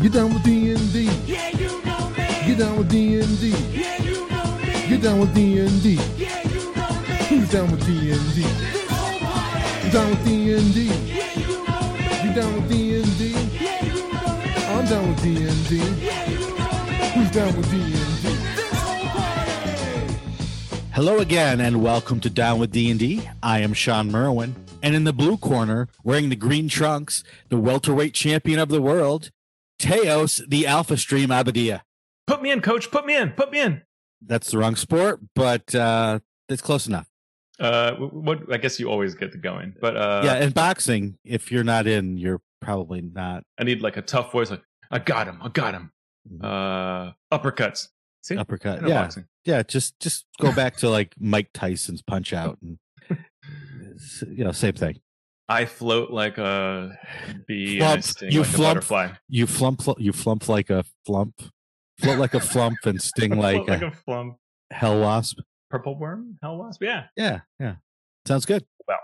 Get 0.00 0.12
down 0.12 0.34
with 0.34 0.44
D&D. 0.44 1.04
Yeah, 1.24 1.48
you 1.56 1.82
know 1.82 2.10
me. 2.10 2.26
Get 2.46 2.58
down 2.58 2.76
with 2.76 2.90
D&D. 2.90 3.48
Yeah, 3.72 4.02
you 4.02 4.28
know 4.28 4.58
me. 4.58 4.88
Get 4.90 5.00
down 5.00 5.20
with 5.20 5.34
D&D. 5.34 5.94
Yeah, 6.18 6.42
you 6.48 6.74
know 6.74 7.00
me. 7.00 7.14
Who's 7.28 7.50
down 7.50 7.70
with 7.70 7.86
D&D? 7.86 8.42
This 8.42 8.90
whole 8.90 9.18
party. 9.20 9.86
You 9.86 9.92
down 9.92 10.10
with 10.10 10.24
D&D? 10.26 10.84
Yeah, 10.84 11.40
you 11.40 11.48
know 11.64 11.92
me. 11.94 12.28
You 12.28 12.34
down 12.34 12.54
with 12.54 12.68
D&D? 12.68 13.20
Yeah, 13.58 13.84
you 13.86 14.12
know 14.12 14.36
me. 14.36 14.50
I'm 14.66 14.84
down 14.84 15.08
with 15.08 15.22
D&D. 15.22 15.76
Yeah, 16.04 16.28
you 16.28 16.40
know 16.40 16.84
me. 16.84 17.10
Who's 17.14 17.30
down 17.30 17.56
with 17.56 17.70
D&D? 17.70 17.88
This 17.88 18.82
whole 18.82 19.08
party. 19.08 20.14
Hello 20.92 21.18
again, 21.20 21.58
and 21.58 21.82
welcome 21.82 22.20
to 22.20 22.28
Down 22.28 22.58
with 22.58 22.70
D&D. 22.70 23.26
I 23.42 23.60
am 23.60 23.72
Sean 23.72 24.10
Merwin, 24.10 24.56
and 24.82 24.94
in 24.94 25.04
the 25.04 25.14
blue 25.14 25.38
corner, 25.38 25.88
wearing 26.04 26.28
the 26.28 26.36
green 26.36 26.68
trunks, 26.68 27.24
the 27.48 27.56
welterweight 27.56 28.12
champion 28.12 28.58
of 28.58 28.68
the 28.68 28.82
world, 28.82 29.30
Teos, 29.78 30.42
the 30.48 30.66
Alpha 30.66 30.96
Stream 30.96 31.28
Abadia. 31.30 31.82
Put 32.26 32.42
me 32.42 32.50
in, 32.50 32.60
coach. 32.60 32.90
Put 32.90 33.06
me 33.06 33.16
in. 33.16 33.30
Put 33.30 33.50
me 33.52 33.60
in. 33.60 33.82
That's 34.20 34.50
the 34.50 34.58
wrong 34.58 34.76
sport, 34.76 35.20
but 35.34 35.74
uh, 35.74 36.20
that's 36.48 36.62
close 36.62 36.86
enough. 36.86 37.08
Uh, 37.58 37.92
what? 37.94 38.52
I 38.52 38.56
guess 38.58 38.78
you 38.80 38.90
always 38.90 39.14
get 39.14 39.32
to 39.32 39.38
go 39.38 39.58
in, 39.58 39.74
but 39.80 39.96
uh, 39.96 40.22
yeah, 40.24 40.40
in 40.44 40.50
boxing, 40.50 41.18
if 41.24 41.50
you're 41.50 41.64
not 41.64 41.86
in, 41.86 42.18
you're 42.18 42.40
probably 42.60 43.00
not. 43.00 43.44
I 43.58 43.64
need 43.64 43.80
like 43.80 43.96
a 43.96 44.02
tough 44.02 44.32
voice, 44.32 44.50
like 44.50 44.62
I 44.90 44.98
got 44.98 45.26
him. 45.26 45.38
I 45.42 45.48
got 45.48 45.74
him. 45.74 45.92
Uh, 46.42 47.12
uppercuts. 47.32 47.88
See, 48.22 48.36
Uppercut. 48.36 48.86
Yeah, 48.86 49.02
boxing. 49.02 49.26
yeah. 49.44 49.62
Just 49.62 50.00
just 50.00 50.26
go 50.40 50.52
back 50.52 50.76
to 50.78 50.90
like 50.90 51.14
Mike 51.18 51.50
Tyson's 51.54 52.02
Punch 52.02 52.32
Out, 52.32 52.58
and 52.60 52.78
you 54.28 54.44
know, 54.44 54.52
same 54.52 54.74
thing. 54.74 55.00
I 55.48 55.64
float 55.64 56.10
like 56.10 56.38
a 56.38 56.98
bee 57.46 57.78
Flump. 57.78 57.94
and 57.94 58.04
sting 58.04 58.32
You 58.32 58.40
like 58.40 58.48
flump. 58.48 58.70
a 58.70 58.74
butterfly. 58.74 59.08
You 59.28 59.46
flump, 59.46 59.82
you 59.98 60.12
flump 60.12 60.48
like 60.48 60.70
a 60.70 60.84
flump, 61.04 61.40
float 62.00 62.18
like 62.18 62.34
a 62.34 62.40
flump, 62.40 62.78
and 62.84 63.00
sting 63.00 63.38
like 63.38 63.66
like 63.68 63.82
a 63.82 63.86
a 63.86 63.90
flump. 63.92 64.36
hell 64.70 65.00
wasp. 65.00 65.38
Purple 65.70 65.96
worm, 65.98 66.38
hell 66.42 66.56
wasp. 66.56 66.82
Yeah. 66.82 67.04
Yeah, 67.16 67.40
yeah. 67.60 67.76
Sounds 68.26 68.44
good. 68.44 68.64
Well, 68.88 68.98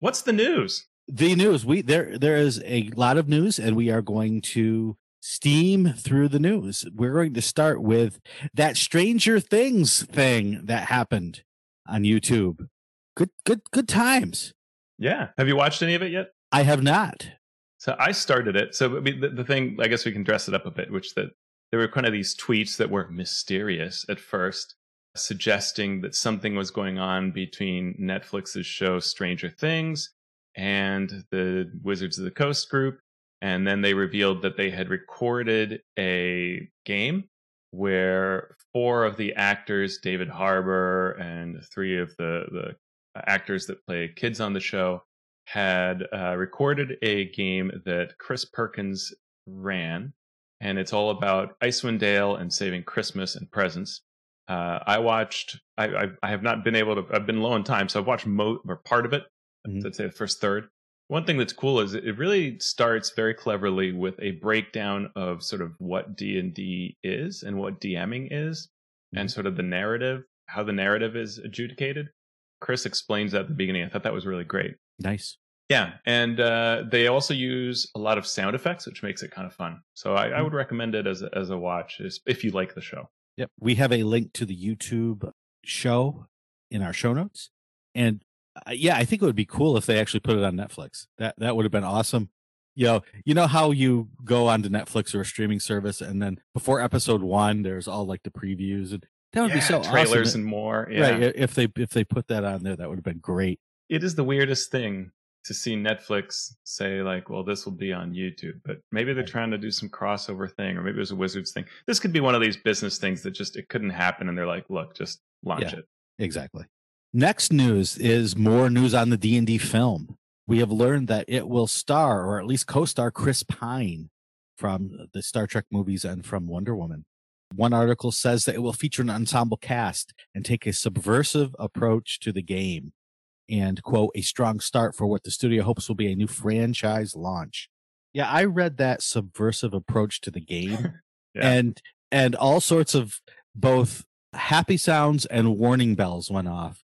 what's 0.00 0.22
the 0.22 0.32
news? 0.32 0.86
The 1.08 1.34
news. 1.34 1.64
We 1.64 1.82
there 1.82 2.18
there 2.18 2.36
is 2.36 2.60
a 2.64 2.90
lot 2.96 3.16
of 3.16 3.28
news, 3.28 3.58
and 3.58 3.74
we 3.76 3.90
are 3.90 4.02
going 4.02 4.40
to 4.52 4.96
steam 5.20 5.92
through 5.94 6.28
the 6.28 6.38
news. 6.38 6.84
We're 6.94 7.12
going 7.12 7.34
to 7.34 7.42
start 7.42 7.80
with 7.80 8.20
that 8.54 8.76
Stranger 8.76 9.40
Things 9.40 10.04
thing 10.04 10.60
that 10.66 10.88
happened 10.88 11.42
on 11.86 12.02
YouTube. 12.02 12.68
Good, 13.16 13.30
good, 13.46 13.62
good 13.70 13.88
times. 13.88 14.52
Yeah. 14.98 15.28
Have 15.38 15.48
you 15.48 15.56
watched 15.56 15.82
any 15.82 15.94
of 15.94 16.02
it 16.02 16.12
yet? 16.12 16.28
I 16.52 16.62
have 16.62 16.82
not. 16.82 17.28
So 17.78 17.94
I 17.98 18.12
started 18.12 18.56
it. 18.56 18.74
So 18.74 18.96
I 18.96 19.00
mean, 19.00 19.20
the, 19.20 19.28
the 19.28 19.44
thing, 19.44 19.76
I 19.80 19.88
guess 19.88 20.04
we 20.04 20.12
can 20.12 20.22
dress 20.22 20.48
it 20.48 20.54
up 20.54 20.66
a 20.66 20.70
bit, 20.70 20.90
which 20.90 21.14
that 21.14 21.30
there 21.70 21.80
were 21.80 21.88
kind 21.88 22.06
of 22.06 22.12
these 22.12 22.36
tweets 22.36 22.76
that 22.76 22.90
were 22.90 23.08
mysterious 23.10 24.06
at 24.08 24.20
first, 24.20 24.74
suggesting 25.14 26.00
that 26.00 26.14
something 26.14 26.54
was 26.54 26.70
going 26.70 26.98
on 26.98 27.32
between 27.32 27.96
Netflix's 28.00 28.66
show 28.66 28.98
Stranger 29.00 29.50
Things 29.50 30.12
and 30.56 31.24
the 31.30 31.70
Wizards 31.82 32.18
of 32.18 32.24
the 32.24 32.30
Coast 32.30 32.70
group. 32.70 33.00
And 33.42 33.66
then 33.66 33.82
they 33.82 33.92
revealed 33.92 34.42
that 34.42 34.56
they 34.56 34.70
had 34.70 34.88
recorded 34.88 35.82
a 35.98 36.68
game 36.86 37.24
where 37.70 38.56
four 38.72 39.04
of 39.04 39.18
the 39.18 39.34
actors, 39.34 39.98
David 39.98 40.28
Harbour, 40.28 41.12
and 41.12 41.62
three 41.72 41.98
of 41.98 42.16
the, 42.16 42.46
the 42.50 42.76
actors 43.26 43.66
that 43.66 43.84
play 43.86 44.12
kids 44.14 44.40
on 44.40 44.52
the 44.52 44.60
show, 44.60 45.02
had 45.46 46.04
uh, 46.12 46.34
recorded 46.36 46.96
a 47.02 47.26
game 47.30 47.70
that 47.84 48.18
Chris 48.18 48.44
Perkins 48.44 49.14
ran, 49.46 50.12
and 50.60 50.78
it's 50.78 50.92
all 50.92 51.10
about 51.10 51.58
Icewind 51.60 51.98
Dale 51.98 52.36
and 52.36 52.52
saving 52.52 52.82
Christmas 52.84 53.36
and 53.36 53.50
presents. 53.50 54.02
Uh, 54.48 54.78
I 54.86 54.98
watched. 54.98 55.60
I, 55.76 55.86
I 55.86 56.06
I 56.22 56.30
have 56.30 56.42
not 56.42 56.64
been 56.64 56.76
able 56.76 56.94
to. 56.96 57.14
I've 57.14 57.26
been 57.26 57.40
low 57.40 57.52
on 57.52 57.64
time, 57.64 57.88
so 57.88 58.00
I've 58.00 58.06
watched 58.06 58.26
mo 58.26 58.58
or 58.66 58.76
part 58.76 59.04
of 59.06 59.12
it. 59.12 59.24
Mhm. 59.66 59.82
Let's 59.82 59.98
say 59.98 60.06
the 60.06 60.12
first 60.12 60.40
third. 60.40 60.68
One 61.08 61.24
thing 61.24 61.38
that's 61.38 61.52
cool 61.52 61.80
is 61.80 61.94
it 61.94 62.18
really 62.18 62.58
starts 62.58 63.10
very 63.14 63.32
cleverly 63.34 63.92
with 63.92 64.14
a 64.20 64.32
breakdown 64.32 65.10
of 65.14 65.42
sort 65.42 65.62
of 65.62 65.72
what 65.78 66.16
D 66.16 66.38
and 66.38 66.52
D 66.52 66.96
is 67.04 67.44
and 67.44 67.58
what 67.58 67.80
DMing 67.80 68.28
is, 68.30 68.68
and 69.14 69.30
sort 69.30 69.46
of 69.46 69.56
the 69.56 69.62
narrative, 69.62 70.24
how 70.46 70.64
the 70.64 70.72
narrative 70.72 71.14
is 71.16 71.38
adjudicated. 71.38 72.08
Chris 72.66 72.84
explains 72.84 73.30
that 73.30 73.42
at 73.42 73.48
the 73.48 73.54
beginning. 73.54 73.84
I 73.84 73.88
thought 73.88 74.02
that 74.02 74.12
was 74.12 74.26
really 74.26 74.42
great. 74.42 74.74
Nice. 74.98 75.38
Yeah, 75.68 75.92
and 76.04 76.40
uh, 76.40 76.82
they 76.90 77.06
also 77.06 77.32
use 77.32 77.88
a 77.94 78.00
lot 78.00 78.18
of 78.18 78.26
sound 78.26 78.56
effects, 78.56 78.86
which 78.86 79.04
makes 79.04 79.22
it 79.22 79.30
kind 79.30 79.46
of 79.46 79.54
fun. 79.54 79.82
So 79.94 80.14
I, 80.14 80.30
I 80.30 80.42
would 80.42 80.52
recommend 80.52 80.96
it 80.96 81.06
as 81.06 81.22
a, 81.22 81.30
as 81.32 81.50
a 81.50 81.56
watch 81.56 82.00
if 82.26 82.42
you 82.42 82.50
like 82.50 82.74
the 82.74 82.80
show. 82.80 83.08
Yep. 83.36 83.52
We 83.60 83.76
have 83.76 83.92
a 83.92 84.02
link 84.02 84.32
to 84.32 84.44
the 84.44 84.56
YouTube 84.56 85.30
show 85.64 86.26
in 86.72 86.82
our 86.82 86.92
show 86.92 87.12
notes. 87.12 87.50
And 87.94 88.24
uh, 88.56 88.72
yeah, 88.72 88.96
I 88.96 89.04
think 89.04 89.22
it 89.22 89.26
would 89.26 89.36
be 89.36 89.44
cool 89.44 89.76
if 89.76 89.86
they 89.86 90.00
actually 90.00 90.20
put 90.20 90.36
it 90.36 90.42
on 90.42 90.56
Netflix. 90.56 91.06
That 91.18 91.36
that 91.38 91.54
would 91.54 91.64
have 91.64 91.72
been 91.72 91.84
awesome. 91.84 92.30
You 92.74 92.86
know, 92.86 93.02
you 93.24 93.34
know 93.34 93.46
how 93.46 93.70
you 93.70 94.08
go 94.24 94.48
onto 94.48 94.68
Netflix 94.68 95.14
or 95.14 95.20
a 95.20 95.24
streaming 95.24 95.60
service 95.60 96.00
and 96.00 96.20
then 96.20 96.40
before 96.52 96.80
episode 96.80 97.22
1 97.22 97.62
there's 97.62 97.88
all 97.88 98.04
like 98.04 98.24
the 98.24 98.30
previews 98.30 98.92
and 98.92 99.06
that 99.32 99.42
would 99.42 99.52
be 99.52 99.60
so 99.60 99.82
trailers 99.82 100.28
awesome. 100.28 100.40
and 100.42 100.50
more. 100.50 100.88
Yeah. 100.90 101.10
Right, 101.10 101.22
if 101.36 101.54
they 101.54 101.68
if 101.76 101.90
they 101.90 102.04
put 102.04 102.28
that 102.28 102.44
on 102.44 102.62
there 102.62 102.76
that 102.76 102.88
would 102.88 102.96
have 102.98 103.04
been 103.04 103.18
great. 103.18 103.60
It 103.88 104.02
is 104.02 104.14
the 104.14 104.24
weirdest 104.24 104.70
thing 104.70 105.10
to 105.44 105.54
see 105.54 105.76
Netflix 105.76 106.54
say 106.64 107.02
like, 107.02 107.30
"Well, 107.30 107.44
this 107.44 107.64
will 107.64 107.72
be 107.76 107.92
on 107.92 108.12
YouTube," 108.12 108.60
but 108.64 108.78
maybe 108.90 109.12
they're 109.12 109.24
trying 109.24 109.50
to 109.52 109.58
do 109.58 109.70
some 109.70 109.88
crossover 109.88 110.50
thing, 110.50 110.76
or 110.76 110.82
maybe 110.82 110.96
it 110.96 111.00
was 111.00 111.12
a 111.12 111.16
Wizards 111.16 111.52
thing. 111.52 111.64
This 111.86 112.00
could 112.00 112.12
be 112.12 112.20
one 112.20 112.34
of 112.34 112.40
these 112.40 112.56
business 112.56 112.98
things 112.98 113.22
that 113.22 113.30
just 113.32 113.56
it 113.56 113.68
couldn't 113.68 113.90
happen, 113.90 114.28
and 114.28 114.36
they're 114.36 114.46
like, 114.46 114.68
"Look, 114.68 114.96
just 114.96 115.20
launch 115.44 115.72
Yeah. 115.72 115.78
it." 115.80 115.84
Exactly. 116.18 116.64
Next 117.12 117.52
news 117.52 117.96
is 117.96 118.36
more 118.36 118.68
news 118.68 118.92
on 118.94 119.10
the 119.10 119.16
D&D 119.16 119.58
film. 119.58 120.16
We 120.48 120.58
have 120.58 120.70
learned 120.72 121.08
that 121.08 121.24
it 121.28 121.48
will 121.48 121.66
star 121.66 122.24
or 122.26 122.38
at 122.40 122.46
least 122.46 122.66
co-star 122.66 123.10
Chris 123.10 123.42
Pine 123.42 124.10
from 124.58 125.08
the 125.12 125.22
Star 125.22 125.46
Trek 125.46 125.66
movies 125.70 126.04
and 126.04 126.24
from 126.24 126.46
Wonder 126.46 126.74
Woman. 126.76 127.04
One 127.54 127.72
article 127.72 128.12
says 128.12 128.44
that 128.44 128.54
it 128.54 128.62
will 128.62 128.72
feature 128.72 129.02
an 129.02 129.10
ensemble 129.10 129.56
cast 129.56 130.12
and 130.34 130.44
take 130.44 130.66
a 130.66 130.72
subversive 130.72 131.54
approach 131.58 132.18
to 132.20 132.32
the 132.32 132.42
game 132.42 132.92
and 133.48 133.82
quote 133.82 134.10
a 134.14 134.20
strong 134.22 134.58
start 134.60 134.94
for 134.96 135.06
what 135.06 135.22
the 135.22 135.30
studio 135.30 135.62
hopes 135.62 135.88
will 135.88 135.94
be 135.94 136.10
a 136.10 136.16
new 136.16 136.26
franchise 136.26 137.14
launch. 137.14 137.68
Yeah, 138.12 138.28
I 138.28 138.44
read 138.44 138.78
that 138.78 139.02
subversive 139.02 139.72
approach 139.74 140.20
to 140.22 140.30
the 140.30 140.40
game 140.40 140.94
Yeah. 141.34 141.50
and 141.50 141.82
and 142.10 142.34
all 142.34 142.60
sorts 142.60 142.94
of 142.94 143.20
both 143.54 144.04
happy 144.32 144.76
sounds 144.78 145.26
and 145.26 145.58
warning 145.58 145.94
bells 145.94 146.30
went 146.30 146.48
off 146.48 146.82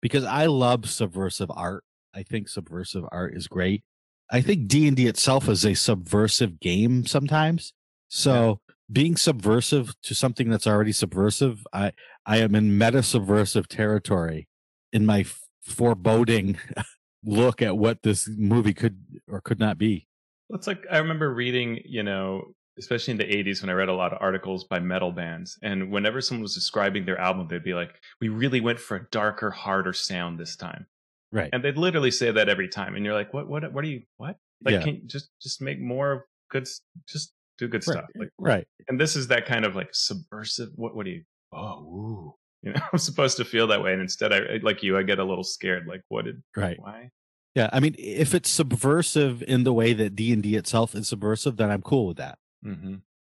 because 0.00 0.24
I 0.24 0.46
love 0.46 0.88
subversive 0.88 1.50
art. 1.54 1.84
I 2.14 2.22
think 2.22 2.48
subversive 2.48 3.04
art 3.12 3.34
is 3.36 3.46
great. 3.46 3.82
I 4.30 4.40
think 4.40 4.68
D&D 4.68 5.06
itself 5.06 5.48
is 5.48 5.64
a 5.66 5.74
subversive 5.74 6.60
game 6.60 7.04
sometimes. 7.04 7.72
So 8.08 8.60
being 8.90 9.16
subversive 9.16 9.94
to 10.02 10.14
something 10.14 10.48
that's 10.50 10.66
already 10.66 10.92
subversive, 10.92 11.66
I 11.72 11.92
I 12.26 12.38
am 12.38 12.54
in 12.54 12.76
meta 12.76 13.02
subversive 13.02 13.68
territory 13.68 14.48
in 14.92 15.06
my 15.06 15.24
foreboding 15.62 16.58
look 17.24 17.62
at 17.62 17.76
what 17.76 18.02
this 18.02 18.28
movie 18.36 18.74
could 18.74 18.98
or 19.28 19.40
could 19.40 19.58
not 19.58 19.78
be. 19.78 20.06
Well, 20.48 20.58
It's 20.58 20.66
like 20.66 20.84
I 20.90 20.98
remember 20.98 21.32
reading, 21.32 21.80
you 21.84 22.02
know, 22.02 22.52
especially 22.78 23.12
in 23.12 23.18
the 23.18 23.24
80s 23.24 23.60
when 23.60 23.70
I 23.70 23.74
read 23.74 23.88
a 23.88 23.94
lot 23.94 24.12
of 24.12 24.18
articles 24.20 24.64
by 24.64 24.80
metal 24.80 25.12
bands. 25.12 25.58
And 25.62 25.90
whenever 25.92 26.20
someone 26.20 26.42
was 26.42 26.54
describing 26.54 27.04
their 27.04 27.18
album, 27.18 27.46
they'd 27.48 27.62
be 27.62 27.74
like, 27.74 27.90
we 28.20 28.28
really 28.30 28.60
went 28.60 28.80
for 28.80 28.96
a 28.96 29.06
darker, 29.10 29.50
harder 29.50 29.92
sound 29.92 30.38
this 30.40 30.56
time. 30.56 30.86
Right. 31.30 31.50
And 31.52 31.62
they'd 31.62 31.76
literally 31.76 32.10
say 32.10 32.30
that 32.30 32.48
every 32.48 32.68
time. 32.68 32.96
And 32.96 33.04
you're 33.04 33.14
like, 33.14 33.32
what, 33.34 33.48
what, 33.48 33.70
what 33.72 33.84
are 33.84 33.88
you, 33.88 34.02
what? 34.16 34.36
Like, 34.64 34.72
Yeah. 34.74 34.82
can 34.82 34.94
you 34.96 35.00
just, 35.06 35.28
just 35.42 35.60
make 35.60 35.78
more 35.80 36.12
of 36.12 36.20
good, 36.50 36.66
just 37.06 37.32
do 37.60 37.68
good 37.68 37.84
stuff. 37.84 38.06
Like, 38.16 38.30
right. 38.38 38.66
and 38.88 38.98
this 39.00 39.14
is 39.14 39.28
that 39.28 39.46
kind 39.46 39.64
of 39.64 39.76
like 39.76 39.90
subversive, 39.92 40.70
what, 40.74 40.96
what 40.96 41.04
do 41.04 41.12
you, 41.12 41.22
oh, 41.52 41.78
ooh. 41.82 42.34
You 42.62 42.74
know, 42.74 42.80
I'm 42.92 42.98
supposed 42.98 43.38
to 43.38 43.44
feel 43.46 43.68
that 43.68 43.82
way. 43.82 43.94
And 43.94 44.02
instead, 44.02 44.34
I, 44.34 44.58
like 44.62 44.82
you, 44.82 44.98
I 44.98 45.02
get 45.02 45.18
a 45.18 45.24
little 45.24 45.44
scared. 45.44 45.86
Like, 45.86 46.02
what 46.08 46.26
did, 46.26 46.42
Right. 46.54 46.78
why? 46.78 47.08
Yeah, 47.54 47.70
I 47.72 47.80
mean, 47.80 47.94
if 47.98 48.34
it's 48.34 48.50
subversive 48.50 49.42
in 49.42 49.64
the 49.64 49.72
way 49.72 49.94
that 49.94 50.14
D 50.14 50.30
and 50.30 50.42
D 50.42 50.56
itself 50.56 50.94
is 50.94 51.08
subversive, 51.08 51.56
then 51.56 51.70
I'm 51.70 51.80
cool 51.80 52.08
with 52.08 52.18
that. 52.18 52.36
hmm 52.62 52.96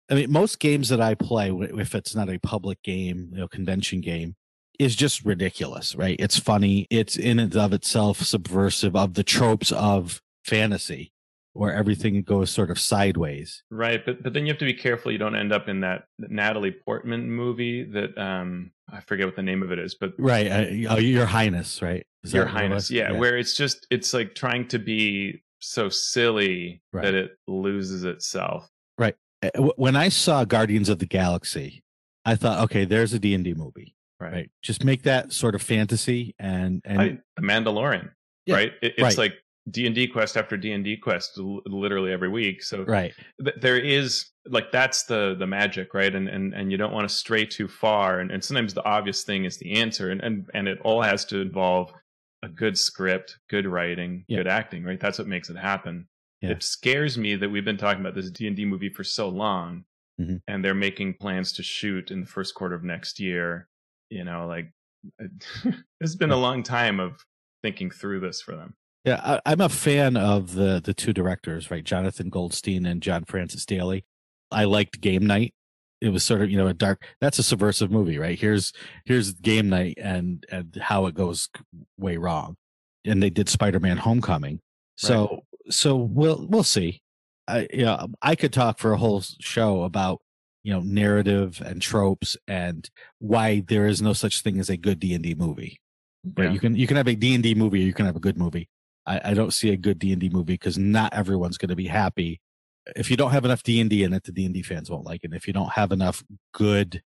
I 0.09 0.15
mean, 0.15 0.31
most 0.31 0.59
games 0.59 0.89
that 0.89 0.99
I 0.99 1.13
play, 1.13 1.51
if 1.51 1.93
it's 1.93 2.15
not 2.15 2.29
a 2.29 2.39
public 2.39 2.81
game, 2.81 3.29
you 3.31 3.37
know, 3.41 3.47
convention 3.47 4.01
game, 4.01 4.35
is 4.79 4.95
just 4.95 5.23
ridiculous, 5.23 5.95
right? 5.95 6.15
It's 6.19 6.39
funny. 6.39 6.87
It's 6.89 7.15
in 7.15 7.37
and 7.37 7.55
of 7.55 7.71
itself 7.71 8.17
subversive 8.17 8.95
of 8.95 9.13
the 9.13 9.23
tropes 9.23 9.71
of 9.71 10.19
fantasy, 10.43 11.10
where 11.53 11.73
everything 11.73 12.21
goes 12.23 12.49
sort 12.49 12.71
of 12.71 12.79
sideways. 12.79 13.63
Right, 13.69 14.03
but 14.05 14.23
but 14.23 14.33
then 14.33 14.45
you 14.45 14.51
have 14.51 14.59
to 14.59 14.65
be 14.65 14.73
careful 14.73 15.11
you 15.11 15.17
don't 15.17 15.35
end 15.35 15.51
up 15.51 15.67
in 15.67 15.81
that 15.81 16.05
Natalie 16.19 16.71
Portman 16.71 17.29
movie 17.31 17.83
that 17.91 18.17
um 18.17 18.71
I 18.91 19.01
forget 19.01 19.25
what 19.25 19.35
the 19.35 19.43
name 19.43 19.63
of 19.63 19.71
it 19.71 19.79
is, 19.79 19.95
but 19.95 20.13
Right. 20.17 20.47
Uh, 20.47 20.93
oh, 20.95 20.97
Your 20.97 21.25
Highness, 21.25 21.81
right? 21.81 22.05
Is 22.23 22.33
Your 22.33 22.45
that 22.45 22.53
what 22.53 22.57
it 22.59 22.67
Highness, 22.67 22.83
was? 22.83 22.91
yeah, 22.91 23.11
where 23.11 23.37
it's 23.37 23.55
just 23.55 23.87
it's 23.89 24.13
like 24.13 24.35
trying 24.35 24.67
to 24.69 24.79
be 24.79 25.43
so 25.59 25.89
silly 25.89 26.81
Right. 26.93 27.03
that 27.05 27.13
it 27.13 27.37
loses 27.47 28.03
itself. 28.03 28.69
Right. 28.97 29.15
uh, 29.43 29.49
when 29.75 29.95
I 29.95 30.09
saw 30.09 30.43
Guardians 30.45 30.89
of 30.89 30.99
the 30.99 31.05
Galaxy, 31.05 31.83
I 32.25 32.35
thought, 32.35 32.59
okay, 32.65 32.85
there's 32.85 33.13
a 33.13 33.19
D 33.19 33.33
and 33.33 33.43
D 33.43 33.53
movie, 33.53 33.95
Right. 34.19 34.33
right? 34.33 34.51
Just 34.61 34.83
make 34.83 35.03
that 35.03 35.33
sort 35.33 35.55
of 35.55 35.61
fantasy 35.61 36.35
and 36.39 36.81
and 36.85 37.01
I, 37.01 37.17
the 37.35 37.41
Mandalorian, 37.41 38.11
Yeah, 38.45 38.55
right? 38.55 38.71
It, 38.81 38.93
it's 38.97 39.01
right. 39.01 39.17
like 39.17 39.33
D 39.69 39.85
and 39.85 39.93
D 39.93 40.07
quest 40.07 40.37
after 40.37 40.57
D 40.57 40.71
and 40.71 40.83
D 40.83 40.97
quest, 40.97 41.37
l- 41.37 41.61
literally 41.65 42.11
every 42.11 42.29
week. 42.29 42.63
So 42.63 42.83
right, 42.83 43.13
th- 43.43 43.57
there 43.61 43.77
is 43.77 44.25
like 44.47 44.71
that's 44.71 45.03
the 45.03 45.35
the 45.37 45.45
magic, 45.47 45.93
right? 45.93 46.13
And 46.13 46.27
and 46.27 46.53
and 46.53 46.71
you 46.71 46.77
don't 46.77 46.93
want 46.93 47.07
to 47.07 47.13
stray 47.13 47.45
too 47.45 47.67
far. 47.67 48.19
And 48.19 48.31
and 48.31 48.43
sometimes 48.43 48.73
the 48.73 48.83
obvious 48.83 49.23
thing 49.23 49.45
is 49.45 49.57
the 49.57 49.73
answer, 49.73 50.09
and 50.09 50.19
and 50.21 50.49
and 50.55 50.67
it 50.67 50.79
all 50.83 51.01
has 51.01 51.25
to 51.25 51.39
involve 51.39 51.93
a 52.43 52.49
good 52.49 52.75
script, 52.77 53.37
good 53.51 53.67
writing, 53.67 54.25
Yeah. 54.27 54.37
good 54.37 54.47
acting, 54.47 54.83
right? 54.83 54.99
That's 54.99 55.19
what 55.19 55.27
makes 55.27 55.49
it 55.51 55.57
happen. 55.57 56.07
Yeah. 56.41 56.49
It 56.51 56.63
scares 56.63 57.15
me 57.19 57.35
that 57.35 57.49
we've 57.49 57.63
been 57.63 57.77
talking 57.77 58.01
about 58.01 58.15
this 58.15 58.31
D 58.31 58.47
and 58.47 58.55
D 58.55 58.65
movie 58.65 58.89
for 58.89 59.03
so 59.03 59.29
long, 59.29 59.85
Mhm. 60.19 60.41
and 60.47 60.65
they're 60.65 60.73
making 60.73 61.17
plans 61.19 61.51
to 61.53 61.61
shoot 61.63 62.09
in 62.09 62.21
the 62.21 62.25
first 62.25 62.55
quarter 62.55 62.73
of 62.73 62.83
next 62.83 63.19
year. 63.19 63.67
You 64.09 64.23
know, 64.23 64.47
like 64.47 64.71
it's 66.01 66.15
been 66.15 66.31
a 66.31 66.35
long 66.37 66.63
time 66.63 66.99
of 66.99 67.23
thinking 67.61 67.91
through 67.91 68.21
this 68.21 68.41
for 68.41 68.55
them. 68.55 68.73
Yeah. 69.05 69.19
I, 69.23 69.51
I'm 69.51 69.61
a 69.61 69.69
fan 69.69 70.17
of 70.17 70.53
the 70.53 70.81
the 70.83 70.93
two 70.93 71.13
directors, 71.13 71.71
right? 71.71 71.83
Jonathan 71.83 72.29
Goldstein 72.29 72.85
and 72.85 73.01
John 73.01 73.25
Francis 73.25 73.65
Daley. 73.65 74.05
I 74.51 74.65
liked 74.65 75.01
Game 75.01 75.25
Night. 75.25 75.53
It 76.01 76.09
was 76.09 76.25
sort 76.25 76.41
of 76.41 76.49
you 76.49 76.57
know 76.57 76.67
a 76.67 76.73
dark. 76.73 77.05
That's 77.19 77.39
a 77.39 77.43
subversive 77.43 77.91
movie, 77.91 78.17
right? 78.17 78.37
Here's 78.37 78.73
here's 79.05 79.33
Game 79.33 79.69
Night 79.69 79.97
and 80.01 80.45
and 80.51 80.77
how 80.81 81.05
it 81.05 81.15
goes 81.15 81.49
way 81.97 82.17
wrong. 82.17 82.55
And 83.05 83.21
they 83.21 83.29
did 83.29 83.49
Spider 83.49 83.79
Man 83.79 83.97
Homecoming. 83.97 84.59
So 84.97 85.41
so 85.69 85.95
we'll 85.95 86.47
we'll 86.49 86.63
see. 86.63 87.01
I 87.47 87.67
you 87.73 87.85
know, 87.85 88.07
I 88.21 88.35
could 88.35 88.53
talk 88.53 88.79
for 88.79 88.93
a 88.93 88.97
whole 88.97 89.23
show 89.39 89.83
about 89.83 90.21
you 90.63 90.73
know 90.73 90.81
narrative 90.81 91.61
and 91.65 91.81
tropes 91.81 92.37
and 92.47 92.89
why 93.19 93.63
there 93.67 93.87
is 93.87 94.01
no 94.01 94.13
such 94.13 94.41
thing 94.41 94.59
as 94.59 94.69
a 94.69 94.77
good 94.77 94.99
D 94.99 95.13
and 95.13 95.23
D 95.23 95.33
movie. 95.35 95.79
Right? 96.37 96.45
Yeah. 96.45 96.51
You 96.51 96.59
can 96.59 96.75
you 96.75 96.87
can 96.87 96.97
have 96.97 97.07
a 97.07 97.15
D 97.15 97.33
and 97.33 97.43
D 97.43 97.55
movie 97.55 97.81
or 97.81 97.85
you 97.85 97.93
can 97.93 98.05
have 98.05 98.15
a 98.15 98.19
good 98.19 98.37
movie. 98.37 98.69
I, 99.05 99.21
I 99.25 99.33
don't 99.33 99.53
see 99.53 99.69
a 99.71 99.77
good 99.77 99.99
D 99.99 100.11
and 100.11 100.21
D 100.21 100.29
movie 100.29 100.53
because 100.53 100.77
not 100.77 101.13
everyone's 101.13 101.57
going 101.57 101.69
to 101.69 101.75
be 101.75 101.87
happy. 101.87 102.39
If 102.95 103.11
you 103.11 103.17
don't 103.17 103.31
have 103.31 103.45
enough 103.45 103.63
D 103.63 103.79
and 103.79 103.89
D 103.89 104.03
in 104.03 104.13
it, 104.13 104.23
the 104.23 104.31
D 104.31 104.45
and 104.45 104.53
D 104.53 104.61
fans 104.61 104.89
won't 104.89 105.05
like 105.05 105.23
it. 105.23 105.27
And 105.27 105.35
If 105.35 105.47
you 105.47 105.53
don't 105.53 105.73
have 105.73 105.91
enough 105.91 106.23
good 106.53 107.01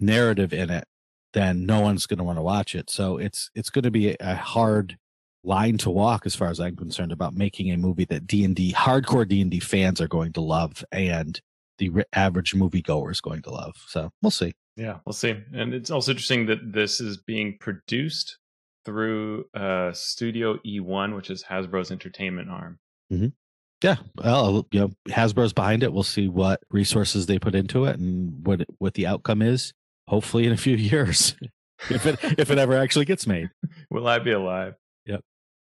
narrative 0.00 0.52
in 0.52 0.70
it, 0.70 0.84
then 1.32 1.66
no 1.66 1.80
one's 1.80 2.06
going 2.06 2.18
to 2.18 2.24
want 2.24 2.38
to 2.38 2.42
watch 2.42 2.74
it. 2.74 2.90
So 2.90 3.18
it's 3.18 3.50
it's 3.54 3.70
going 3.70 3.84
to 3.84 3.90
be 3.90 4.16
a 4.20 4.34
hard 4.34 4.96
line 5.44 5.78
to 5.78 5.90
walk 5.90 6.26
as 6.26 6.34
far 6.34 6.48
as 6.48 6.60
I'm 6.60 6.76
concerned 6.76 7.12
about 7.12 7.34
making 7.34 7.70
a 7.70 7.76
movie 7.76 8.04
that 8.06 8.26
D 8.26 8.44
and 8.44 8.56
D 8.56 8.72
hardcore 8.72 9.28
D 9.28 9.40
and 9.40 9.50
D 9.50 9.60
fans 9.60 10.00
are 10.00 10.08
going 10.08 10.32
to 10.34 10.40
love 10.40 10.84
and 10.90 11.40
the 11.78 11.90
average 12.12 12.54
moviegoer 12.54 13.10
is 13.10 13.20
going 13.20 13.42
to 13.42 13.50
love. 13.50 13.76
So 13.86 14.10
we'll 14.20 14.30
see. 14.30 14.52
Yeah, 14.76 14.98
we'll 15.06 15.12
see. 15.12 15.36
And 15.54 15.74
it's 15.74 15.90
also 15.90 16.12
interesting 16.12 16.46
that 16.46 16.72
this 16.72 17.00
is 17.00 17.16
being 17.16 17.56
produced 17.60 18.38
through 18.84 19.46
uh, 19.54 19.92
Studio 19.92 20.58
E1, 20.66 21.14
which 21.14 21.30
is 21.30 21.44
Hasbro's 21.44 21.90
entertainment 21.90 22.50
arm. 22.50 22.78
Yeah, 23.82 23.96
well, 24.16 24.66
you 24.72 24.80
know, 24.80 24.90
Hasbro's 25.08 25.52
behind 25.52 25.82
it. 25.82 25.92
We'll 25.92 26.02
see 26.02 26.28
what 26.28 26.62
resources 26.70 27.26
they 27.26 27.38
put 27.38 27.54
into 27.54 27.84
it 27.84 27.98
and 27.98 28.44
what 28.44 28.62
what 28.78 28.94
the 28.94 29.06
outcome 29.06 29.40
is. 29.40 29.72
Hopefully, 30.08 30.46
in 30.46 30.52
a 30.52 30.56
few 30.56 30.76
years, 30.76 31.36
if 31.88 32.06
it 32.06 32.18
if 32.38 32.50
it 32.50 32.58
ever 32.58 32.76
actually 32.76 33.04
gets 33.04 33.26
made. 33.26 33.50
Will 33.90 34.08
I 34.08 34.18
be 34.18 34.32
alive? 34.32 34.74
Yep. 35.06 35.22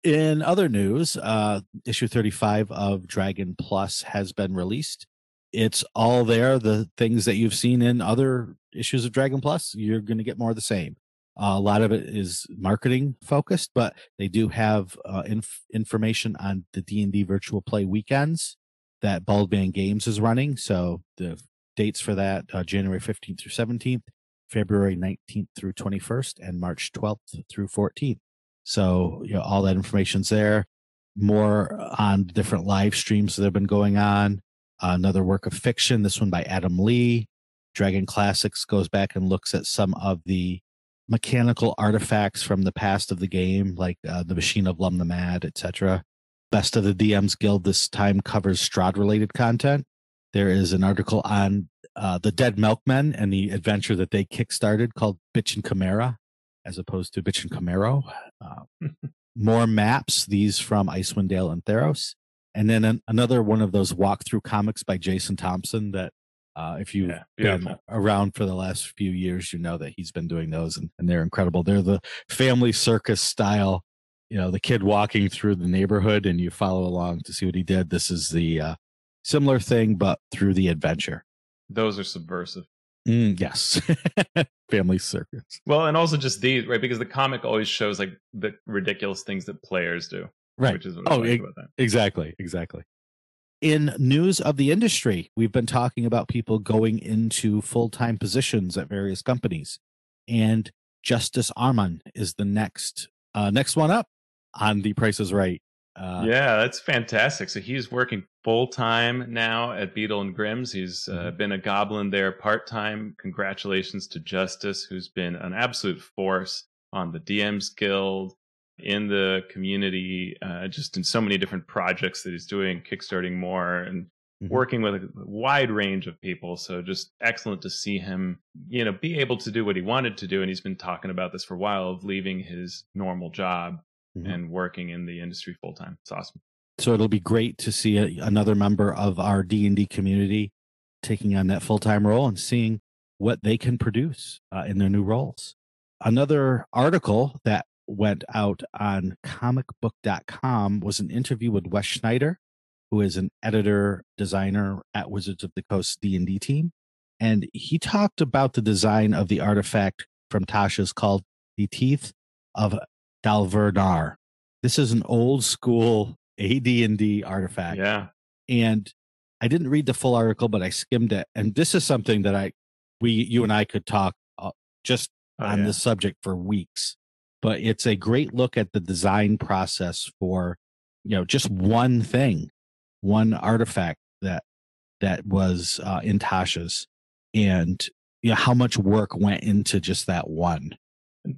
In 0.03 0.41
other 0.41 0.69
news, 0.69 1.17
uh, 1.17 1.61
issue 1.85 2.07
35 2.07 2.71
of 2.71 3.07
Dragon 3.07 3.55
Plus 3.59 4.03
has 4.03 4.31
been 4.31 4.53
released. 4.53 5.05
It's 5.51 5.83
all 5.93 6.23
there. 6.23 6.59
The 6.59 6.89
things 6.97 7.25
that 7.25 7.35
you've 7.35 7.53
seen 7.53 7.81
in 7.81 8.01
other 8.01 8.55
issues 8.73 9.05
of 9.05 9.11
Dragon 9.11 9.41
Plus, 9.41 9.75
you're 9.75 10.01
going 10.01 10.17
to 10.17 10.23
get 10.23 10.37
more 10.37 10.51
of 10.51 10.55
the 10.55 10.61
same. 10.61 10.95
Uh, 11.39 11.53
a 11.55 11.59
lot 11.59 11.81
of 11.81 11.91
it 11.91 12.03
is 12.03 12.47
marketing 12.49 13.15
focused, 13.23 13.71
but 13.75 13.93
they 14.17 14.27
do 14.27 14.47
have 14.47 14.97
uh, 15.05 15.23
inf- 15.25 15.61
information 15.71 16.35
on 16.37 16.65
the 16.73 16.81
D&D 16.81 17.23
virtual 17.23 17.61
play 17.61 17.85
weekends 17.85 18.57
that 19.01 19.25
Baldman 19.25 19.71
Games 19.71 20.07
is 20.07 20.19
running. 20.19 20.57
So 20.57 21.03
the 21.17 21.39
dates 21.75 22.01
for 22.01 22.15
that, 22.15 22.45
uh, 22.51 22.63
January 22.63 22.99
15th 22.99 23.39
through 23.39 23.51
17th, 23.51 24.01
February 24.49 24.95
19th 24.95 25.47
through 25.55 25.73
21st, 25.73 26.39
and 26.39 26.59
March 26.59 26.91
12th 26.93 27.43
through 27.49 27.67
14th. 27.67 28.19
So, 28.63 29.21
you 29.23 29.35
know, 29.35 29.41
all 29.41 29.61
that 29.63 29.75
information's 29.75 30.29
there. 30.29 30.65
More 31.15 31.79
on 31.97 32.23
different 32.25 32.65
live 32.65 32.95
streams 32.95 33.35
that 33.35 33.43
have 33.43 33.53
been 33.53 33.63
going 33.63 33.97
on. 33.97 34.41
another 34.81 35.23
work 35.23 35.45
of 35.45 35.53
fiction, 35.53 36.03
this 36.03 36.19
one 36.19 36.29
by 36.29 36.43
Adam 36.43 36.77
Lee. 36.77 37.27
Dragon 37.73 38.05
Classics 38.05 38.65
goes 38.65 38.89
back 38.89 39.15
and 39.15 39.29
looks 39.29 39.53
at 39.53 39.65
some 39.65 39.93
of 39.95 40.21
the 40.25 40.61
mechanical 41.09 41.73
artifacts 41.77 42.43
from 42.43 42.63
the 42.63 42.71
past 42.71 43.11
of 43.11 43.19
the 43.19 43.27
game, 43.27 43.75
like 43.75 43.97
uh, 44.07 44.23
the 44.23 44.35
Machine 44.35 44.67
of 44.67 44.79
Lum 44.79 44.97
the 44.97 45.05
Mad, 45.05 45.45
etc. 45.45 46.03
Best 46.51 46.75
of 46.75 46.83
the 46.83 46.93
DMs 46.93 47.37
Guild 47.37 47.63
this 47.63 47.87
time 47.87 48.21
covers 48.21 48.61
Strahd 48.61 48.97
related 48.97 49.33
content. 49.33 49.85
There 50.33 50.49
is 50.49 50.73
an 50.73 50.83
article 50.83 51.21
on 51.25 51.69
uh, 51.95 52.19
the 52.19 52.31
Dead 52.31 52.59
Milkmen 52.59 53.13
and 53.13 53.33
the 53.33 53.49
adventure 53.49 53.95
that 53.95 54.11
they 54.11 54.23
kickstarted 54.23 54.93
called 54.93 55.17
Bitch 55.35 55.55
and 55.55 55.65
Chimera, 55.65 56.17
as 56.65 56.77
opposed 56.77 57.13
to 57.13 57.23
Bitch 57.23 57.41
and 57.43 57.51
Camaro. 57.51 58.03
Uh, 58.39 58.89
more 59.35 59.67
maps, 59.67 60.25
these 60.25 60.59
from 60.59 60.87
Icewind 60.87 61.29
Dale 61.29 61.49
and 61.49 61.63
Theros. 61.63 62.15
And 62.53 62.69
then 62.69 62.83
an, 62.85 63.01
another 63.07 63.41
one 63.41 63.61
of 63.61 63.71
those 63.71 63.93
walkthrough 63.93 64.43
comics 64.43 64.83
by 64.83 64.97
Jason 64.97 65.35
Thompson 65.35 65.91
that 65.91 66.11
uh, 66.57 66.77
if 66.81 66.93
you've 66.95 67.11
Yeah, 67.37 67.57
been 67.57 67.75
around 67.87 68.33
for 68.35 68.45
the 68.45 68.55
last 68.55 68.87
few 68.97 69.11
years, 69.11 69.53
you 69.53 69.59
know 69.59 69.77
that 69.77 69.93
he's 69.95 70.11
been 70.11 70.27
doing 70.27 70.49
those 70.49 70.75
and, 70.75 70.89
and 70.97 71.07
they're 71.07 71.21
incredible. 71.23 71.61
They're 71.63 71.81
the 71.83 72.01
family 72.29 72.71
circus 72.71 73.21
style, 73.21 73.83
you 74.29 74.37
know, 74.37 74.49
the 74.51 74.59
kid 74.59 74.81
walking 74.83 75.29
through 75.29 75.55
the 75.57 75.67
neighborhood 75.67 76.25
and 76.25 76.41
you 76.41 76.49
follow 76.49 76.83
along 76.83 77.21
to 77.25 77.31
see 77.33 77.45
what 77.45 77.55
he 77.55 77.63
did. 77.63 77.89
This 77.91 78.09
is 78.09 78.29
the 78.29 78.59
uh, 78.59 78.75
similar 79.23 79.59
thing, 79.59 79.95
but 79.95 80.19
through 80.31 80.55
the 80.55 80.67
adventure. 80.67 81.23
Those 81.69 81.99
are 81.99 82.03
subversive. 82.03 82.65
Mm, 83.07 83.39
yes. 83.39 83.79
family 84.71 84.97
circus. 84.97 85.43
Well, 85.65 85.85
and 85.85 85.95
also 85.95 86.17
just 86.17 86.41
these, 86.41 86.65
right? 86.65 86.81
Because 86.81 86.99
the 86.99 87.05
comic 87.05 87.45
always 87.45 87.67
shows 87.69 87.99
like 87.99 88.11
the 88.33 88.53
ridiculous 88.65 89.23
things 89.23 89.45
that 89.45 89.61
players 89.63 90.07
do, 90.09 90.27
Right. 90.57 90.73
which 90.73 90.85
is 90.85 90.95
what 90.97 91.07
I 91.09 91.13
Oh, 91.15 91.19
like 91.19 91.29
it- 91.29 91.39
about 91.39 91.55
that. 91.55 91.67
Exactly, 91.77 92.33
exactly. 92.39 92.83
In 93.61 93.95
news 93.97 94.39
of 94.39 94.57
the 94.57 94.71
industry, 94.71 95.31
we've 95.35 95.51
been 95.51 95.65
talking 95.65 96.05
about 96.05 96.27
people 96.27 96.59
going 96.59 96.99
into 96.99 97.61
full 97.61 97.89
time 97.89 98.17
positions 98.17 98.77
at 98.77 98.87
various 98.87 99.23
companies, 99.23 99.79
and 100.27 100.71
Justice 101.01 101.51
Arman 101.57 102.01
is 102.13 102.35
the 102.35 102.45
next 102.45 103.09
uh, 103.33 103.49
next 103.49 103.75
one 103.75 103.89
up 103.89 104.07
on 104.53 104.81
The 104.81 104.93
Price 104.93 105.19
is 105.19 105.33
Right. 105.33 105.61
Uh, 105.95 106.23
yeah, 106.27 106.57
that's 106.57 106.79
fantastic. 106.79 107.49
So 107.49 107.59
he's 107.59 107.91
working 107.91 108.23
full 108.43 108.67
time 108.67 109.25
now 109.33 109.71
at 109.71 109.95
Beadle 109.95 110.21
and 110.21 110.35
Grimm's. 110.35 110.71
He's 110.71 111.07
uh, 111.07 111.13
Mm-hmm. 111.13 111.37
been 111.37 111.51
a 111.53 111.57
goblin 111.57 112.11
there 112.11 112.31
part 112.31 112.67
time. 112.67 113.15
Congratulations 113.17 114.05
to 114.09 114.19
Justice, 114.19 114.83
who's 114.83 115.09
been 115.09 115.35
an 115.35 115.53
absolute 115.53 115.99
force 115.99 116.65
on 116.93 117.11
the 117.11 117.19
DMs 117.19 117.75
Guild, 117.75 118.35
in 118.79 119.07
the 119.07 119.41
community, 119.49 120.35
uh, 120.41 120.67
just 120.67 120.97
in 120.97 121.03
so 121.03 121.19
many 121.21 121.37
different 121.37 121.67
projects 121.67 122.23
that 122.23 122.31
he's 122.31 122.45
doing, 122.45 122.81
kickstarting 122.89 123.33
more 123.35 123.81
and 123.83 124.07
Mhm. 124.43 124.49
working 124.49 124.81
with 124.83 124.93
a 124.95 125.09
wide 125.15 125.71
range 125.71 126.05
of 126.05 126.19
people. 126.21 126.57
So 126.57 126.83
just 126.83 127.11
excellent 127.21 127.59
to 127.63 127.71
see 127.71 127.97
him, 127.97 128.37
you 128.69 128.85
know, 128.85 128.91
be 128.91 129.17
able 129.17 129.37
to 129.37 129.49
do 129.49 129.65
what 129.65 129.75
he 129.75 129.81
wanted 129.81 130.15
to 130.17 130.27
do. 130.27 130.41
And 130.43 130.49
he's 130.49 130.61
been 130.61 130.75
talking 130.75 131.09
about 131.09 131.31
this 131.31 131.43
for 131.43 131.55
a 131.55 131.57
while 131.57 131.89
of 131.89 132.03
leaving 132.03 132.39
his 132.41 132.85
normal 132.93 133.31
job 133.31 133.79
Mhm. 134.15 134.31
and 134.31 134.49
working 134.51 134.89
in 134.89 135.07
the 135.07 135.19
industry 135.21 135.55
full 135.59 135.73
time. 135.73 135.97
It's 136.01 136.11
awesome. 136.11 136.39
So 136.77 136.93
it'll 136.93 137.07
be 137.07 137.19
great 137.19 137.57
to 137.57 137.71
see 137.71 137.97
a, 137.97 138.23
another 138.23 138.53
member 138.53 138.93
of 138.93 139.17
our 139.19 139.41
D 139.41 139.65
and 139.65 139.75
D 139.75 139.87
community 139.87 140.51
taking 141.01 141.35
on 141.35 141.47
that 141.47 141.63
full 141.63 141.79
time 141.79 142.05
role 142.05 142.27
and 142.27 142.37
seeing 142.37 142.79
what 143.17 143.41
they 143.41 143.57
can 143.57 143.79
produce 143.79 144.39
uh, 144.51 144.65
in 144.67 144.77
their 144.77 144.89
new 144.89 145.01
roles. 145.01 145.55
Another 146.01 146.67
article 146.71 147.39
that 147.43 147.65
went 147.87 148.23
out 148.33 148.61
on 148.79 149.15
comicbook.com 149.25 150.79
was 150.81 150.99
an 150.99 151.09
interview 151.09 151.51
with 151.51 151.67
Wes 151.67 151.85
Schneider, 151.85 152.39
who 152.91 153.01
is 153.01 153.17
an 153.17 153.29
editor 153.43 154.03
designer 154.17 154.81
at 154.93 155.09
Wizards 155.09 155.43
of 155.43 155.51
the 155.55 155.63
Coast 155.69 155.99
D 156.01 156.15
and 156.15 156.25
D 156.27 156.39
team, 156.39 156.71
and 157.19 157.47
he 157.53 157.79
talked 157.79 158.21
about 158.21 158.53
the 158.53 158.61
design 158.61 159.13
of 159.13 159.27
the 159.27 159.39
artifact 159.39 160.05
from 160.29 160.45
Tasha's 160.45 160.93
called 160.93 161.23
the 161.57 161.67
Teeth 161.67 162.11
of 162.55 162.77
Dahlver-Nar. 163.25 164.17
This 164.63 164.77
is 164.79 164.91
an 164.91 165.03
old 165.05 165.43
school 165.43 166.15
AD&D 166.39 167.23
artifact 167.23 167.77
Yeah. 167.77 168.07
and 168.49 168.91
I 169.39 169.47
didn't 169.47 169.69
read 169.69 169.85
the 169.85 169.93
full 169.93 170.15
article, 170.15 170.47
but 170.49 170.63
I 170.63 170.69
skimmed 170.69 171.11
it. 171.13 171.27
And 171.35 171.53
this 171.53 171.75
is 171.75 171.83
something 171.83 172.23
that 172.23 172.33
I, 172.35 172.53
we, 173.01 173.11
you 173.11 173.43
and 173.43 173.53
I 173.53 173.65
could 173.65 173.85
talk 173.85 174.15
uh, 174.39 174.51
just 174.83 175.09
Oh, 175.39 175.45
on 175.45 175.59
yeah. 175.59 175.65
this 175.65 175.79
subject 175.79 176.17
for 176.23 176.35
weeks. 176.35 176.97
But 177.47 177.61
it's 177.61 177.85
a 177.85 177.95
great 177.95 178.33
look 178.33 178.57
at 178.57 178.73
the 178.73 178.81
design 178.81 179.37
process 179.37 180.11
for, 180.19 180.57
you 181.05 181.15
know, 181.15 181.23
just 181.23 181.49
one 181.49 182.01
thing, 182.01 182.49
one 182.99 183.33
artifact 183.33 183.99
that 184.21 184.43
that 184.99 185.25
was 185.25 185.79
uh, 185.81 186.01
in 186.03 186.19
Tasha's, 186.19 186.87
and 187.33 187.87
you 188.21 188.31
know 188.31 188.35
how 188.35 188.53
much 188.53 188.77
work 188.77 189.15
went 189.15 189.43
into 189.43 189.79
just 189.79 190.07
that 190.07 190.29
one. 190.29 190.71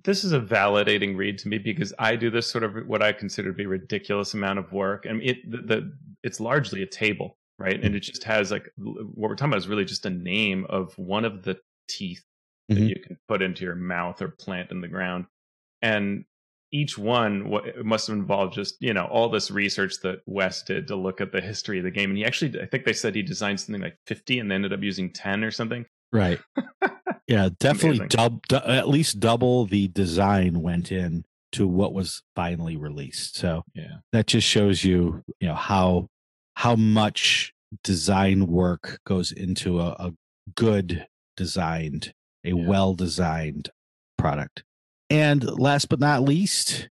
This 0.04 0.24
is 0.24 0.32
a 0.32 0.40
validating 0.40 1.16
read 1.16 1.38
to 1.40 1.48
me 1.48 1.60
because 1.60 1.94
I 2.00 2.16
do 2.16 2.32
this 2.32 2.50
sort 2.50 2.64
of 2.64 2.88
what 2.88 3.04
I 3.04 3.12
consider 3.12 3.50
to 3.52 3.56
be 3.56 3.68
ridiculous 3.68 4.34
amount 4.34 4.58
of 4.58 4.74
work. 4.74 5.06
I 5.08 5.14
mean, 5.14 5.30
it 5.30 5.52
the, 5.52 5.58
the 5.58 5.94
it's 6.24 6.40
largely 6.40 6.82
a 6.82 6.88
table, 6.88 7.38
right? 7.60 7.80
And 7.84 7.94
it 7.94 8.00
just 8.00 8.24
has 8.24 8.50
like 8.50 8.68
what 8.78 9.30
we're 9.30 9.36
talking 9.36 9.52
about 9.52 9.60
is 9.60 9.68
really 9.68 9.86
just 9.86 10.08
a 10.08 10.10
name 10.10 10.66
of 10.70 10.98
one 10.98 11.24
of 11.24 11.44
the 11.44 11.60
teeth 11.88 12.24
that 12.68 12.80
Mhm. 12.80 12.90
you 12.90 12.96
can 13.00 13.16
put 13.28 13.44
into 13.44 13.64
your 13.64 13.76
mouth 13.76 14.24
or 14.24 14.30
plant 14.30 14.72
in 14.72 14.82
the 14.82 14.88
ground, 14.88 15.26
and 15.82 16.26
each 16.72 16.98
one 17.00 17.52
must 17.84 18.08
have 18.08 18.16
involved 18.16 18.54
just 18.54 18.76
you 18.80 18.94
know 18.94 19.06
all 19.06 19.28
this 19.30 19.50
research 19.50 20.00
that 20.04 20.20
Wes 20.28 20.62
did 20.62 20.88
to 20.88 20.96
look 20.96 21.20
at 21.22 21.32
the 21.32 21.42
history 21.42 21.80
of 21.80 21.84
the 21.84 21.92
game. 21.92 22.10
And 22.12 22.18
he 22.18 22.26
actually, 22.26 22.62
I 22.62 22.66
think 22.68 22.86
they 22.86 22.94
said 22.94 23.16
he 23.16 23.24
designed 23.24 23.60
something 23.60 23.82
like 23.82 23.98
fifty 24.06 24.40
and 24.40 24.50
they 24.52 24.56
ended 24.56 24.74
up 24.74 24.84
using 24.84 25.12
ten 25.12 25.44
or 25.44 25.52
something. 25.52 25.86
Right. 26.12 26.40
yeah, 27.28 27.50
definitely 27.60 28.08
du- 28.08 28.70
at 28.70 28.88
least 28.88 29.20
double 29.20 29.66
the 29.66 29.88
design 29.88 30.62
went 30.62 30.92
in 30.92 31.24
to 31.54 31.68
what 31.68 31.94
was 31.94 32.22
finally 32.36 32.78
released. 32.78 33.36
So 33.36 33.64
Yeah. 33.74 33.98
that 34.12 34.28
just 34.28 34.48
shows 34.48 34.84
you, 34.84 35.24
you 35.40 35.48
know, 35.48 35.56
how 35.56 36.08
how 36.56 36.76
much 36.76 37.54
design 37.84 38.46
work 38.48 39.00
goes 39.06 39.32
into 39.32 39.80
a, 39.80 39.90
a 39.94 40.14
good 40.56 41.08
designed, 41.38 42.14
a 42.44 42.50
Yeah. 42.50 42.68
well 42.68 42.94
designed 42.94 43.70
product. 44.18 44.64
And 45.10 45.44
last 45.60 45.90
but 45.90 46.00
not 46.00 46.22
least, 46.24 46.90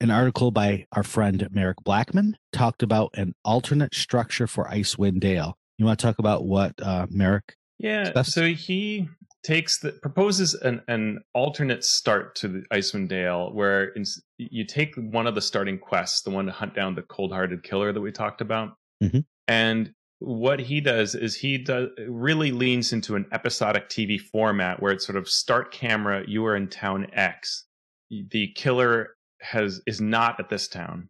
an 0.00 0.10
article 0.10 0.50
by 0.50 0.86
our 0.92 1.02
friend 1.02 1.46
Merric 1.50 1.78
Blackman 1.84 2.36
talked 2.52 2.82
about 2.82 3.10
an 3.14 3.34
alternate 3.44 3.94
structure 3.94 4.46
for 4.46 4.64
Icewind 4.68 5.20
Dale. 5.20 5.56
You 5.76 5.84
want 5.84 5.98
to 5.98 6.06
talk 6.06 6.18
about 6.18 6.44
what 6.46 6.72
uh, 6.82 7.06
Merric? 7.10 7.54
Yeah. 7.78 8.22
So 8.22 8.46
he 8.46 9.08
takes 9.44 9.78
the 9.78 9.92
proposes 9.92 10.54
an, 10.54 10.82
an 10.88 11.20
alternate 11.34 11.84
start 11.84 12.34
to 12.36 12.48
the 12.48 12.62
Icewind 12.72 13.08
Dale, 13.08 13.52
where 13.52 13.88
in, 13.90 14.04
you 14.38 14.64
take 14.64 14.94
one 14.96 15.26
of 15.26 15.34
the 15.34 15.40
starting 15.40 15.78
quests, 15.78 16.22
the 16.22 16.30
one 16.30 16.46
to 16.46 16.52
hunt 16.52 16.74
down 16.74 16.94
the 16.94 17.02
cold-hearted 17.02 17.62
killer 17.62 17.92
that 17.92 18.00
we 18.00 18.10
talked 18.10 18.40
about, 18.40 18.74
Mhm. 19.02 19.24
and 19.46 19.92
what 20.20 20.58
he 20.60 20.80
does 20.80 21.14
is 21.14 21.36
he 21.36 21.58
does 21.58 21.88
really 22.08 22.50
leans 22.52 22.92
into 22.92 23.14
an 23.14 23.26
episodic 23.32 23.88
TV 23.88 24.20
format 24.20 24.82
where 24.82 24.92
it's 24.92 25.06
sort 25.06 25.16
of 25.18 25.28
start 25.28 25.72
camera, 25.72 26.24
you 26.26 26.44
are 26.46 26.56
in 26.56 26.68
town 26.68 27.06
X, 27.12 27.66
the 28.10 28.52
killer 28.56 29.10
has 29.40 29.80
is 29.86 30.00
not 30.00 30.40
at 30.40 30.48
this 30.48 30.66
town, 30.66 31.08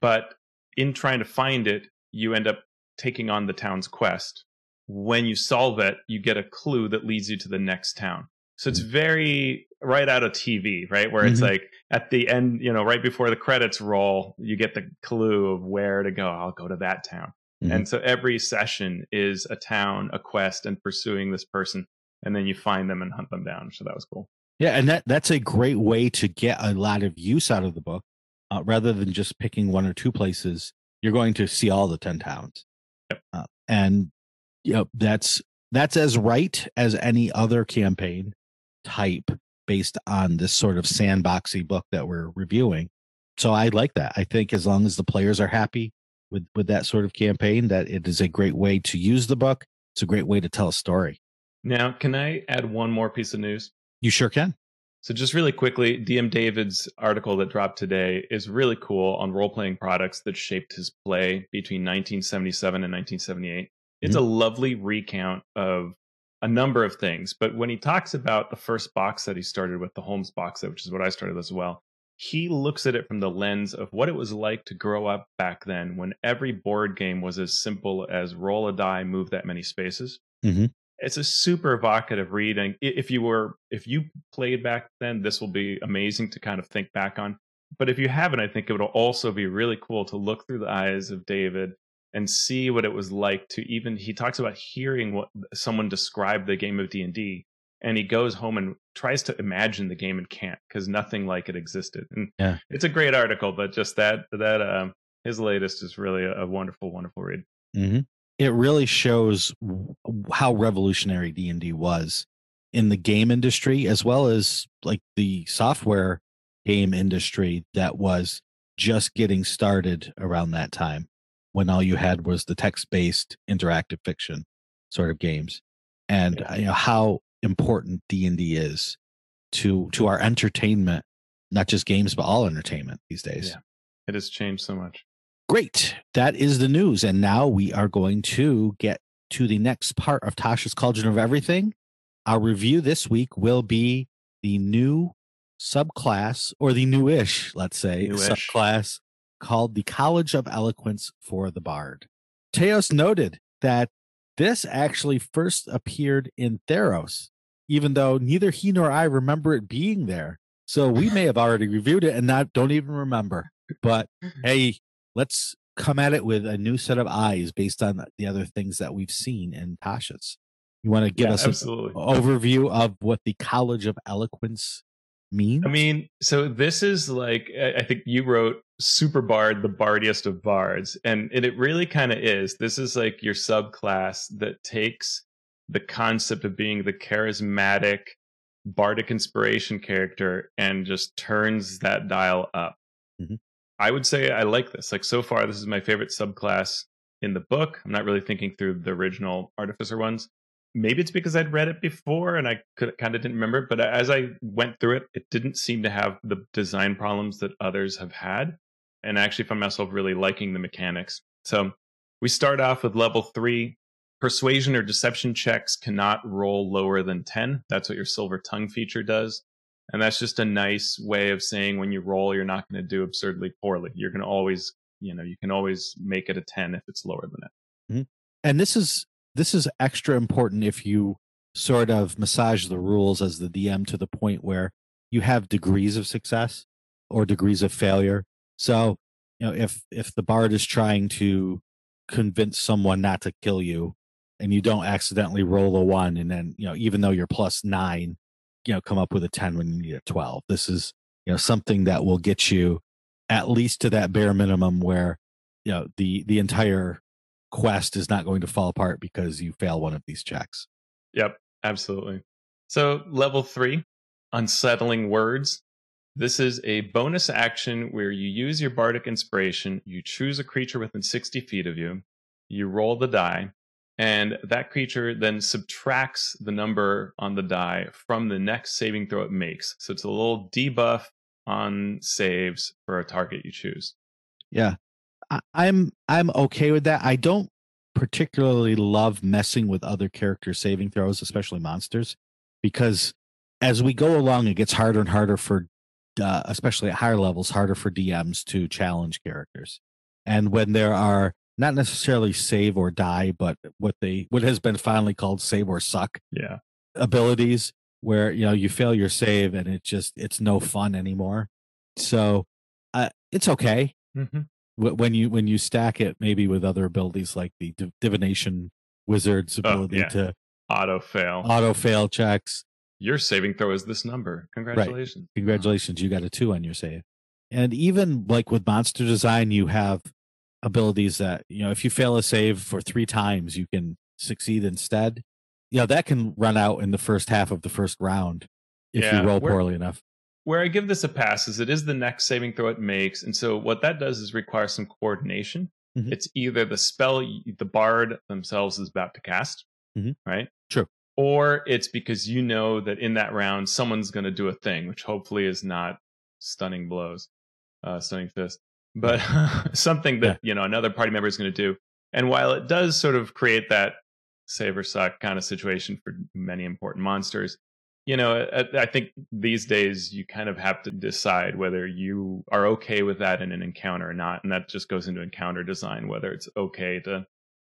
but 0.00 0.34
in 0.76 0.92
trying 0.92 1.18
to 1.18 1.24
find 1.24 1.66
it, 1.66 1.82
you 2.12 2.34
end 2.34 2.46
up 2.46 2.60
taking 2.96 3.28
on 3.28 3.46
the 3.46 3.52
town's 3.52 3.88
quest 3.88 4.44
when 4.88 5.26
you 5.26 5.34
solve 5.34 5.80
it, 5.80 5.96
you 6.06 6.20
get 6.20 6.36
a 6.36 6.44
clue 6.44 6.88
that 6.88 7.04
leads 7.04 7.28
you 7.28 7.36
to 7.36 7.48
the 7.48 7.58
next 7.58 7.96
town. 7.96 8.28
So 8.54 8.70
it's 8.70 8.78
very 8.78 9.66
right 9.82 10.08
out 10.08 10.22
of 10.22 10.30
TV, 10.32 10.86
right? 10.90 11.10
Where 11.10 11.26
it's 11.26 11.40
Mhm. 11.40 11.50
like 11.50 11.62
at 11.90 12.10
the 12.10 12.28
end, 12.28 12.62
you 12.62 12.72
know, 12.72 12.84
right 12.84 13.02
before 13.02 13.28
the 13.28 13.36
credits 13.36 13.80
roll, 13.80 14.36
you 14.38 14.56
get 14.56 14.74
the 14.74 14.88
clue 15.02 15.52
of 15.52 15.62
where 15.64 16.02
to 16.04 16.10
go. 16.12 16.28
I'll 16.28 16.52
go 16.52 16.68
to 16.68 16.76
that 16.76 17.02
town. 17.04 17.32
Mhm. 17.64 17.72
And 17.74 17.88
so 17.88 17.98
every 18.00 18.38
session 18.38 19.06
is 19.12 19.46
a 19.48 19.56
town, 19.56 20.10
a 20.12 20.18
quest, 20.18 20.66
and 20.66 20.80
pursuing 20.82 21.32
this 21.32 21.44
person. 21.44 21.86
And 22.24 22.34
then 22.34 22.46
you 22.46 22.54
find 22.54 22.88
them 22.90 23.02
and 23.02 23.12
hunt 23.12 23.30
them 23.30 23.44
down. 23.44 23.70
So 23.72 23.84
that 23.84 23.94
was 23.94 24.04
cool. 24.04 24.28
Yeah, 24.58 24.76
and 24.76 24.88
that 24.88 25.02
that's 25.06 25.30
a 25.30 25.38
great 25.38 25.76
way 25.78 26.08
to 26.10 26.28
get 26.28 26.56
a 26.60 26.72
lot 26.74 27.02
of 27.02 27.18
use 27.18 27.50
out 27.50 27.62
of 27.64 27.74
the 27.74 27.80
book, 27.82 28.02
uh, 28.50 28.62
rather 28.64 28.92
than 28.92 29.12
just 29.12 29.38
picking 29.38 29.70
one 29.70 29.86
or 29.86 29.92
two 29.92 30.10
places. 30.10 30.72
You're 31.02 31.12
going 31.12 31.34
to 31.34 31.46
see 31.46 31.68
all 31.68 31.88
the 31.88 31.98
ten 31.98 32.18
towns, 32.18 32.64
Yep. 33.10 33.20
uh, 33.34 33.44
and 33.68 34.10
you 34.64 34.72
know 34.72 34.88
that's 34.94 35.42
that's 35.72 35.96
as 35.96 36.16
right 36.16 36.66
as 36.76 36.94
any 36.94 37.30
other 37.32 37.64
campaign 37.66 38.32
type 38.82 39.30
based 39.66 39.98
on 40.06 40.38
this 40.38 40.52
sort 40.54 40.78
of 40.78 40.84
sandboxy 40.84 41.66
book 41.66 41.84
that 41.92 42.08
we're 42.08 42.30
reviewing. 42.34 42.88
So 43.36 43.52
I 43.52 43.68
like 43.68 43.92
that. 43.94 44.12
I 44.16 44.24
think 44.24 44.54
as 44.54 44.66
long 44.66 44.86
as 44.86 44.96
the 44.96 45.04
players 45.04 45.38
are 45.38 45.48
happy 45.48 45.92
with 46.30 46.46
with 46.54 46.66
that 46.68 46.86
sort 46.86 47.04
of 47.04 47.12
campaign, 47.12 47.68
that 47.68 47.88
it 47.88 48.06
is 48.06 48.20
a 48.20 48.28
great 48.28 48.54
way 48.54 48.78
to 48.80 48.98
use 48.98 49.26
the 49.26 49.36
book. 49.36 49.64
It's 49.94 50.02
a 50.02 50.06
great 50.06 50.26
way 50.26 50.40
to 50.40 50.48
tell 50.48 50.68
a 50.68 50.72
story. 50.72 51.20
Now, 51.64 51.92
can 51.92 52.14
I 52.14 52.42
add 52.48 52.70
one 52.70 52.90
more 52.90 53.10
piece 53.10 53.34
of 53.34 53.40
news? 53.40 53.72
You 54.00 54.10
sure 54.10 54.28
can. 54.28 54.54
So 55.06 55.14
just 55.14 55.34
really 55.34 55.52
quickly, 55.52 56.04
DM 56.04 56.30
David's 56.30 56.88
article 56.98 57.36
that 57.36 57.48
dropped 57.48 57.78
today 57.78 58.26
is 58.30 58.48
really 58.48 58.76
cool 58.80 59.14
on 59.16 59.30
role 59.30 59.48
playing 59.48 59.76
products 59.76 60.22
that 60.22 60.36
shaped 60.36 60.74
his 60.74 60.90
play 61.04 61.46
between 61.52 61.82
1977 61.82 62.82
and 62.82 62.92
1978. 62.92 63.70
It's 64.02 64.16
mm-hmm. 64.16 64.24
a 64.24 64.28
lovely 64.28 64.74
recount 64.74 65.44
of 65.54 65.92
a 66.42 66.48
number 66.48 66.84
of 66.84 66.96
things, 66.96 67.34
but 67.38 67.56
when 67.56 67.70
he 67.70 67.76
talks 67.76 68.14
about 68.14 68.50
the 68.50 68.56
first 68.56 68.92
box 68.94 69.24
that 69.24 69.36
he 69.36 69.42
started 69.42 69.78
with, 69.78 69.94
the 69.94 70.02
Holmes 70.02 70.30
box 70.30 70.60
set, 70.60 70.70
which 70.70 70.84
is 70.84 70.92
what 70.92 71.02
I 71.02 71.08
started 71.08 71.38
as 71.38 71.52
well, 71.52 71.82
he 72.16 72.48
looks 72.48 72.86
at 72.86 72.94
it 72.94 73.06
from 73.06 73.20
the 73.20 73.30
lens 73.30 73.74
of 73.74 73.88
what 73.92 74.08
it 74.08 74.14
was 74.14 74.32
like 74.32 74.64
to 74.64 74.74
grow 74.74 75.06
up 75.06 75.26
back 75.38 75.64
then 75.64 75.96
when 75.96 76.14
every 76.24 76.52
board 76.52 76.96
game 76.96 77.20
was 77.20 77.38
as 77.38 77.60
simple 77.62 78.06
as 78.10 78.34
roll 78.34 78.68
a 78.68 78.72
die, 78.72 79.04
move 79.04 79.30
that 79.30 79.44
many 79.44 79.62
spaces 79.62 80.18
mm-hmm. 80.44 80.66
it's 80.98 81.18
a 81.18 81.24
super 81.24 81.74
evocative 81.74 82.32
reading. 82.32 82.72
I- 82.82 82.86
If 82.96 83.10
you 83.10 83.22
were 83.22 83.56
if 83.70 83.86
you 83.86 84.04
played 84.32 84.62
back 84.62 84.88
then, 85.00 85.22
this 85.22 85.40
will 85.40 85.48
be 85.52 85.78
amazing 85.82 86.30
to 86.30 86.40
kind 86.40 86.58
of 86.58 86.66
think 86.68 86.90
back 86.92 87.18
on. 87.18 87.38
But 87.78 87.90
if 87.90 87.98
you 87.98 88.08
haven't, 88.08 88.40
I 88.40 88.48
think 88.48 88.70
it 88.70 88.72
would 88.72 88.80
also 88.80 89.32
be 89.32 89.46
really 89.46 89.78
cool 89.82 90.04
to 90.06 90.16
look 90.16 90.46
through 90.46 90.60
the 90.60 90.70
eyes 90.70 91.10
of 91.10 91.26
David 91.26 91.72
and 92.14 92.28
see 92.30 92.70
what 92.70 92.84
it 92.84 92.92
was 92.92 93.12
like 93.12 93.46
to 93.48 93.62
even 93.70 93.96
he 93.96 94.14
talks 94.14 94.38
about 94.38 94.56
hearing 94.56 95.12
what 95.12 95.28
someone 95.52 95.88
describe 95.88 96.46
the 96.46 96.56
game 96.56 96.80
of 96.80 96.88
D&D 96.88 97.44
and 97.82 97.96
he 97.96 98.02
goes 98.04 98.32
home 98.34 98.56
and 98.56 98.74
tries 98.96 99.22
to 99.24 99.38
imagine 99.38 99.86
the 99.86 99.94
game 99.94 100.18
and 100.18 100.28
can't 100.28 100.58
because 100.68 100.88
nothing 100.88 101.26
like 101.26 101.48
it 101.48 101.54
existed. 101.54 102.06
And 102.10 102.30
Yeah. 102.38 102.58
it's 102.70 102.84
a 102.84 102.88
great 102.88 103.14
article, 103.14 103.52
but 103.52 103.72
just 103.72 103.94
that 103.96 104.26
that 104.32 104.60
um 104.60 104.92
his 105.22 105.38
latest 105.38 105.82
is 105.84 105.98
really 105.98 106.24
a, 106.24 106.42
a 106.42 106.46
wonderful 106.46 106.90
wonderful 106.90 107.22
read. 107.22 107.44
hmm 107.74 108.00
It 108.38 108.52
really 108.52 108.86
shows 108.86 109.54
how 110.32 110.54
revolutionary 110.54 111.30
D 111.30 111.48
and 111.48 111.60
D 111.60 111.72
was 111.72 112.26
in 112.72 112.88
the 112.88 112.96
game 112.96 113.30
industry, 113.30 113.86
as 113.86 114.04
well 114.04 114.26
as 114.26 114.66
like 114.82 115.00
the 115.14 115.44
software 115.46 116.20
game 116.64 116.92
industry 116.92 117.64
that 117.74 117.96
was 117.96 118.40
just 118.76 119.14
getting 119.14 119.44
started 119.44 120.12
around 120.18 120.50
that 120.50 120.72
time, 120.72 121.08
when 121.52 121.70
all 121.70 121.82
you 121.82 121.96
had 121.96 122.26
was 122.26 122.44
the 122.44 122.54
text-based 122.54 123.36
interactive 123.48 123.98
fiction 124.04 124.44
sort 124.90 125.10
of 125.10 125.18
games, 125.18 125.62
and 126.08 126.44
you 126.56 126.66
know 126.66 126.72
how 126.72 127.20
important 127.42 128.02
D 128.08 128.26
and 128.26 128.36
D 128.36 128.56
is 128.56 128.96
to 129.52 129.88
to 129.92 130.06
our 130.06 130.20
entertainment, 130.20 131.04
not 131.50 131.68
just 131.68 131.86
games 131.86 132.14
but 132.14 132.24
all 132.24 132.46
entertainment 132.46 133.00
these 133.08 133.22
days. 133.22 133.50
Yeah. 133.50 133.60
It 134.08 134.14
has 134.14 134.28
changed 134.28 134.64
so 134.64 134.74
much. 134.74 135.04
Great. 135.48 135.96
That 136.14 136.36
is 136.36 136.58
the 136.58 136.68
news. 136.68 137.04
And 137.04 137.20
now 137.20 137.46
we 137.46 137.72
are 137.72 137.88
going 137.88 138.22
to 138.22 138.74
get 138.78 139.00
to 139.30 139.46
the 139.46 139.58
next 139.58 139.96
part 139.96 140.22
of 140.24 140.36
Tasha's 140.36 140.74
Cauldron 140.74 141.08
of 141.08 141.18
Everything. 141.18 141.74
Our 142.24 142.40
review 142.40 142.80
this 142.80 143.08
week 143.08 143.36
will 143.36 143.62
be 143.62 144.08
the 144.42 144.58
new 144.58 145.12
subclass, 145.60 146.52
or 146.58 146.72
the 146.72 146.86
newish, 146.86 147.54
let's 147.54 147.78
say, 147.78 148.08
Newish. 148.08 148.28
subclass 148.28 149.00
called 149.40 149.74
the 149.74 149.82
College 149.82 150.34
of 150.34 150.46
Eloquence 150.48 151.12
for 151.20 151.50
the 151.50 151.60
Bard. 151.60 152.08
Teos 152.52 152.92
noted 152.92 153.38
that 153.60 153.88
this 154.36 154.66
actually 154.68 155.18
first 155.18 155.68
appeared 155.68 156.30
in 156.36 156.60
Theros, 156.68 157.28
even 157.68 157.94
though 157.94 158.18
neither 158.18 158.50
he 158.50 158.72
nor 158.72 158.90
I 158.90 159.04
remember 159.04 159.54
it 159.54 159.68
being 159.68 160.06
there. 160.06 160.38
So 160.66 160.88
we 160.88 161.10
may 161.10 161.24
have 161.24 161.38
already 161.38 161.68
reviewed 161.68 162.04
it 162.04 162.14
and 162.14 162.26
not 162.26 162.52
don't 162.52 162.72
even 162.72 162.90
remember. 162.92 163.50
But 163.82 164.08
mm-hmm. 164.22 164.40
hey, 164.44 164.78
let's 165.14 165.54
come 165.76 165.98
at 165.98 166.14
it 166.14 166.24
with 166.24 166.46
a 166.46 166.58
new 166.58 166.76
set 166.76 166.98
of 166.98 167.06
eyes 167.06 167.52
based 167.52 167.82
on 167.82 168.04
the 168.18 168.26
other 168.26 168.44
things 168.44 168.78
that 168.78 168.94
we've 168.94 169.10
seen 169.10 169.54
in 169.54 169.78
Tasha's. 169.84 170.38
You 170.82 170.90
want 170.90 171.06
to 171.06 171.12
give 171.12 171.28
Yeah, 171.28 171.34
us 171.34 171.62
an 171.62 171.68
overview 171.94 172.70
of 172.70 172.96
what 173.00 173.20
the 173.24 173.34
College 173.34 173.86
of 173.86 173.98
Eloquence 174.06 174.82
means? 175.32 175.64
I 175.66 175.68
mean, 175.68 176.08
so 176.22 176.48
this 176.48 176.82
is 176.82 177.08
like 177.08 177.50
I 177.50 177.82
think 177.82 178.02
you 178.06 178.24
wrote 178.24 178.62
Super 178.78 179.22
Bard, 179.22 179.62
the 179.62 179.68
bardiest 179.68 180.26
of 180.26 180.42
bards, 180.42 180.96
and 181.04 181.30
it, 181.32 181.44
it 181.44 181.56
really 181.56 181.86
kind 181.86 182.12
of 182.12 182.18
is. 182.18 182.56
This 182.56 182.78
is 182.78 182.96
like 182.96 183.22
your 183.22 183.34
subclass 183.34 184.26
that 184.38 184.62
takes 184.62 185.24
the 185.68 185.80
concept 185.80 186.44
of 186.44 186.56
being 186.56 186.82
the 186.82 186.92
charismatic 186.92 188.00
bardic 188.64 189.10
inspiration 189.10 189.78
character 189.78 190.50
and 190.58 190.84
just 190.84 191.16
turns 191.16 191.78
that 191.80 192.08
dial 192.08 192.50
up. 192.54 192.76
Mhm. 193.20 193.38
I 193.78 193.90
would 193.90 194.06
say 194.06 194.30
I 194.30 194.42
like 194.42 194.72
this. 194.72 194.92
Like 194.92 195.04
so 195.04 195.22
far, 195.22 195.46
this 195.46 195.56
is 195.56 195.66
my 195.66 195.80
favorite 195.80 196.10
subclass 196.10 196.84
in 197.22 197.34
the 197.34 197.40
book. 197.40 197.80
I'm 197.84 197.92
not 197.92 198.04
really 198.04 198.20
thinking 198.20 198.54
through 198.56 198.80
the 198.80 198.90
original 198.90 199.52
Artificer 199.58 199.96
ones 199.96 200.28
maybe 200.76 201.00
it's 201.00 201.10
because 201.10 201.34
I'd 201.34 201.52
read 201.52 201.68
it 201.68 201.80
before 201.80 202.36
and 202.36 202.46
I 202.46 202.60
could 202.76 202.96
kind 202.98 203.16
of 203.16 203.22
didn't 203.22 203.36
remember. 203.36 203.66
But 203.68 203.80
as 203.80 204.10
I 204.10 204.28
went 204.42 204.78
through 204.78 204.98
it, 204.98 205.04
it 205.14 205.24
didn't 205.30 205.56
seem 205.56 205.82
to 205.82 205.90
have 205.90 206.18
the 206.22 206.44
design 206.52 206.94
problems 206.94 207.38
that 207.38 207.52
others 207.60 207.96
have 207.96 208.12
had. 208.12 208.56
And 209.06 209.18
actually 209.18 209.44
found 209.44 209.60
myself 209.60 209.90
really 209.92 210.14
liking 210.14 210.52
the 210.52 210.58
mechanics. 210.58 211.22
So 211.44 211.72
we 212.20 212.28
start 212.28 212.60
off 212.60 212.82
with 212.82 212.96
level 212.96 213.22
three. 213.22 213.76
persuasion 214.20 214.74
or 214.74 214.82
deception 214.82 215.34
checks 215.34 215.76
cannot 215.76 216.20
roll 216.24 216.72
lower 216.72 217.02
than 217.02 217.22
10. 217.22 217.62
That's 217.68 217.88
what 217.88 217.96
your 217.96 218.06
silver 218.06 218.38
tongue 218.38 218.68
feature 218.68 219.02
does. 219.02 219.42
And 219.92 220.02
that's 220.02 220.18
just 220.18 220.38
a 220.38 220.44
nice 220.44 220.98
way 220.98 221.30
of 221.30 221.42
saying 221.42 221.78
when 221.78 221.92
you 221.92 222.00
roll, 222.00 222.34
you're 222.34 222.44
not 222.44 222.64
going 222.70 222.82
to 222.82 222.88
do 222.88 223.02
absurdly 223.02 223.52
poorly. 223.62 223.90
You're 223.94 224.10
going 224.10 224.22
to 224.22 224.26
always, 224.26 224.72
you 225.00 225.14
know, 225.14 225.22
you 225.22 225.36
can 225.40 225.50
always 225.50 225.94
make 226.02 226.28
it 226.28 226.36
a 226.36 226.42
10 226.42 226.74
if 226.74 226.82
it's 226.88 227.04
lower 227.04 227.22
than 227.22 227.40
it. 227.42 227.92
Mm-hmm. 227.92 228.02
and 228.42 228.58
this 228.58 228.74
is 228.76 229.06
this 229.36 229.54
is 229.54 229.68
extra 229.78 230.16
important 230.16 230.64
if 230.64 230.84
you 230.84 231.18
sort 231.54 231.88
of 231.88 232.18
massage 232.18 232.66
the 232.66 232.80
rules 232.80 233.22
as 233.22 233.38
the 233.38 233.48
DM 233.48 233.86
to 233.86 233.96
the 233.96 234.08
point 234.08 234.42
where 234.42 234.72
you 235.10 235.20
have 235.20 235.48
degrees 235.48 235.96
of 235.96 236.06
success 236.06 236.64
or 237.08 237.24
degrees 237.24 237.62
of 237.62 237.72
failure. 237.72 238.24
So, 238.56 238.96
you 239.38 239.46
know, 239.46 239.54
if 239.54 239.82
if 239.90 240.14
the 240.14 240.22
bard 240.22 240.52
is 240.52 240.64
trying 240.64 241.08
to 241.10 241.60
convince 242.08 242.58
someone 242.58 243.00
not 243.00 243.20
to 243.22 243.32
kill 243.42 243.60
you 243.60 243.94
and 244.38 244.52
you 244.52 244.60
don't 244.62 244.84
accidentally 244.84 245.42
roll 245.42 245.76
a 245.76 245.82
1 245.82 246.16
and 246.16 246.30
then, 246.30 246.54
you 246.58 246.66
know, 246.66 246.74
even 246.76 247.00
though 247.00 247.10
you're 247.10 247.26
plus 247.26 247.64
9, 247.64 248.16
you 248.66 248.74
know, 248.74 248.80
come 248.80 248.98
up 248.98 249.12
with 249.12 249.24
a 249.24 249.28
10 249.28 249.56
when 249.56 249.68
you 249.68 249.82
need 249.82 249.94
a 249.94 250.00
12. 250.06 250.42
This 250.48 250.68
is, 250.68 250.92
you 251.24 251.32
know, 251.32 251.36
something 251.36 251.84
that 251.84 252.04
will 252.04 252.18
get 252.18 252.50
you 252.50 252.80
at 253.28 253.50
least 253.50 253.80
to 253.80 253.90
that 253.90 254.12
bare 254.12 254.34
minimum 254.34 254.80
where, 254.80 255.18
you 255.64 255.72
know, 255.72 255.86
the 255.96 256.24
the 256.26 256.38
entire 256.38 257.00
quest 257.50 257.96
is 257.96 258.10
not 258.10 258.24
going 258.24 258.40
to 258.40 258.46
fall 258.46 258.68
apart 258.68 259.00
because 259.00 259.40
you 259.40 259.52
fail 259.52 259.80
one 259.80 259.94
of 259.94 260.02
these 260.06 260.22
checks. 260.22 260.66
Yep, 261.14 261.36
absolutely. 261.64 262.22
So, 262.68 263.02
level 263.08 263.42
three, 263.42 263.84
unsettling 264.32 265.10
words. 265.10 265.62
This 266.16 266.40
is 266.40 266.60
a 266.64 266.80
bonus 266.80 267.28
action 267.28 267.88
where 267.92 268.10
you 268.10 268.28
use 268.28 268.60
your 268.60 268.70
bardic 268.70 269.06
inspiration, 269.06 269.82
you 269.84 270.00
choose 270.02 270.38
a 270.38 270.44
creature 270.44 270.78
within 270.78 271.02
60 271.02 271.40
feet 271.42 271.66
of 271.66 271.76
you, 271.76 272.02
you 272.48 272.68
roll 272.68 272.96
the 272.96 273.06
die, 273.06 273.50
and 273.98 274.38
that 274.42 274.70
creature 274.70 275.14
then 275.14 275.40
subtracts 275.40 276.34
the 276.40 276.52
number 276.52 277.14
on 277.18 277.34
the 277.34 277.42
die 277.42 277.88
from 277.92 278.28
the 278.28 278.38
next 278.38 278.76
saving 278.76 279.08
throw 279.08 279.22
it 279.22 279.30
makes. 279.30 279.76
So 279.78 279.92
it's 279.92 280.04
a 280.04 280.10
little 280.10 280.48
debuff 280.50 281.04
on 281.46 281.98
saves 282.00 282.74
for 282.86 282.98
a 282.98 283.04
target 283.04 283.44
you 283.44 283.52
choose. 283.52 283.94
Yeah. 284.50 284.76
I'm 285.54 285.92
I'm 286.08 286.30
okay 286.30 286.70
with 286.70 286.84
that. 286.84 287.04
I 287.04 287.16
don't 287.16 287.50
particularly 287.94 288.76
love 288.76 289.22
messing 289.22 289.66
with 289.66 289.82
other 289.82 290.08
character 290.08 290.54
saving 290.54 290.90
throws, 290.90 291.20
especially 291.20 291.58
monsters, 291.58 292.16
because 292.62 293.12
as 293.60 293.82
we 293.82 293.92
go 293.94 294.16
along, 294.16 294.46
it 294.46 294.54
gets 294.54 294.74
harder 294.74 295.00
and 295.00 295.08
harder 295.08 295.36
for, 295.36 295.66
uh, 296.20 296.42
especially 296.46 296.88
at 296.90 296.96
higher 296.96 297.16
levels, 297.16 297.50
harder 297.50 297.74
for 297.74 297.90
DMs 297.90 298.44
to 298.44 298.68
challenge 298.68 299.22
characters. 299.22 299.80
And 300.24 300.50
when 300.50 300.72
there 300.72 300.92
are 300.94 301.32
not 301.58 301.74
necessarily 301.74 302.32
save 302.32 302.76
or 302.76 302.90
die, 302.90 303.32
but 303.32 303.56
what 303.78 303.94
they 304.00 304.26
what 304.30 304.42
has 304.42 304.58
been 304.60 304.76
finally 304.76 305.14
called 305.14 305.40
save 305.40 305.68
or 305.68 305.80
suck 305.80 306.18
Yeah. 306.32 306.58
abilities, 306.94 307.72
where 308.00 308.30
you 308.30 308.44
know 308.44 308.52
you 308.52 308.68
fail 308.68 308.94
your 308.94 309.08
save 309.08 309.54
and 309.54 309.66
it 309.68 309.82
just 309.82 310.12
it's 310.16 310.40
no 310.40 310.60
fun 310.60 310.94
anymore. 310.94 311.48
So 311.96 312.46
uh, 312.94 313.10
it's 313.32 313.48
okay 313.48 313.94
Mm-hmm. 314.16 314.40
when 314.78 315.12
you 315.12 315.28
when 315.28 315.46
you 315.46 315.58
stack 315.58 316.00
it 316.00 316.16
maybe 316.18 316.46
with 316.48 316.64
other 316.64 316.86
abilities 316.86 317.36
like 317.36 317.52
the 317.60 317.72
div- 317.76 317.92
divination 318.00 318.70
wizard's 319.06 319.58
Oh, 319.58 319.68
ability 319.68 319.98
yeah. 319.98 320.08
to 320.08 320.34
Auto 320.70 321.00
fail. 321.00 321.42
auto 321.44 321.74
fail 321.74 322.08
checks 322.08 322.64
Your 322.98 323.18
saving 323.18 323.54
throw 323.54 323.72
is 323.72 323.84
this 323.84 324.04
number. 324.04 324.48
Congratulations. 324.54 325.28
congratulations 325.36 326.00
you 326.00 326.08
got 326.08 326.22
a 326.22 326.30
two 326.30 326.52
on 326.54 326.64
your 326.64 326.74
save 326.74 327.02
and 327.50 327.72
even 327.74 328.24
like 328.28 328.50
with 328.50 328.66
monster 328.66 329.04
design 329.04 329.50
you 329.50 329.66
have 329.68 330.00
abilities 330.62 331.18
that 331.18 331.44
you 331.48 331.62
know 331.62 331.70
if 331.70 331.84
you 331.84 331.90
fail 331.90 332.16
a 332.16 332.22
save 332.22 332.60
for 332.60 332.80
three 332.80 333.06
times 333.06 333.56
you 333.56 333.66
can 333.72 333.96
succeed 334.18 334.64
instead 334.64 335.22
you 335.70 335.78
know 335.78 335.86
that 335.86 336.06
can 336.06 336.32
run 336.36 336.56
out 336.56 336.78
in 336.78 336.90
the 336.90 336.98
first 336.98 337.28
half 337.28 337.50
of 337.50 337.62
the 337.62 337.68
first 337.68 337.96
round 338.00 338.46
if 338.92 339.04
Yeah, 339.04 339.20
you 339.20 339.28
roll 339.28 339.40
poorly 339.40 339.74
enough 339.74 340.00
Where 340.44 340.60
I 340.60 340.68
give 340.68 340.88
this 340.88 341.04
a 341.04 341.08
pass 341.08 341.46
is 341.48 341.60
it 341.60 341.68
is 341.68 341.84
the 341.84 341.94
next 341.94 342.26
saving 342.26 342.54
throw 342.54 342.68
it 342.68 342.78
makes. 342.80 343.22
And 343.24 343.34
so 343.36 343.56
what 343.58 343.82
that 343.82 343.98
does 343.98 344.18
is 344.20 344.32
require 344.32 344.68
some 344.68 344.86
coordination. 344.86 345.70
Mhm. 345.98 346.12
It's 346.12 346.28
either 346.34 346.64
the 346.64 346.76
spell 346.78 347.18
the 347.58 347.64
bard 347.64 348.18
themselves 348.28 348.78
is 348.78 348.88
about 348.88 349.12
to 349.14 349.20
cast, 349.22 349.64
Mhm. 349.98 350.14
right? 350.24 350.48
Or 351.16 351.62
it's 351.66 351.88
because 351.88 352.28
you 352.28 352.42
know 352.42 352.80
that 352.80 352.98
in 352.98 353.14
that 353.14 353.32
round 353.32 353.68
someone's 353.68 354.10
going 354.10 354.24
to 354.24 354.30
do 354.30 354.48
a 354.48 354.52
thing, 354.52 354.86
which 354.86 355.02
hopefully 355.02 355.46
is 355.46 355.64
not 355.64 355.98
stunning 356.38 356.88
blows, 356.88 357.28
uh, 357.84 358.00
stunning 358.00 358.28
fist, 358.28 358.60
but 358.94 359.20
something 359.72 360.20
that 360.20 360.40
you 360.42 360.54
know 360.54 360.64
another 360.64 360.90
party 360.90 361.10
member 361.10 361.28
is 361.28 361.36
going 361.36 361.52
to 361.52 361.56
do. 361.56 361.76
And 362.12 362.28
while 362.28 362.52
it 362.52 362.68
does 362.68 362.98
sort 362.98 363.14
of 363.14 363.34
create 363.34 363.68
that 363.70 363.94
save 364.46 364.76
or 364.76 364.82
suck 364.82 365.20
kind 365.20 365.38
of 365.38 365.44
situation 365.44 366.00
for 366.04 366.16
many 366.34 366.64
important 366.64 367.02
monsters, 367.02 367.58
you 368.06 368.16
know, 368.16 368.46
I, 368.52 368.82
I 368.82 368.86
think 368.86 369.10
these 369.32 369.66
days 369.66 370.14
you 370.14 370.24
kind 370.24 370.48
of 370.48 370.56
have 370.56 370.82
to 370.84 370.90
decide 370.90 371.56
whether 371.56 371.86
you 371.86 372.44
are 372.52 372.66
okay 372.68 373.02
with 373.02 373.18
that 373.18 373.42
in 373.42 373.52
an 373.52 373.62
encounter 373.62 374.08
or 374.08 374.14
not. 374.14 374.44
And 374.44 374.52
that 374.52 374.68
just 374.68 374.88
goes 374.88 375.08
into 375.08 375.20
encounter 375.20 375.64
design, 375.64 376.06
whether 376.06 376.32
it's 376.32 376.48
okay 376.56 377.00
to 377.00 377.26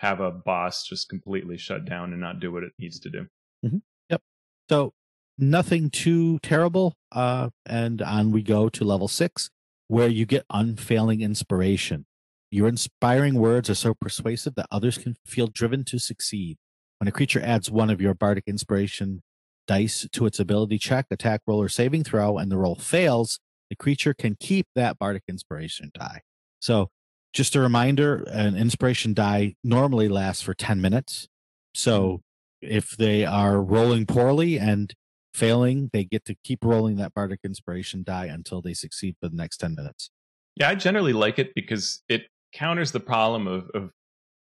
have 0.00 0.20
a 0.20 0.30
boss 0.30 0.86
just 0.86 1.10
completely 1.10 1.58
shut 1.58 1.84
down 1.84 2.12
and 2.12 2.20
not 2.20 2.40
do 2.40 2.50
what 2.50 2.62
it 2.62 2.72
needs 2.78 2.98
to 2.98 3.10
do. 3.10 3.26
Yep. 4.08 4.22
So 4.70 4.94
nothing 5.36 5.90
too 5.90 6.38
terrible. 6.38 6.94
Uh, 7.12 7.50
and 7.66 8.00
on 8.00 8.30
we 8.30 8.42
go 8.42 8.70
to 8.70 8.84
level 8.84 9.08
six, 9.08 9.50
where 9.88 10.08
you 10.08 10.24
get 10.24 10.46
unfailing 10.48 11.20
inspiration. 11.20 12.06
Your 12.50 12.66
inspiring 12.66 13.34
words 13.34 13.68
are 13.68 13.74
so 13.74 13.92
persuasive 13.92 14.54
that 14.54 14.66
others 14.70 14.96
can 14.96 15.16
feel 15.26 15.48
driven 15.48 15.84
to 15.84 15.98
succeed. 15.98 16.56
When 16.98 17.06
a 17.06 17.12
creature 17.12 17.42
adds 17.42 17.70
one 17.70 17.90
of 17.90 18.00
your 18.00 18.14
bardic 18.14 18.44
inspiration 18.46 19.22
dice 19.66 20.08
to 20.12 20.24
its 20.24 20.40
ability 20.40 20.78
check, 20.78 21.06
attack 21.10 21.42
roll, 21.46 21.60
or 21.60 21.68
saving 21.68 22.04
throw, 22.04 22.38
and 22.38 22.50
the 22.50 22.56
roll 22.56 22.74
fails, 22.74 23.38
the 23.68 23.76
creature 23.76 24.14
can 24.14 24.34
keep 24.40 24.66
that 24.74 24.98
bardic 24.98 25.24
inspiration 25.28 25.90
die. 25.94 26.22
So, 26.58 26.90
just 27.32 27.54
a 27.54 27.60
reminder 27.60 28.24
an 28.28 28.56
inspiration 28.56 29.14
die 29.14 29.54
normally 29.62 30.08
lasts 30.08 30.42
for 30.42 30.54
10 30.54 30.80
minutes. 30.80 31.28
So, 31.74 32.22
mm-hmm. 32.64 32.76
if 32.76 32.96
they 32.96 33.24
are 33.24 33.60
rolling 33.60 34.06
poorly 34.06 34.58
and 34.58 34.92
failing, 35.34 35.90
they 35.92 36.04
get 36.04 36.24
to 36.26 36.34
keep 36.44 36.64
rolling 36.64 36.96
that 36.96 37.14
bardic 37.14 37.40
inspiration 37.44 38.02
die 38.04 38.26
until 38.26 38.60
they 38.60 38.74
succeed 38.74 39.16
for 39.20 39.28
the 39.28 39.36
next 39.36 39.58
10 39.58 39.74
minutes. 39.74 40.10
Yeah, 40.56 40.68
I 40.68 40.74
generally 40.74 41.12
like 41.12 41.38
it 41.38 41.54
because 41.54 42.02
it 42.08 42.24
counters 42.52 42.92
the 42.92 43.00
problem 43.00 43.46
of, 43.46 43.70
of 43.74 43.90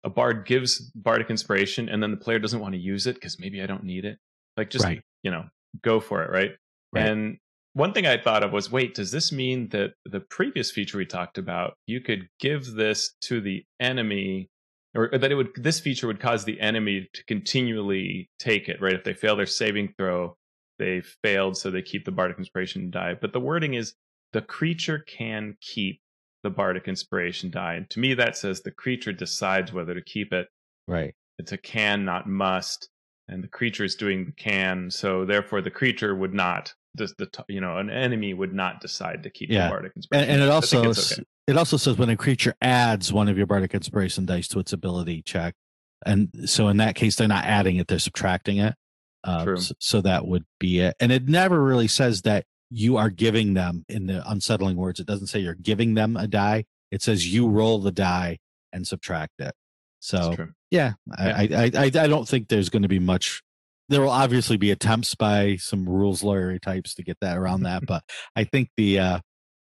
a 0.05 0.11
bard 0.11 0.46
gives 0.46 0.79
bardic 0.94 1.31
inspiration 1.31 1.88
and 1.88 2.01
then 2.03 2.12
the 2.12 2.16
player 2.16 2.38
doesn't 2.38 2.61
want 2.61 2.75
to 2.75 2.81
use 2.81 3.07
it 3.07 3.16
because 3.16 3.40
maybe 3.40 3.61
I 3.61 3.66
don't 3.66 3.83
need 3.83 4.05
it. 4.05 4.18
Like 4.57 4.70
just 4.70 4.85
Right. 4.85 5.03
you 5.22 5.31
know, 5.31 5.46
go 5.83 5.99
for 6.01 6.22
it, 6.22 6.31
right? 6.31 6.53
Right. 6.92 7.07
And 7.07 7.38
one 7.77 7.93
thing 7.93 8.07
I 8.07 8.17
thought 8.17 8.43
of 8.43 8.53
was, 8.53 8.73
wait, 8.73 8.95
does 8.95 9.11
this 9.11 9.31
mean 9.31 9.69
that 9.69 9.91
the 10.07 10.21
previous 10.21 10.71
feature 10.71 10.97
we 10.97 11.05
talked 11.05 11.37
about, 11.37 11.75
you 11.87 12.01
could 12.01 12.27
give 12.41 12.73
this 12.73 13.12
to 13.25 13.39
the 13.39 13.67
enemy, 13.79 14.49
or 14.95 15.11
that 15.12 15.31
it 15.31 15.35
would 15.35 15.51
this 15.57 15.79
feature 15.79 16.07
would 16.07 16.19
cause 16.19 16.47
the 16.47 16.59
enemy 16.59 17.07
to 17.12 17.25
continually 17.27 18.31
take 18.39 18.71
it, 18.71 18.81
right? 18.81 18.95
If 18.95 19.05
they 19.05 19.12
fail 19.12 19.37
their 19.37 19.45
saving 19.45 19.93
throw, 19.99 20.39
they 20.79 21.03
failed, 21.23 21.59
so 21.59 21.71
they 21.71 21.83
keep 21.83 22.07
the 22.07 22.12
bardic 22.12 22.39
inspiration 22.39 22.91
die. 22.91 23.15
But 23.21 23.35
the 23.35 23.41
wording 23.41 23.75
is 23.75 23.93
the 24.33 24.41
creature 24.41 25.01
can 25.01 25.59
keep 25.61 26.01
the 26.45 26.49
bardic 26.49 26.89
inspiration 26.89 27.51
die. 27.51 27.75
And 27.75 27.91
to 27.91 28.01
me, 28.01 28.15
that 28.15 28.39
says 28.39 28.62
the 28.62 28.71
creature 28.71 29.12
decides 29.12 29.75
whether 29.75 29.93
to 29.93 30.03
keep 30.03 30.33
it. 30.33 30.49
Right. 30.89 31.15
It's 31.39 31.53
a 31.53 31.59
can, 31.59 32.07
not 32.07 32.27
must. 32.27 32.89
And 33.29 33.45
the 33.45 33.49
creature 33.49 33.85
is 33.85 33.97
doing 33.97 34.25
the 34.25 34.33
can, 34.33 34.91
so 34.91 35.27
therefore 35.27 35.61
the 35.61 35.71
creature 35.71 36.15
would 36.15 36.33
not. 36.33 36.73
The 36.96 37.28
you 37.48 37.61
know 37.61 37.78
an 37.78 37.90
enemy 37.90 38.35
would 38.35 38.52
not 38.54 38.80
decide 38.80 39.22
to 39.24 39.30
keep 39.30 39.50
Yeah. 39.50 39.64
the 39.64 39.70
bardic 39.70 39.92
And, 39.94 40.02
inspiration. 40.02 40.30
and 40.30 40.42
it 40.42 40.48
also 40.50 40.85
okay. 40.88 41.22
it 41.46 41.56
also 41.56 41.76
says 41.76 41.96
when 41.98 42.09
a 42.11 42.16
creature 42.16 42.54
adds 42.62 43.12
one 43.12 43.28
of 43.28 43.37
your 43.37 43.46
bardic 43.46 43.74
inspiration 43.74 44.26
dice 44.26 44.48
to 44.48 44.59
its 44.59 44.72
ability 44.72 45.22
check, 45.22 45.54
and 46.04 46.28
so 46.46 46.68
in 46.68 46.76
that 46.78 46.94
case 46.94 47.16
they're 47.16 47.28
not 47.28 47.44
adding 47.44 47.76
it; 47.76 47.88
they're 47.88 47.98
subtracting 47.98 48.59
it. 48.59 48.74
Uh, 49.24 49.44
True. 49.44 49.56
s- 49.56 49.72
So, 49.80 50.00
that 50.02 50.26
would 50.26 50.44
be 50.61 50.78
it. 50.80 50.94
And 51.00 51.11
it 51.11 51.28
never 51.28 51.62
really 51.62 51.88
says 51.88 52.22
that 52.22 52.44
you 52.70 52.96
are 52.96 53.11
giving 53.11 53.54
them 53.54 53.85
in 53.88 54.06
the 54.06 54.28
unsettling 54.30 54.76
words. 54.76 55.00
It 55.00 55.06
doesn't 55.06 55.26
say 55.26 55.40
you're 55.40 55.54
giving 55.54 55.94
them 55.94 56.16
a 56.16 56.26
die. 56.28 56.64
It 56.92 57.02
says 57.02 57.32
you 57.32 57.48
roll 57.48 57.80
the 57.80 57.90
die 57.92 58.38
and 58.72 58.87
subtract 58.87 59.40
it. 59.40 59.52
So 60.00 60.37
yeah, 60.70 60.92
I, 61.18 61.30
I, 61.30 61.42
I 61.42 61.70
I 61.74 61.85
I 61.87 62.06
don't 62.06 62.28
think 62.28 62.48
there's 62.48 62.68
going 62.68 62.82
to 62.82 62.88
be 62.88 63.00
much. 63.00 63.42
There 63.88 64.01
will 64.01 64.11
obviously 64.11 64.57
be 64.57 64.70
attempts 64.70 65.14
by 65.14 65.57
some 65.57 65.88
rules 65.88 66.22
lawyery 66.22 66.61
types 66.61 66.94
to 66.94 67.03
get 67.03 67.18
that 67.20 67.37
around 67.37 67.62
that, 67.62 67.87
but 67.87 68.03
I 68.35 68.44
think 68.44 68.70
the 68.77 68.99
uh, 68.99 69.20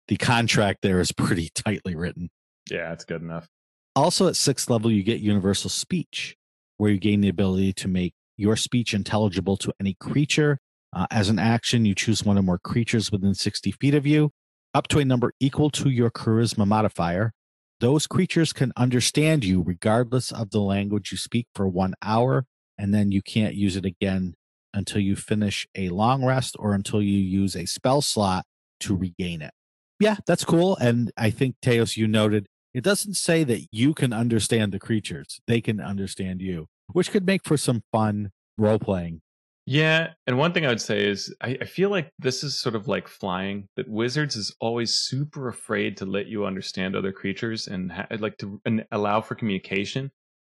the 0.07 0.17
contract 0.17 0.79
there 0.81 0.99
is 0.99 1.11
pretty 1.11 1.49
tightly 1.55 1.95
written. 1.95 2.29
Yeah, 2.69 2.93
it's 2.93 3.05
good 3.05 3.21
enough. 3.21 3.47
Also, 3.95 4.27
at 4.27 4.35
sixth 4.35 4.69
level, 4.69 4.91
you 4.91 5.03
get 5.03 5.19
universal 5.19 5.69
speech, 5.69 6.35
where 6.77 6.91
you 6.91 6.97
gain 6.97 7.21
the 7.21 7.29
ability 7.29 7.73
to 7.73 7.87
make 7.87 8.13
your 8.37 8.55
speech 8.55 8.93
intelligible 8.93 9.57
to 9.57 9.73
any 9.79 9.95
creature. 9.99 10.57
Uh, 10.95 11.07
as 11.11 11.29
an 11.29 11.39
action, 11.39 11.85
you 11.85 11.95
choose 11.95 12.23
one 12.23 12.37
or 12.37 12.43
more 12.43 12.59
creatures 12.59 13.11
within 13.11 13.33
60 13.33 13.71
feet 13.73 13.95
of 13.95 14.05
you, 14.05 14.31
up 14.73 14.87
to 14.87 14.99
a 14.99 15.05
number 15.05 15.33
equal 15.39 15.69
to 15.71 15.89
your 15.89 16.11
charisma 16.11 16.67
modifier. 16.67 17.33
Those 17.79 18.07
creatures 18.07 18.53
can 18.53 18.71
understand 18.77 19.43
you 19.43 19.61
regardless 19.61 20.31
of 20.31 20.51
the 20.51 20.61
language 20.61 21.11
you 21.11 21.17
speak 21.17 21.47
for 21.53 21.67
one 21.67 21.95
hour, 22.01 22.45
and 22.77 22.93
then 22.93 23.11
you 23.11 23.21
can't 23.21 23.55
use 23.55 23.75
it 23.75 23.85
again 23.85 24.35
until 24.73 25.01
you 25.01 25.15
finish 25.15 25.67
a 25.75 25.89
long 25.89 26.25
rest 26.25 26.55
or 26.59 26.73
until 26.73 27.01
you 27.01 27.17
use 27.17 27.55
a 27.55 27.65
spell 27.65 28.01
slot 28.01 28.45
to 28.79 28.95
regain 28.95 29.41
it. 29.41 29.51
Yeah, 29.99 30.17
that's 30.25 30.43
cool. 30.43 30.75
And 30.77 31.11
I 31.15 31.29
think, 31.29 31.55
Teos, 31.61 31.95
you 31.95 32.07
noted 32.07 32.47
it 32.73 32.83
doesn't 32.83 33.13
say 33.13 33.43
that 33.43 33.67
you 33.71 33.93
can 33.93 34.11
understand 34.11 34.71
the 34.71 34.79
creatures, 34.79 35.39
they 35.47 35.61
can 35.61 35.79
understand 35.79 36.41
you, 36.41 36.67
which 36.91 37.11
could 37.11 37.25
make 37.25 37.43
for 37.43 37.55
some 37.55 37.83
fun 37.91 38.31
role 38.57 38.79
playing. 38.79 39.21
Yeah, 39.65 40.09
and 40.27 40.37
one 40.37 40.51
thing 40.51 40.65
I 40.65 40.69
would 40.69 40.81
say 40.81 41.07
is 41.07 41.33
I, 41.39 41.57
I 41.61 41.65
feel 41.65 41.89
like 41.89 42.11
this 42.19 42.43
is 42.43 42.59
sort 42.59 42.75
of 42.75 42.89
like 42.89 43.07
flying. 43.07 43.69
That 43.77 43.87
Wizards 43.87 44.35
is 44.35 44.53
always 44.59 44.93
super 44.93 45.47
afraid 45.47 45.95
to 45.97 46.05
let 46.05 46.27
you 46.27 46.45
understand 46.45 46.95
other 46.95 47.13
creatures 47.13 47.67
and 47.67 47.91
ha- 47.91 48.07
like 48.19 48.37
to 48.39 48.59
and 48.65 48.85
allow 48.91 49.21
for 49.21 49.35
communication. 49.35 50.11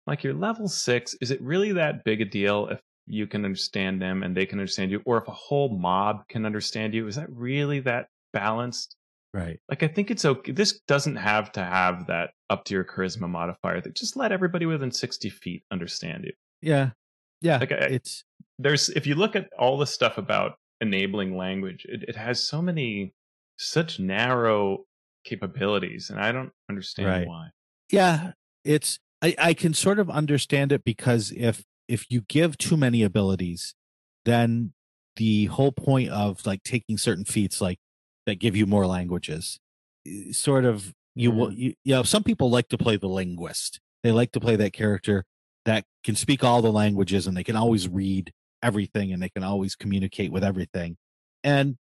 Like 0.06 0.22
you're 0.24 0.34
level 0.34 0.68
six, 0.68 1.14
is 1.20 1.30
it 1.30 1.40
really 1.40 1.72
that 1.72 2.04
big 2.04 2.20
a 2.20 2.24
deal 2.24 2.68
if 2.68 2.80
you 3.06 3.26
can 3.26 3.44
understand 3.44 4.00
them 4.00 4.22
and 4.22 4.36
they 4.36 4.46
can 4.46 4.58
understand 4.58 4.90
you, 4.90 5.02
or 5.04 5.18
if 5.18 5.28
a 5.28 5.32
whole 5.32 5.76
mob 5.78 6.26
can 6.28 6.44
understand 6.46 6.94
you? 6.94 7.06
Is 7.06 7.16
that 7.16 7.30
really 7.30 7.80
that 7.80 8.08
balanced? 8.32 8.94
Right. 9.34 9.58
Like 9.68 9.82
I 9.82 9.88
think 9.88 10.10
it's 10.10 10.24
okay. 10.24 10.52
This 10.52 10.80
doesn't 10.88 11.16
have 11.16 11.52
to 11.52 11.62
have 11.64 12.06
that 12.06 12.30
up 12.48 12.64
to 12.66 12.74
your 12.74 12.84
charisma 12.84 13.28
modifier. 13.28 13.80
That 13.80 13.94
just 13.94 14.16
let 14.16 14.32
everybody 14.32 14.64
within 14.66 14.90
sixty 14.90 15.28
feet 15.28 15.62
understand 15.70 16.24
you. 16.24 16.32
Yeah. 16.62 16.90
Yeah. 17.42 17.58
Like, 17.58 17.72
I- 17.72 17.76
it's 17.96 18.24
there's 18.58 18.88
if 18.90 19.06
you 19.06 19.14
look 19.14 19.36
at 19.36 19.48
all 19.58 19.76
the 19.76 19.86
stuff 19.86 20.16
about 20.16 20.54
enabling 20.80 21.36
language 21.36 21.84
it, 21.88 22.02
it 22.08 22.16
has 22.16 22.42
so 22.46 22.60
many 22.62 23.12
such 23.58 23.98
narrow 23.98 24.84
capabilities 25.24 26.10
and 26.10 26.20
i 26.20 26.30
don't 26.32 26.52
understand 26.70 27.08
Right. 27.08 27.26
why 27.26 27.48
yeah 27.90 28.32
it's 28.64 28.98
I, 29.22 29.34
I 29.38 29.54
can 29.54 29.74
sort 29.74 29.98
of 29.98 30.10
understand 30.10 30.72
it 30.72 30.84
because 30.84 31.32
if 31.36 31.64
if 31.88 32.06
you 32.10 32.22
give 32.22 32.58
too 32.58 32.76
many 32.76 33.02
abilities 33.02 33.74
then 34.24 34.72
the 35.16 35.46
whole 35.46 35.72
point 35.72 36.10
of 36.10 36.44
like 36.44 36.62
taking 36.62 36.98
certain 36.98 37.24
feats 37.24 37.60
like 37.60 37.78
that 38.26 38.38
give 38.38 38.56
you 38.56 38.66
more 38.66 38.86
languages 38.86 39.58
eh, 40.06 40.32
sort 40.32 40.64
of 40.64 40.92
you 41.16 41.30
will 41.30 41.52
you, 41.52 41.74
you 41.82 41.94
know 41.94 42.02
some 42.02 42.22
people 42.22 42.50
like 42.50 42.68
to 42.68 42.78
play 42.78 42.96
the 42.96 43.08
linguist. 43.08 43.80
They 44.04 44.12
like 44.12 44.30
to 44.32 44.40
play 44.40 44.54
that 44.56 44.72
character 44.72 45.24
that 45.64 45.84
can 46.04 46.14
speak 46.14 46.44
all 46.44 46.62
the 46.62 46.70
languages 46.70 47.26
and 47.26 47.36
they 47.36 47.42
can 47.42 47.56
always 47.56 47.88
read 47.88 48.32
everything 48.62 49.12
and 49.12 49.20
they 49.20 49.30
can 49.30 49.42
always 49.42 49.74
communicate 49.74 50.30
with 50.30 50.44
everything. 50.44 50.98
And 51.42 51.76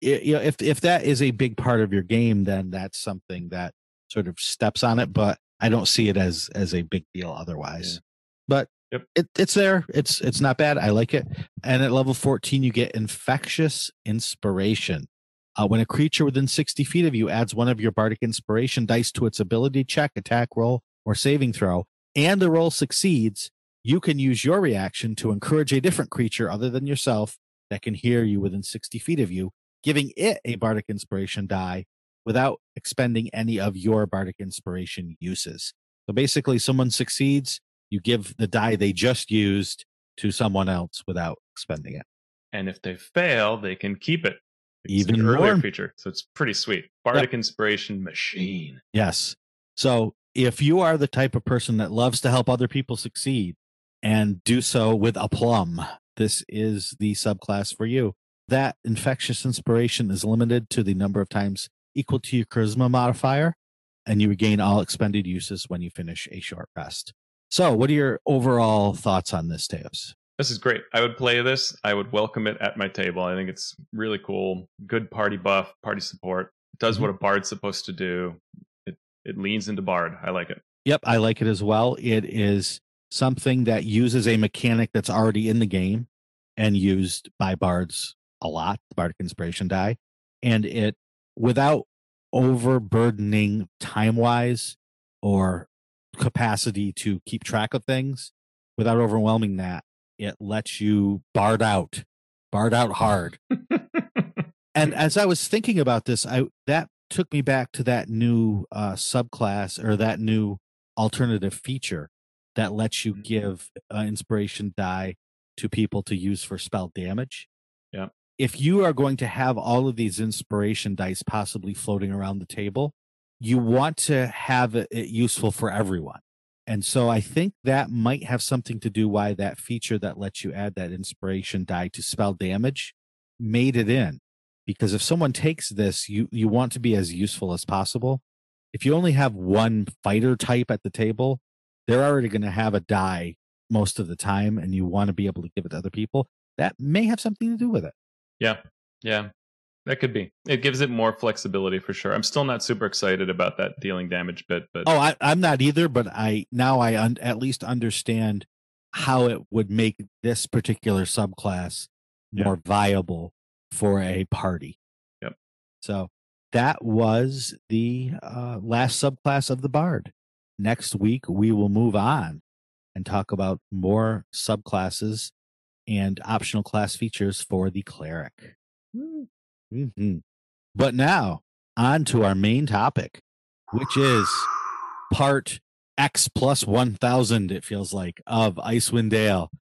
you 0.00 0.34
know 0.34 0.40
if 0.40 0.62
if 0.62 0.80
that 0.82 1.04
is 1.04 1.20
a 1.20 1.32
big 1.32 1.56
part 1.56 1.80
of 1.80 1.92
your 1.92 2.02
game 2.02 2.44
then 2.44 2.70
that's 2.70 2.98
something 2.98 3.48
that 3.48 3.74
sort 4.08 4.28
of 4.28 4.38
steps 4.38 4.84
on 4.84 5.00
it. 5.00 5.12
But 5.12 5.38
i 5.60 5.68
don't 5.68 5.88
see 5.88 6.08
it 6.08 6.16
as 6.16 6.48
as 6.54 6.74
a 6.74 6.82
big 6.82 7.04
deal 7.14 7.30
otherwise. 7.30 7.94
Yeah. 7.94 8.00
but 8.48 8.68
Yep. 8.92 9.02
it, 9.16 9.28
it's 9.36 9.54
there. 9.54 9.84
It's 9.88 10.20
it's 10.20 10.40
not 10.40 10.58
bad. 10.58 10.78
I 10.78 10.90
like 10.90 11.12
it. 11.12 11.26
And 11.64 11.82
at 11.82 11.90
level 11.90 12.14
14 12.14 12.62
you 12.62 12.70
get 12.70 12.92
infectious 12.92 13.90
inspiration. 14.04 15.08
Uh, 15.56 15.66
when 15.66 15.80
a 15.80 15.86
creature 15.86 16.24
within 16.24 16.46
60 16.46 16.84
feet 16.84 17.04
of 17.04 17.14
you 17.14 17.28
adds 17.28 17.52
one 17.52 17.68
of 17.68 17.80
your 17.80 17.90
bardic 17.90 18.18
inspiration 18.22 18.86
dice 18.86 19.10
to 19.12 19.26
its 19.26 19.40
ability 19.40 19.82
check 19.84 20.12
attack 20.14 20.50
roll 20.54 20.82
or 21.04 21.14
saving 21.16 21.52
throw 21.52 21.84
and 22.14 22.40
the 22.40 22.50
roll 22.50 22.70
succeeds 22.70 23.50
you 23.82 23.98
can 23.98 24.18
use 24.18 24.44
your 24.44 24.60
reaction 24.60 25.14
to 25.16 25.30
encourage 25.30 25.72
a 25.72 25.80
different 25.80 26.10
creature 26.10 26.50
other 26.50 26.68
than 26.68 26.86
yourself 26.86 27.38
that 27.70 27.80
can 27.82 27.94
hear 27.94 28.22
you 28.22 28.38
within 28.38 28.62
60 28.62 28.98
feet 28.98 29.18
of 29.18 29.32
you 29.32 29.50
giving 29.82 30.12
it 30.16 30.38
a 30.44 30.56
bardic 30.56 30.84
inspiration 30.88 31.46
die 31.46 31.86
without 32.26 32.60
expending 32.74 33.30
any 33.32 33.58
of 33.58 33.76
your 33.76 34.04
bardic 34.06 34.36
inspiration 34.38 35.16
uses. 35.20 35.72
So 36.06 36.12
basically 36.12 36.58
someone 36.58 36.90
succeeds 36.90 37.60
you 37.88 38.00
give 38.00 38.34
the 38.36 38.48
die 38.48 38.74
they 38.76 38.92
just 38.92 39.30
used 39.30 39.86
to 40.18 40.30
someone 40.32 40.68
else 40.68 41.02
without 41.06 41.38
expending 41.54 41.94
it. 41.94 42.02
And 42.52 42.68
if 42.68 42.82
they 42.82 42.96
fail 42.96 43.56
they 43.56 43.76
can 43.76 43.94
keep 43.96 44.26
it. 44.26 44.36
It's 44.84 45.08
Even 45.08 45.20
an 45.20 45.26
earlier 45.26 45.54
more- 45.54 45.62
feature 45.62 45.94
so 45.96 46.10
it's 46.10 46.26
pretty 46.34 46.52
sweet. 46.52 46.86
Bardic 47.04 47.32
inspiration 47.32 48.02
machine. 48.02 48.80
Yes. 48.92 49.36
So 49.76 50.14
if 50.34 50.60
you 50.60 50.80
are 50.80 50.98
the 50.98 51.06
type 51.08 51.34
of 51.34 51.44
person 51.44 51.76
that 51.78 51.90
loves 51.92 52.20
to 52.20 52.30
help 52.30 52.48
other 52.50 52.68
people 52.68 52.96
succeed 52.96 53.54
and 54.02 54.42
do 54.44 54.60
so 54.60 54.94
with 54.94 55.16
aplomb, 55.16 55.80
this 56.16 56.44
is 56.48 56.94
the 57.00 57.12
subclass 57.14 57.74
for 57.76 57.86
you. 57.86 58.14
That 58.48 58.76
infectious 58.84 59.44
inspiration 59.44 60.10
is 60.10 60.24
limited 60.24 60.70
to 60.70 60.82
the 60.82 60.94
number 60.94 61.20
of 61.20 61.28
times 61.28 61.68
equal 61.96 62.20
to 62.20 62.36
your 62.36 62.46
charisma 62.46 62.90
modifier, 62.90 63.56
and 64.06 64.22
you 64.22 64.28
regain 64.28 64.60
all 64.60 64.80
expended 64.80 65.26
uses 65.26 65.64
when 65.68 65.82
you 65.82 65.90
finish 65.90 66.28
a 66.30 66.40
short 66.40 66.68
rest. 66.76 67.12
So, 67.50 67.72
what 67.72 67.90
are 67.90 67.94
your 67.94 68.20
overall 68.26 68.92
thoughts 68.92 69.32
on 69.32 69.48
this, 69.48 69.66
Teos? 69.66 70.14
this 70.38 70.50
is 70.50 70.58
great. 70.58 70.82
I 70.92 71.00
would 71.00 71.16
play 71.16 71.40
this. 71.42 71.74
I 71.82 71.94
would 71.94 72.12
welcome 72.12 72.46
it 72.46 72.58
at 72.60 72.76
my 72.76 72.88
table. 72.88 73.22
I 73.22 73.34
think 73.34 73.48
it's 73.48 73.74
really 73.92 74.18
cool. 74.18 74.68
Good 74.86 75.10
party 75.10 75.36
buff 75.36 75.72
party 75.82 76.00
support. 76.00 76.52
It 76.74 76.80
does 76.80 76.96
mm-hmm. 76.96 77.04
what 77.04 77.10
a 77.10 77.14
bard's 77.14 77.48
supposed 77.48 77.86
to 77.86 77.92
do. 77.92 78.36
It 78.86 78.96
it 79.24 79.38
leans 79.38 79.68
into 79.68 79.82
bard. 79.82 80.16
I 80.22 80.30
like 80.30 80.50
it. 80.50 80.60
Yep, 80.84 81.00
I 81.04 81.16
like 81.16 81.40
it 81.40 81.48
as 81.48 81.62
well. 81.62 81.96
It 81.98 82.24
is 82.24 82.80
something 83.10 83.64
that 83.64 83.84
uses 83.84 84.28
a 84.28 84.36
mechanic 84.36 84.90
that's 84.92 85.10
already 85.10 85.48
in 85.48 85.58
the 85.58 85.66
game 85.66 86.06
and 86.56 86.76
used 86.76 87.30
by 87.38 87.54
bards 87.54 88.14
a 88.42 88.48
lot, 88.48 88.78
the 88.90 88.94
bardic 88.94 89.16
inspiration 89.18 89.68
die, 89.68 89.96
and 90.42 90.64
it 90.64 90.96
without 91.36 91.84
overburdening 92.32 93.68
time 93.80 94.16
wise 94.16 94.76
or 95.22 95.68
capacity 96.16 96.92
to 96.92 97.20
keep 97.26 97.44
track 97.44 97.74
of 97.74 97.84
things, 97.84 98.32
without 98.78 98.98
overwhelming 98.98 99.56
that, 99.56 99.84
it 100.18 100.36
lets 100.40 100.80
you 100.80 101.22
bard 101.34 101.62
out, 101.62 102.04
bard 102.50 102.72
out 102.74 102.92
hard. 102.92 103.38
and 104.74 104.94
as 104.94 105.16
I 105.16 105.24
was 105.26 105.46
thinking 105.48 105.78
about 105.78 106.04
this, 106.04 106.24
I 106.26 106.44
that 106.66 106.88
took 107.08 107.32
me 107.32 107.40
back 107.40 107.70
to 107.72 107.84
that 107.84 108.08
new 108.08 108.64
uh, 108.72 108.92
subclass 108.94 109.82
or 109.82 109.96
that 109.96 110.18
new 110.18 110.56
alternative 110.98 111.54
feature 111.54 112.08
that 112.56 112.72
lets 112.72 113.04
you 113.04 113.14
Mhm. 113.14 113.22
give 113.24 113.70
uh, 113.94 114.04
inspiration 114.06 114.72
die 114.76 115.14
to 115.58 115.68
people 115.68 116.02
to 116.02 116.16
use 116.16 116.42
for 116.42 116.58
spell 116.58 116.90
damage. 116.94 117.48
Yeah. 117.92 118.08
If 118.38 118.60
you 118.60 118.84
are 118.84 118.92
going 118.92 119.16
to 119.18 119.26
have 119.26 119.56
all 119.56 119.88
of 119.88 119.96
these 119.96 120.20
inspiration 120.20 120.94
dice 120.94 121.22
possibly 121.22 121.72
floating 121.72 122.12
around 122.12 122.38
the 122.38 122.46
table, 122.46 122.92
you 123.40 123.58
want 123.58 123.96
to 123.98 124.26
have 124.26 124.74
it, 124.74 124.88
useful 124.90 125.50
for 125.50 125.70
everyone. 125.70 126.20
And 126.66 126.84
so 126.84 127.08
I 127.08 127.20
think 127.20 127.54
that 127.64 127.90
might 127.90 128.24
have 128.24 128.42
something 128.42 128.80
to 128.80 128.90
do 128.90 129.08
why 129.08 129.34
that 129.34 129.58
feature 129.58 129.98
that 130.00 130.18
lets 130.18 130.42
you 130.42 130.52
add 130.52 130.74
that 130.74 130.92
inspiration 130.92 131.64
die 131.64 131.88
to 131.88 132.02
spell 132.02 132.34
damage 132.34 132.94
made 133.38 133.76
it 133.76 133.88
in. 133.88 134.20
Because 134.66 134.92
if 134.92 135.00
someone 135.00 135.32
takes 135.32 135.68
this, 135.68 136.08
you 136.08 136.28
you 136.32 136.48
want 136.48 136.72
to 136.72 136.80
be 136.80 136.96
as 136.96 137.12
useful 137.12 137.52
as 137.52 137.64
possible. 137.64 138.20
If 138.72 138.84
you 138.84 138.94
only 138.94 139.12
have 139.12 139.34
one 139.34 139.86
fighter 140.02 140.36
type 140.36 140.70
at 140.70 140.82
the 140.82 140.90
table, 140.90 141.40
they're 141.86 142.04
already 142.04 142.28
going 142.28 142.42
to 142.42 142.50
have 142.50 142.74
a 142.74 142.80
die 142.80 143.36
most 143.70 144.00
of 144.00 144.08
the 144.08 144.16
time, 144.16 144.58
and 144.58 144.74
you 144.74 144.84
want 144.84 145.06
to 145.06 145.14
be 145.14 145.26
able 145.26 145.42
to 145.42 145.50
give 145.54 145.64
it 145.64 145.68
to 145.68 145.76
other 145.78 145.90
people. 145.90 146.28
That 146.58 146.74
may 146.80 147.04
have 147.04 147.20
something 147.20 147.50
to 147.50 147.56
do 147.56 147.70
with 147.70 147.84
it. 147.84 147.94
Yeah, 148.40 148.56
yeah, 149.02 149.28
that 149.86 150.00
could 150.00 150.12
be. 150.12 150.32
It 150.46 150.62
gives 150.62 150.80
it 150.80 150.90
more 150.90 151.12
flexibility 151.12 151.78
for 151.78 151.92
sure. 151.92 152.12
I'm 152.12 152.22
still 152.22 152.44
not 152.44 152.62
super 152.62 152.86
excited 152.86 153.30
about 153.30 153.56
that 153.58 153.78
dealing 153.80 154.08
damage 154.08 154.46
bit, 154.48 154.64
but 154.74 154.84
Oh, 154.86 154.98
I, 154.98 155.16
I'm 155.20 155.40
not 155.40 155.60
either, 155.62 155.88
but 155.88 156.06
I 156.08 156.46
now 156.52 156.80
I 156.80 156.96
un, 157.00 157.16
at 157.20 157.38
least 157.38 157.64
understand 157.64 158.46
how 158.92 159.26
it 159.26 159.40
would 159.50 159.70
make 159.70 159.96
this 160.22 160.46
particular 160.46 161.04
subclass 161.04 161.88
Yeah. 162.32 162.44
more 162.44 162.58
viable 162.64 163.32
for 163.72 164.00
a 164.00 164.24
party. 164.30 164.78
Yep. 165.22 165.34
So 165.82 166.08
that 166.52 166.84
was 166.84 167.54
the 167.68 168.12
uh, 168.22 168.58
last 168.62 169.02
subclass 169.02 169.50
of 169.50 169.60
the 169.62 169.68
bard. 169.68 170.12
Next 170.58 170.94
week 170.94 171.28
we 171.28 171.52
will 171.52 171.68
move 171.68 171.94
on 171.94 172.40
and 172.94 173.04
talk 173.04 173.30
about 173.32 173.60
more 173.70 174.24
subclasses 174.34 175.30
and 175.88 176.20
optional 176.24 176.62
class 176.62 176.96
features 176.96 177.42
for 177.42 177.70
the 177.70 177.82
cleric. 177.82 178.56
hmm 178.94 180.16
But 180.74 180.94
now 180.94 181.42
on 181.76 182.04
to 182.06 182.24
our 182.24 182.34
main 182.34 182.66
topic, 182.66 183.20
which 183.72 183.96
is 183.96 184.28
part 185.12 185.60
X 185.98 186.28
plus 186.28 186.66
1000, 186.66 187.50
it 187.52 187.64
feels 187.64 187.92
like, 187.92 188.20
of 188.26 188.56
Icewind 188.56 189.10
Dale. 189.10 189.50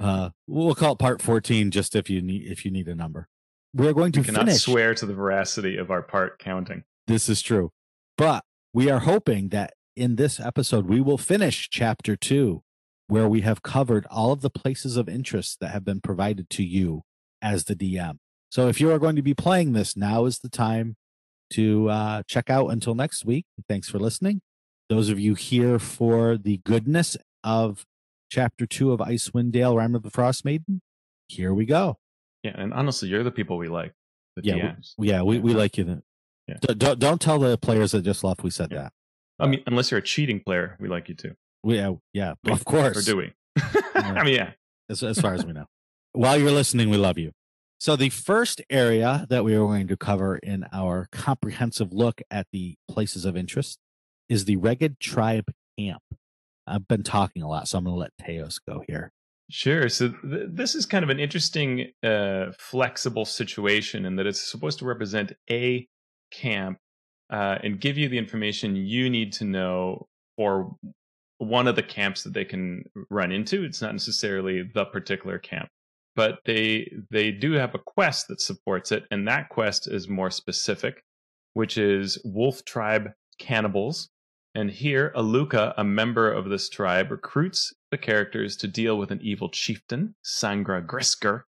Uh, 0.00 0.30
we'll 0.46 0.76
call 0.76 0.92
it 0.92 1.00
part 1.00 1.20
14 1.20 1.72
just 1.72 1.96
if 1.96 2.08
you 2.08 2.22
need 2.22 2.46
if 2.48 2.64
you 2.64 2.70
need 2.70 2.86
a 2.86 2.94
number. 2.94 3.26
We're 3.74 3.92
going 3.92 4.12
to 4.12 4.20
we 4.20 4.24
cannot 4.24 4.44
finish. 4.46 4.62
swear 4.62 4.94
to 4.94 5.04
the 5.04 5.14
veracity 5.14 5.76
of 5.78 5.90
our 5.90 6.00
part 6.00 6.38
counting. 6.38 6.84
This 7.08 7.28
is 7.28 7.42
true. 7.42 7.72
But 8.16 8.44
we 8.72 8.88
are 8.88 9.00
hoping 9.00 9.48
that 9.48 9.74
in 9.96 10.14
this 10.14 10.38
episode, 10.38 10.86
we 10.86 11.00
will 11.00 11.18
finish 11.18 11.68
chapter 11.68 12.14
two, 12.14 12.62
where 13.10 13.28
we 13.28 13.40
have 13.42 13.62
covered 13.62 14.06
all 14.10 14.32
of 14.32 14.40
the 14.40 14.50
places 14.50 14.96
of 14.96 15.08
interest 15.08 15.58
that 15.60 15.68
have 15.70 15.84
been 15.84 16.00
provided 16.00 16.48
to 16.50 16.62
you 16.64 17.02
as 17.42 17.64
the 17.64 17.74
DM. 17.76 18.18
So 18.50 18.68
if 18.68 18.80
you 18.80 18.90
are 18.92 18.98
going 18.98 19.16
to 19.16 19.22
be 19.22 19.34
playing 19.34 19.72
this, 19.72 19.96
now 19.96 20.24
is 20.26 20.38
the 20.38 20.48
time 20.48 20.96
to 21.50 21.88
uh, 21.90 22.22
check 22.26 22.48
out 22.48 22.68
until 22.68 22.94
next 22.94 23.24
week. 23.24 23.46
Thanks 23.68 23.88
for 23.88 23.98
listening. 23.98 24.40
those 24.88 25.08
of 25.08 25.18
you 25.20 25.34
here 25.34 25.78
for 25.78 26.36
the 26.36 26.58
goodness 26.64 27.16
of 27.44 27.84
chapter 28.30 28.66
two 28.66 28.92
of 28.92 29.00
Icewind 29.00 29.50
Dale, 29.52 29.76
Rhyme 29.76 29.94
of 29.94 30.02
the 30.02 30.10
Frost 30.10 30.44
Maiden, 30.44 30.80
here 31.28 31.52
we 31.54 31.64
go. 31.64 31.96
Yeah, 32.42 32.52
and 32.56 32.72
honestly, 32.72 33.08
you're 33.08 33.22
the 33.24 33.30
people 33.30 33.56
we 33.58 33.68
like. 33.68 33.92
The 34.36 34.42
Yeah, 34.44 34.74
we- 34.98 35.08
Yeah, 35.08 35.22
we, 35.22 35.38
we 35.38 35.52
like 35.54 35.76
you. 35.78 35.84
Then. 35.84 36.02
Yeah. 36.48 36.56
D- 36.60 36.74
don't 36.74 36.98
don't 36.98 37.20
tell 37.20 37.38
the 37.38 37.56
players 37.58 37.92
that 37.92 38.02
just 38.02 38.22
left 38.24 38.42
we 38.42 38.50
said 38.50 38.70
Yeah. 38.72 38.82
that. 38.82 38.92
I 39.38 39.46
mean, 39.46 39.62
unless 39.66 39.90
you're 39.90 39.98
a 39.98 40.02
cheating 40.02 40.40
player, 40.40 40.76
we 40.80 40.88
like 40.88 41.08
you 41.08 41.14
too. 41.14 41.34
We, 41.62 41.76
yeah, 41.76 41.92
yeah, 42.12 42.34
of 42.46 42.64
course. 42.64 42.96
Or 42.96 43.02
do 43.02 43.16
we? 43.16 43.32
I 43.94 44.24
mean, 44.24 44.34
yeah. 44.34 44.52
as, 44.88 45.02
as 45.02 45.20
far 45.20 45.34
as 45.34 45.44
we 45.44 45.52
know. 45.52 45.66
While 46.12 46.38
you're 46.38 46.50
listening, 46.50 46.90
we 46.90 46.96
love 46.96 47.18
you. 47.18 47.32
So, 47.78 47.96
the 47.96 48.10
first 48.10 48.60
area 48.68 49.26
that 49.30 49.44
we 49.44 49.54
are 49.54 49.60
going 49.60 49.88
to 49.88 49.96
cover 49.96 50.36
in 50.36 50.66
our 50.72 51.08
comprehensive 51.12 51.92
look 51.92 52.20
at 52.30 52.46
the 52.52 52.76
places 52.88 53.24
of 53.24 53.36
interest 53.36 53.78
is 54.28 54.44
the 54.44 54.56
Reghed 54.56 54.98
Tribe 55.00 55.50
Camp. 55.78 56.02
I've 56.66 56.86
been 56.86 57.02
talking 57.02 57.42
a 57.42 57.48
lot, 57.48 57.68
so 57.68 57.78
I'm 57.78 57.84
going 57.84 57.94
to 57.94 57.98
let 57.98 58.12
Teos 58.24 58.58
go 58.58 58.82
here. 58.86 59.12
Sure. 59.50 59.88
So 59.88 60.10
th- 60.10 60.48
this 60.48 60.74
is 60.74 60.86
kind 60.86 61.02
of 61.02 61.10
an 61.10 61.18
interesting, 61.18 61.90
uh, 62.02 62.52
flexible 62.58 63.24
situation 63.24 64.04
in 64.04 64.16
that 64.16 64.26
it's 64.26 64.40
supposed 64.40 64.78
to 64.78 64.84
represent 64.84 65.32
a 65.50 65.88
camp 66.30 66.78
uh, 67.30 67.58
and 67.62 67.80
give 67.80 67.98
you 67.98 68.08
the 68.08 68.18
information 68.18 68.76
you 68.76 69.10
need 69.10 69.32
to 69.34 69.44
know 69.44 70.06
for 70.36 70.76
one 71.40 71.66
of 71.66 71.74
the 71.74 71.82
camps 71.82 72.22
that 72.22 72.34
they 72.34 72.44
can 72.44 72.84
run 73.08 73.32
into. 73.32 73.64
It's 73.64 73.80
not 73.80 73.92
necessarily 73.92 74.62
the 74.62 74.84
particular 74.84 75.38
camp, 75.38 75.70
but 76.14 76.40
they 76.44 76.92
they 77.10 77.30
do 77.30 77.52
have 77.52 77.74
a 77.74 77.78
quest 77.78 78.28
that 78.28 78.42
supports 78.42 78.92
it, 78.92 79.04
and 79.10 79.26
that 79.26 79.48
quest 79.48 79.88
is 79.90 80.06
more 80.06 80.30
specific, 80.30 81.02
which 81.54 81.78
is 81.78 82.18
Wolf 82.24 82.64
Tribe 82.64 83.12
Cannibals. 83.38 84.10
And 84.54 84.70
here, 84.70 85.12
Aluka, 85.16 85.72
a 85.78 85.84
member 85.84 86.30
of 86.30 86.50
this 86.50 86.68
tribe, 86.68 87.10
recruits 87.10 87.72
the 87.90 87.98
characters 87.98 88.56
to 88.58 88.68
deal 88.68 88.98
with 88.98 89.10
an 89.10 89.20
evil 89.22 89.48
chieftain, 89.48 90.14
Sangra 90.24 90.84
Grisker, 90.84 91.44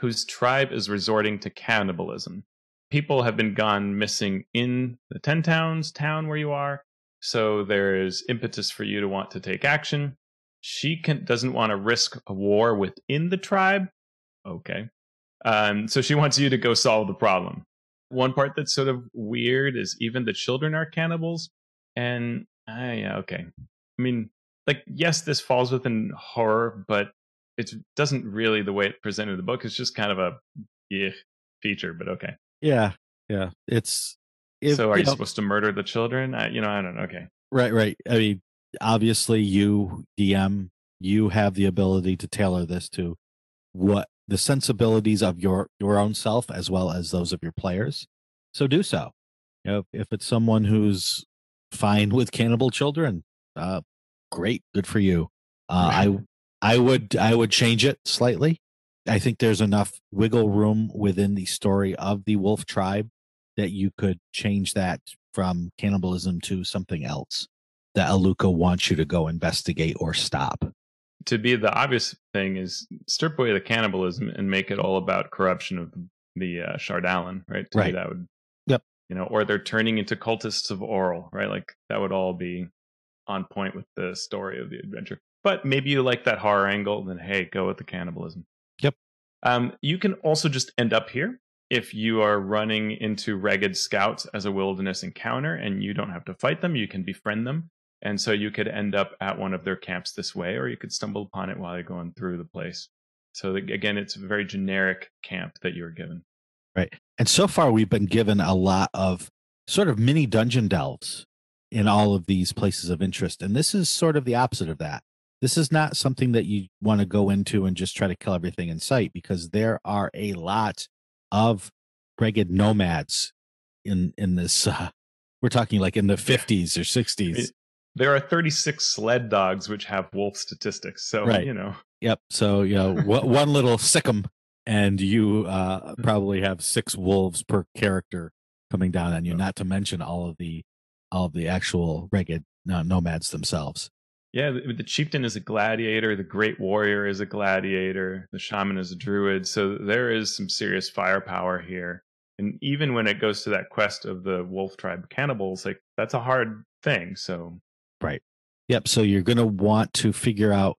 whose 0.00 0.24
tribe 0.24 0.72
is 0.72 0.88
resorting 0.88 1.38
to 1.40 1.50
cannibalism. 1.50 2.44
People 2.90 3.22
have 3.22 3.36
been 3.36 3.54
gone 3.54 3.98
missing 3.98 4.44
in 4.54 4.98
the 5.10 5.18
Ten 5.18 5.42
Towns 5.42 5.92
town 5.92 6.26
where 6.26 6.38
you 6.38 6.50
are, 6.50 6.82
so 7.20 7.64
there 7.64 8.02
is 8.04 8.24
impetus 8.28 8.70
for 8.70 8.84
you 8.84 9.00
to 9.00 9.08
want 9.08 9.30
to 9.32 9.40
take 9.40 9.64
action. 9.64 10.16
She 10.60 11.00
can, 11.00 11.24
doesn't 11.24 11.52
want 11.52 11.70
to 11.70 11.76
risk 11.76 12.20
a 12.26 12.32
war 12.32 12.74
within 12.74 13.28
the 13.28 13.36
tribe. 13.36 13.86
Okay. 14.46 14.88
Um, 15.44 15.86
so 15.88 16.00
she 16.00 16.14
wants 16.14 16.38
you 16.38 16.48
to 16.50 16.58
go 16.58 16.74
solve 16.74 17.06
the 17.06 17.14
problem. 17.14 17.62
One 18.08 18.32
part 18.32 18.52
that's 18.56 18.74
sort 18.74 18.88
of 18.88 19.04
weird 19.12 19.76
is 19.76 19.96
even 20.00 20.24
the 20.24 20.32
children 20.32 20.74
are 20.74 20.86
cannibals. 20.86 21.50
And 21.94 22.46
uh, 22.68 22.92
yeah, 22.92 23.16
okay. 23.18 23.44
I 23.98 24.02
mean, 24.02 24.30
like, 24.66 24.82
yes, 24.86 25.22
this 25.22 25.40
falls 25.40 25.72
within 25.72 26.12
horror, 26.16 26.84
but 26.88 27.08
it 27.56 27.70
doesn't 27.94 28.24
really 28.24 28.62
the 28.62 28.72
way 28.72 28.86
it 28.86 29.02
presented 29.02 29.32
in 29.32 29.36
the 29.38 29.42
book. 29.42 29.64
It's 29.64 29.74
just 29.74 29.94
kind 29.94 30.12
of 30.12 30.18
a 30.18 30.32
yeah 30.90 31.10
feature, 31.62 31.94
but 31.94 32.08
okay. 32.08 32.34
Yeah, 32.60 32.92
yeah. 33.28 33.50
It's 33.66 34.16
if- 34.60 34.76
so 34.76 34.90
are 34.90 34.98
you, 34.98 35.04
know, 35.04 35.12
supposed 35.12 35.36
to 35.36 35.42
murder 35.42 35.72
the 35.72 35.82
children? 35.82 36.34
I, 36.34 36.48
you 36.48 36.60
know, 36.60 36.68
I 36.70 36.82
don't 36.82 36.96
know. 36.96 37.02
Okay. 37.02 37.26
right, 37.50 37.72
right. 37.72 37.96
I 38.08 38.18
mean, 38.18 38.42
obviously, 38.80 39.40
you 39.42 40.04
DM, 40.18 40.70
you 41.00 41.30
have 41.30 41.54
the 41.54 41.66
ability 41.66 42.16
to 42.16 42.28
tailor 42.28 42.64
this 42.66 42.88
to 42.90 43.16
what 43.72 44.08
the 44.28 44.38
sensibilities 44.38 45.22
of 45.22 45.38
your 45.38 45.68
your 45.78 45.98
own 45.98 46.14
self 46.14 46.50
as 46.50 46.70
well 46.70 46.90
as 46.90 47.10
those 47.10 47.32
of 47.32 47.40
your 47.42 47.52
players. 47.52 48.06
So 48.54 48.66
do 48.66 48.82
so. 48.82 49.12
You 49.64 49.72
know, 49.72 49.82
if 49.92 50.06
it's 50.12 50.26
someone 50.26 50.64
who's 50.64 51.24
fine 51.72 52.10
with 52.10 52.32
cannibal 52.32 52.70
children, 52.70 53.24
uh, 53.54 53.82
great, 54.32 54.62
good 54.74 54.86
for 54.86 54.98
you. 54.98 55.28
Uh, 55.68 55.90
I 55.92 56.18
I 56.74 56.78
would 56.78 57.16
I 57.16 57.34
would 57.34 57.50
change 57.50 57.84
it 57.84 57.98
slightly. 58.04 58.60
I 59.06 59.18
think 59.18 59.38
there's 59.38 59.60
enough 59.60 60.00
wiggle 60.10 60.50
room 60.50 60.90
within 60.94 61.34
the 61.36 61.44
story 61.44 61.94
of 61.94 62.24
the 62.24 62.36
wolf 62.36 62.64
tribe 62.64 63.08
that 63.56 63.70
you 63.70 63.90
could 63.96 64.18
change 64.32 64.74
that 64.74 65.00
from 65.32 65.70
cannibalism 65.78 66.40
to 66.40 66.64
something 66.64 67.04
else 67.04 67.48
that 67.94 68.10
Aluka 68.10 68.52
wants 68.52 68.90
you 68.90 68.96
to 68.96 69.04
go 69.04 69.28
investigate 69.28 69.96
or 69.98 70.14
stop. 70.14 70.64
To 71.26 71.38
be 71.38 71.56
the 71.56 71.72
obvious 71.72 72.14
thing 72.32 72.56
is 72.56 72.86
strip 73.08 73.38
away 73.38 73.52
the 73.52 73.60
cannibalism 73.60 74.28
and 74.28 74.50
make 74.50 74.70
it 74.70 74.78
all 74.78 74.98
about 74.98 75.30
corruption 75.30 75.78
of 75.78 75.92
the 76.36 76.60
uh, 76.60 76.76
chardalyn, 76.76 77.42
right? 77.48 77.66
To 77.70 77.78
Right. 77.78 77.94
that 77.94 78.08
would. 78.08 78.26
Yep. 78.66 78.82
You 79.08 79.16
know, 79.16 79.24
or 79.24 79.44
they're 79.44 79.58
turning 79.58 79.98
into 79.98 80.14
cultists 80.14 80.70
of 80.70 80.80
Auril, 80.80 81.28
right? 81.32 81.48
Like 81.48 81.72
that 81.88 82.00
would 82.00 82.12
all 82.12 82.34
be 82.34 82.68
on 83.26 83.44
point 83.44 83.74
with 83.74 83.86
the 83.96 84.14
story 84.14 84.60
of 84.60 84.70
the 84.70 84.78
adventure. 84.78 85.18
But 85.42 85.64
maybe 85.64 85.90
you 85.90 86.02
like 86.02 86.24
that 86.24 86.38
horror 86.38 86.68
angle, 86.68 87.04
then 87.04 87.18
hey, 87.18 87.44
go 87.44 87.66
with 87.66 87.78
the 87.78 87.84
cannibalism. 87.84 88.44
Yep. 88.82 88.94
Um, 89.42 89.72
you 89.80 89.98
can 89.98 90.14
also 90.14 90.48
just 90.48 90.70
end 90.78 90.92
up 90.92 91.10
here 91.10 91.40
if 91.70 91.94
you 91.94 92.22
are 92.22 92.38
running 92.38 92.92
into 92.92 93.36
Reghed 93.36 93.76
scouts 93.76 94.26
as 94.34 94.44
a 94.44 94.52
wilderness 94.52 95.02
encounter 95.02 95.54
and 95.54 95.82
you 95.82 95.94
don't 95.94 96.10
have 96.10 96.24
to 96.26 96.34
fight 96.34 96.60
them, 96.60 96.76
you 96.76 96.86
can 96.86 97.02
befriend 97.02 97.46
them. 97.46 97.70
And 98.02 98.20
so 98.20 98.32
you 98.32 98.50
could 98.50 98.68
end 98.68 98.94
up 98.94 99.12
at 99.20 99.38
one 99.38 99.54
of 99.54 99.64
their 99.64 99.76
camps 99.76 100.12
this 100.12 100.34
way, 100.34 100.56
or 100.56 100.68
you 100.68 100.76
could 100.76 100.92
stumble 100.92 101.22
upon 101.22 101.50
it 101.50 101.58
while 101.58 101.74
you're 101.74 101.82
going 101.82 102.12
through 102.12 102.36
the 102.36 102.44
place. 102.44 102.88
So 103.32 103.56
again, 103.56 103.98
it's 103.98 104.16
a 104.16 104.20
very 104.20 104.44
generic 104.44 105.10
camp 105.22 105.54
that 105.62 105.74
you're 105.74 105.90
given. 105.90 106.22
Right. 106.74 106.92
And 107.18 107.28
so 107.28 107.48
far, 107.48 107.72
we've 107.72 107.90
been 107.90 108.06
given 108.06 108.40
a 108.40 108.54
lot 108.54 108.90
of 108.94 109.30
sort 109.66 109.88
of 109.88 109.98
mini 109.98 110.26
dungeon 110.26 110.68
delves 110.68 111.26
in 111.70 111.88
all 111.88 112.14
of 112.14 112.26
these 112.26 112.52
places 112.52 112.90
of 112.90 113.02
interest. 113.02 113.42
And 113.42 113.56
this 113.56 113.74
is 113.74 113.88
sort 113.88 114.16
of 114.16 114.24
the 114.24 114.34
opposite 114.34 114.68
of 114.68 114.78
that. 114.78 115.02
This 115.40 115.58
is 115.58 115.72
not 115.72 115.96
something 115.96 116.32
that 116.32 116.46
you 116.46 116.66
want 116.80 117.00
to 117.00 117.06
go 117.06 117.28
into 117.28 117.66
and 117.66 117.76
just 117.76 117.96
try 117.96 118.08
to 118.08 118.16
kill 118.16 118.34
everything 118.34 118.68
in 118.68 118.78
sight 118.78 119.12
because 119.12 119.50
there 119.50 119.80
are 119.84 120.10
a 120.14 120.32
lot 120.34 120.86
of 121.32 121.70
Reghed 122.20 122.48
nomads 122.50 123.32
in 123.84 124.12
in 124.16 124.36
this. 124.36 124.66
Uh, 124.66 124.90
we're 125.42 125.48
talking 125.50 125.80
like 125.80 125.96
in 125.96 126.06
the 126.06 126.14
50s 126.16 126.76
or 126.76 126.80
60s. 126.80 127.50
There 127.94 128.14
are 128.14 128.20
36 128.20 128.84
sled 128.84 129.28
dogs 129.28 129.68
which 129.68 129.84
have 129.84 130.08
wolf 130.12 130.36
statistics. 130.36 131.08
So, 131.08 131.24
Right. 131.24 131.46
you 131.46 131.54
know, 131.54 131.74
Yep. 132.00 132.20
So 132.30 132.62
you 132.62 132.74
know, 132.74 132.94
one 133.04 133.52
little 133.52 133.78
sickum, 133.78 134.26
and 134.66 135.00
you 135.00 135.46
uh, 135.46 135.94
probably 136.02 136.40
have 136.42 136.62
six 136.62 136.96
wolves 136.96 137.42
per 137.42 137.66
character 137.76 138.32
coming 138.70 138.90
down 138.90 139.12
on 139.12 139.24
you. 139.24 139.34
Oh. 139.34 139.36
Not 139.36 139.56
to 139.56 139.64
mention 139.64 140.02
all 140.02 140.28
of 140.28 140.36
the 140.38 140.62
all 141.12 141.26
of 141.26 141.32
the 141.32 141.48
actual 141.48 142.08
Reghed 142.12 142.44
uh, 142.70 142.82
nomads 142.82 143.30
themselves. 143.30 143.90
Yeah, 144.36 144.50
the, 144.50 144.74
the 144.74 144.82
chieftain 144.82 145.24
is 145.24 145.34
a 145.34 145.40
gladiator, 145.40 146.14
the 146.14 146.22
great 146.22 146.60
warrior 146.60 147.06
is 147.06 147.20
a 147.20 147.26
gladiator, 147.26 148.28
the 148.32 148.38
shaman 148.38 148.76
is 148.76 148.92
a 148.92 148.94
druid. 148.94 149.48
So 149.48 149.78
there 149.78 150.10
is 150.10 150.36
some 150.36 150.46
serious 150.46 150.90
firepower 150.90 151.58
here. 151.58 152.04
And 152.38 152.58
even 152.60 152.92
when 152.92 153.06
it 153.06 153.18
goes 153.18 153.42
to 153.44 153.50
that 153.50 153.70
quest 153.70 154.04
of 154.04 154.24
the 154.24 154.44
wolf 154.44 154.76
tribe 154.76 155.08
cannibals, 155.08 155.64
like 155.64 155.80
that's 155.96 156.12
a 156.12 156.20
hard 156.20 156.64
thing. 156.82 157.16
So, 157.16 157.58
right. 158.02 158.20
Yep. 158.68 158.88
So 158.88 159.00
you're 159.00 159.22
going 159.22 159.38
to 159.38 159.46
want 159.46 159.94
to 159.94 160.12
figure 160.12 160.52
out, 160.52 160.76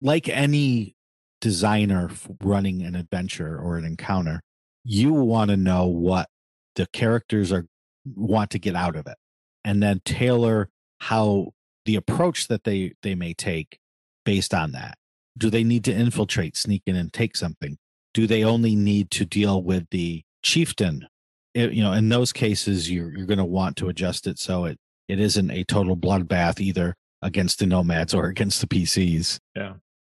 like 0.00 0.30
any 0.30 0.96
designer 1.42 2.08
running 2.42 2.80
an 2.80 2.94
adventure 2.94 3.58
or 3.58 3.76
an 3.76 3.84
encounter, 3.84 4.40
you 4.82 5.12
want 5.12 5.50
to 5.50 5.58
know 5.58 5.88
what 5.88 6.30
the 6.74 6.86
characters 6.94 7.52
are 7.52 7.66
want 8.06 8.50
to 8.52 8.58
get 8.58 8.74
out 8.74 8.96
of 8.96 9.06
it, 9.06 9.18
and 9.62 9.82
then 9.82 10.00
tailor 10.06 10.70
how 11.00 11.52
the 11.84 11.96
approach 11.96 12.48
that 12.48 12.64
they 12.64 12.92
they 13.02 13.14
may 13.14 13.34
take 13.34 13.78
based 14.24 14.54
on 14.54 14.72
that. 14.72 14.96
Do 15.36 15.50
they 15.50 15.64
need 15.64 15.84
to 15.84 15.92
infiltrate, 15.92 16.56
sneak 16.56 16.82
in, 16.86 16.96
and 16.96 17.12
take 17.12 17.36
something? 17.36 17.76
Do 18.12 18.26
they 18.26 18.44
only 18.44 18.76
need 18.76 19.10
to 19.12 19.24
deal 19.24 19.62
with 19.62 19.88
the 19.90 20.22
chieftain? 20.42 21.08
It- 21.54 21.72
you 21.72 21.82
know, 21.82 21.92
in 21.92 22.08
those 22.08 22.32
cases, 22.32 22.90
you're 22.90 23.16
you're 23.16 23.26
going 23.26 23.38
to 23.38 23.44
want 23.44 23.76
to 23.78 23.88
adjust 23.88 24.26
it 24.26 24.38
so 24.38 24.64
it 24.64 24.78
it 25.08 25.20
isn't 25.20 25.50
a 25.50 25.64
total 25.64 25.96
bloodbath 25.96 26.60
either 26.60 26.94
against 27.22 27.58
the 27.58 27.66
nomads 27.66 28.14
or 28.14 28.26
against 28.34 28.60
the 28.60 28.66
PCs. 28.66 29.38
Yeah. 29.54 29.74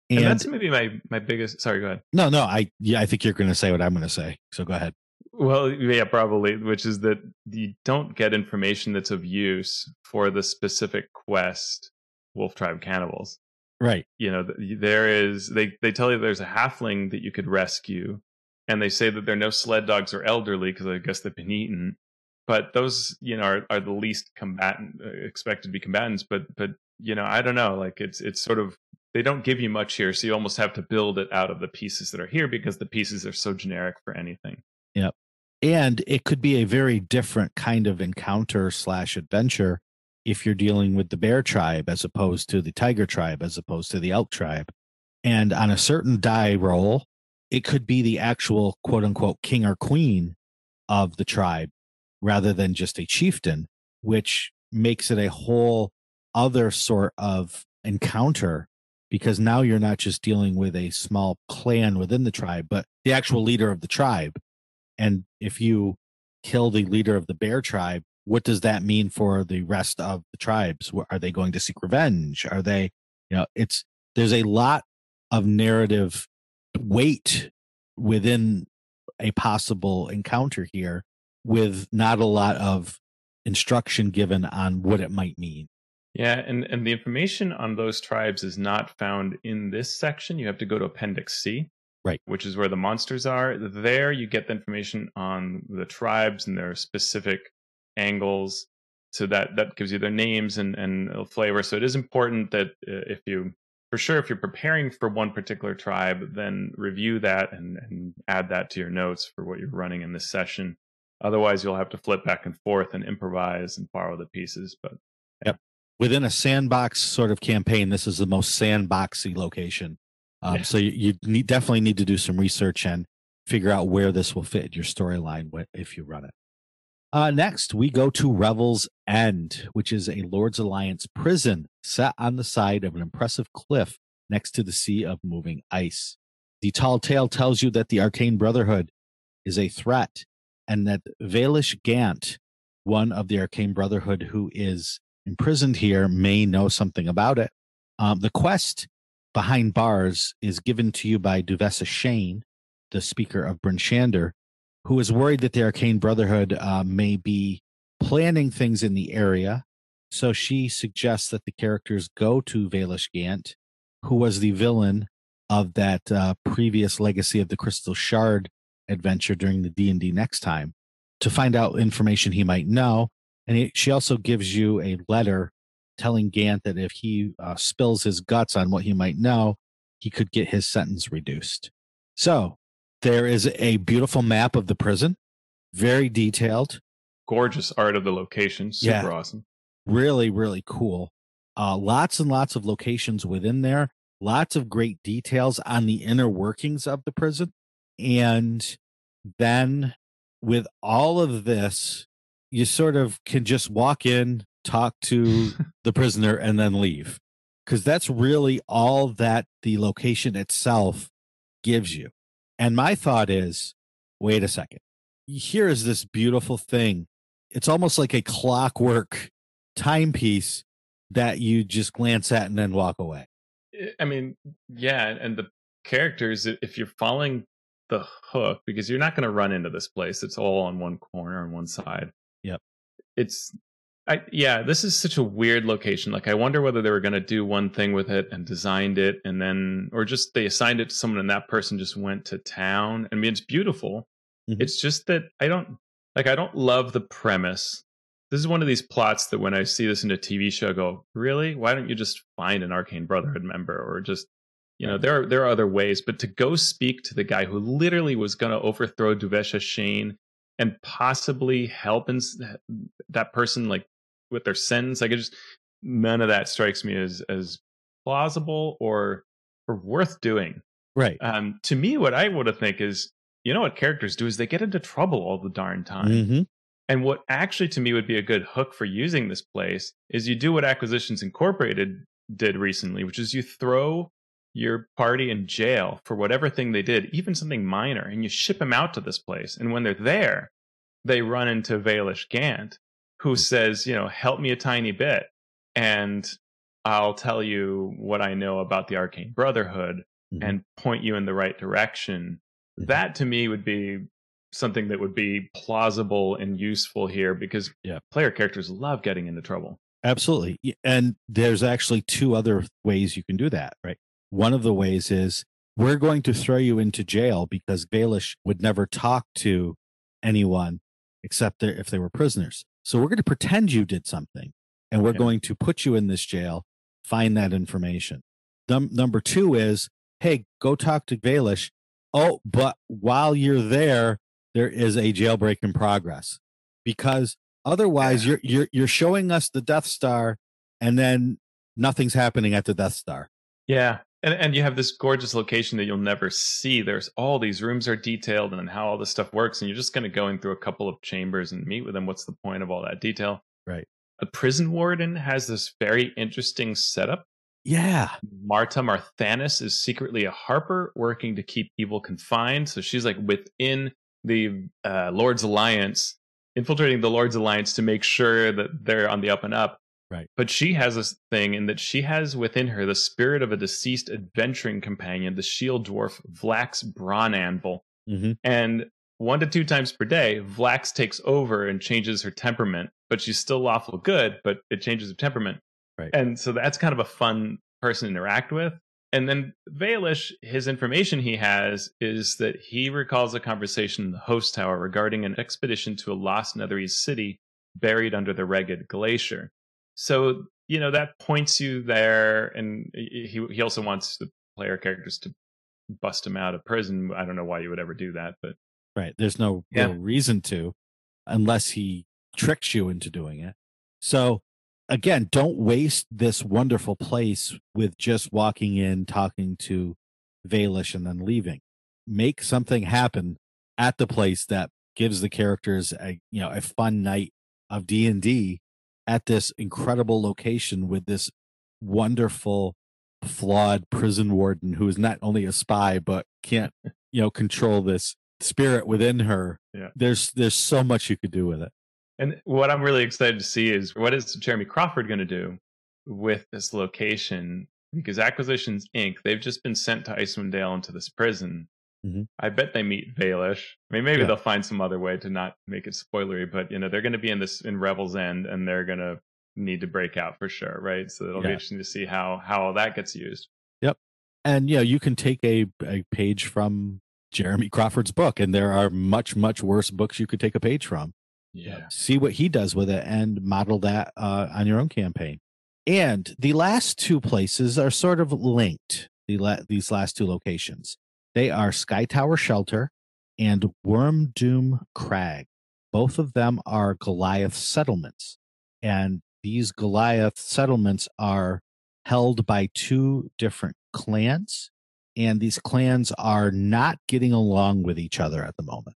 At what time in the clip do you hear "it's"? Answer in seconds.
28.01-28.23, 28.23-28.41, 73.55-73.85, 217.51-217.69, 230.23-230.39, 233.17-233.55, 243.33-243.41, 244.61-244.81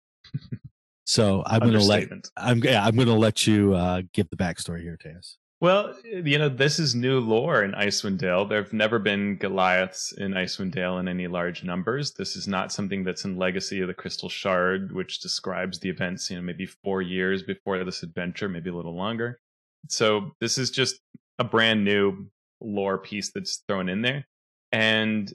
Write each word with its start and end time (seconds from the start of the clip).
So 1.05 1.41
i'm 1.47 1.59
going 1.61 1.73
to 1.73 1.83
let 1.83 2.07
I'm 2.37 2.59
yeah, 2.63 2.85
I'm 2.85 2.93
going 2.95 3.07
to 3.07 3.15
let 3.15 3.47
you 3.47 3.73
uh, 3.73 4.03
give 4.13 4.29
the 4.29 4.37
backstory 4.37 4.83
here, 4.83 4.95
Teos. 4.95 5.38
Well, 5.62 5.93
you 6.05 6.38
know, 6.38 6.47
this 6.47 6.80
is 6.80 6.95
new 6.95 7.20
lore 7.20 7.64
in 7.64 7.74
Icewind 7.74 8.18
Dale. 8.18 8.45
There 8.45 8.64
have 8.64 8.72
never 8.72 8.97
been 8.97 9.36
Goliaths 9.36 10.14
in 10.14 10.32
Icewind 10.32 10.72
Dale 10.72 10.99
in 10.99 11.10
any 11.10 11.28
large 11.28 11.66
numbers. 11.66 12.14
This 12.14 12.38
is 12.38 12.47
not 12.47 12.72
something 12.72 13.03
that's 13.03 13.26
in 13.26 13.38
Legacy 13.38 13.82
of 13.82 13.89
the 13.89 13.93
Crystal 13.93 14.30
Shard, 14.30 14.93
which 14.93 15.20
describes 15.20 15.80
the 15.80 15.89
events, 15.89 16.30
you 16.30 16.38
know, 16.38 16.41
maybe 16.41 16.66
four 16.66 17.01
years 17.01 17.43
before 17.43 17.84
this 17.84 18.03
adventure, 18.03 18.47
maybe 18.47 18.70
a 18.70 18.76
little 18.76 18.95
longer. 18.95 19.41
So 19.89 20.32
this 20.39 20.57
is 20.57 20.72
just 20.72 21.01
a 21.39 21.43
brand 21.43 21.84
new 21.84 22.28
lore 22.62 22.97
piece 22.97 23.32
that's 23.34 23.62
thrown 23.68 23.89
in 23.89 24.01
there. 24.01 24.26
And 24.72 25.34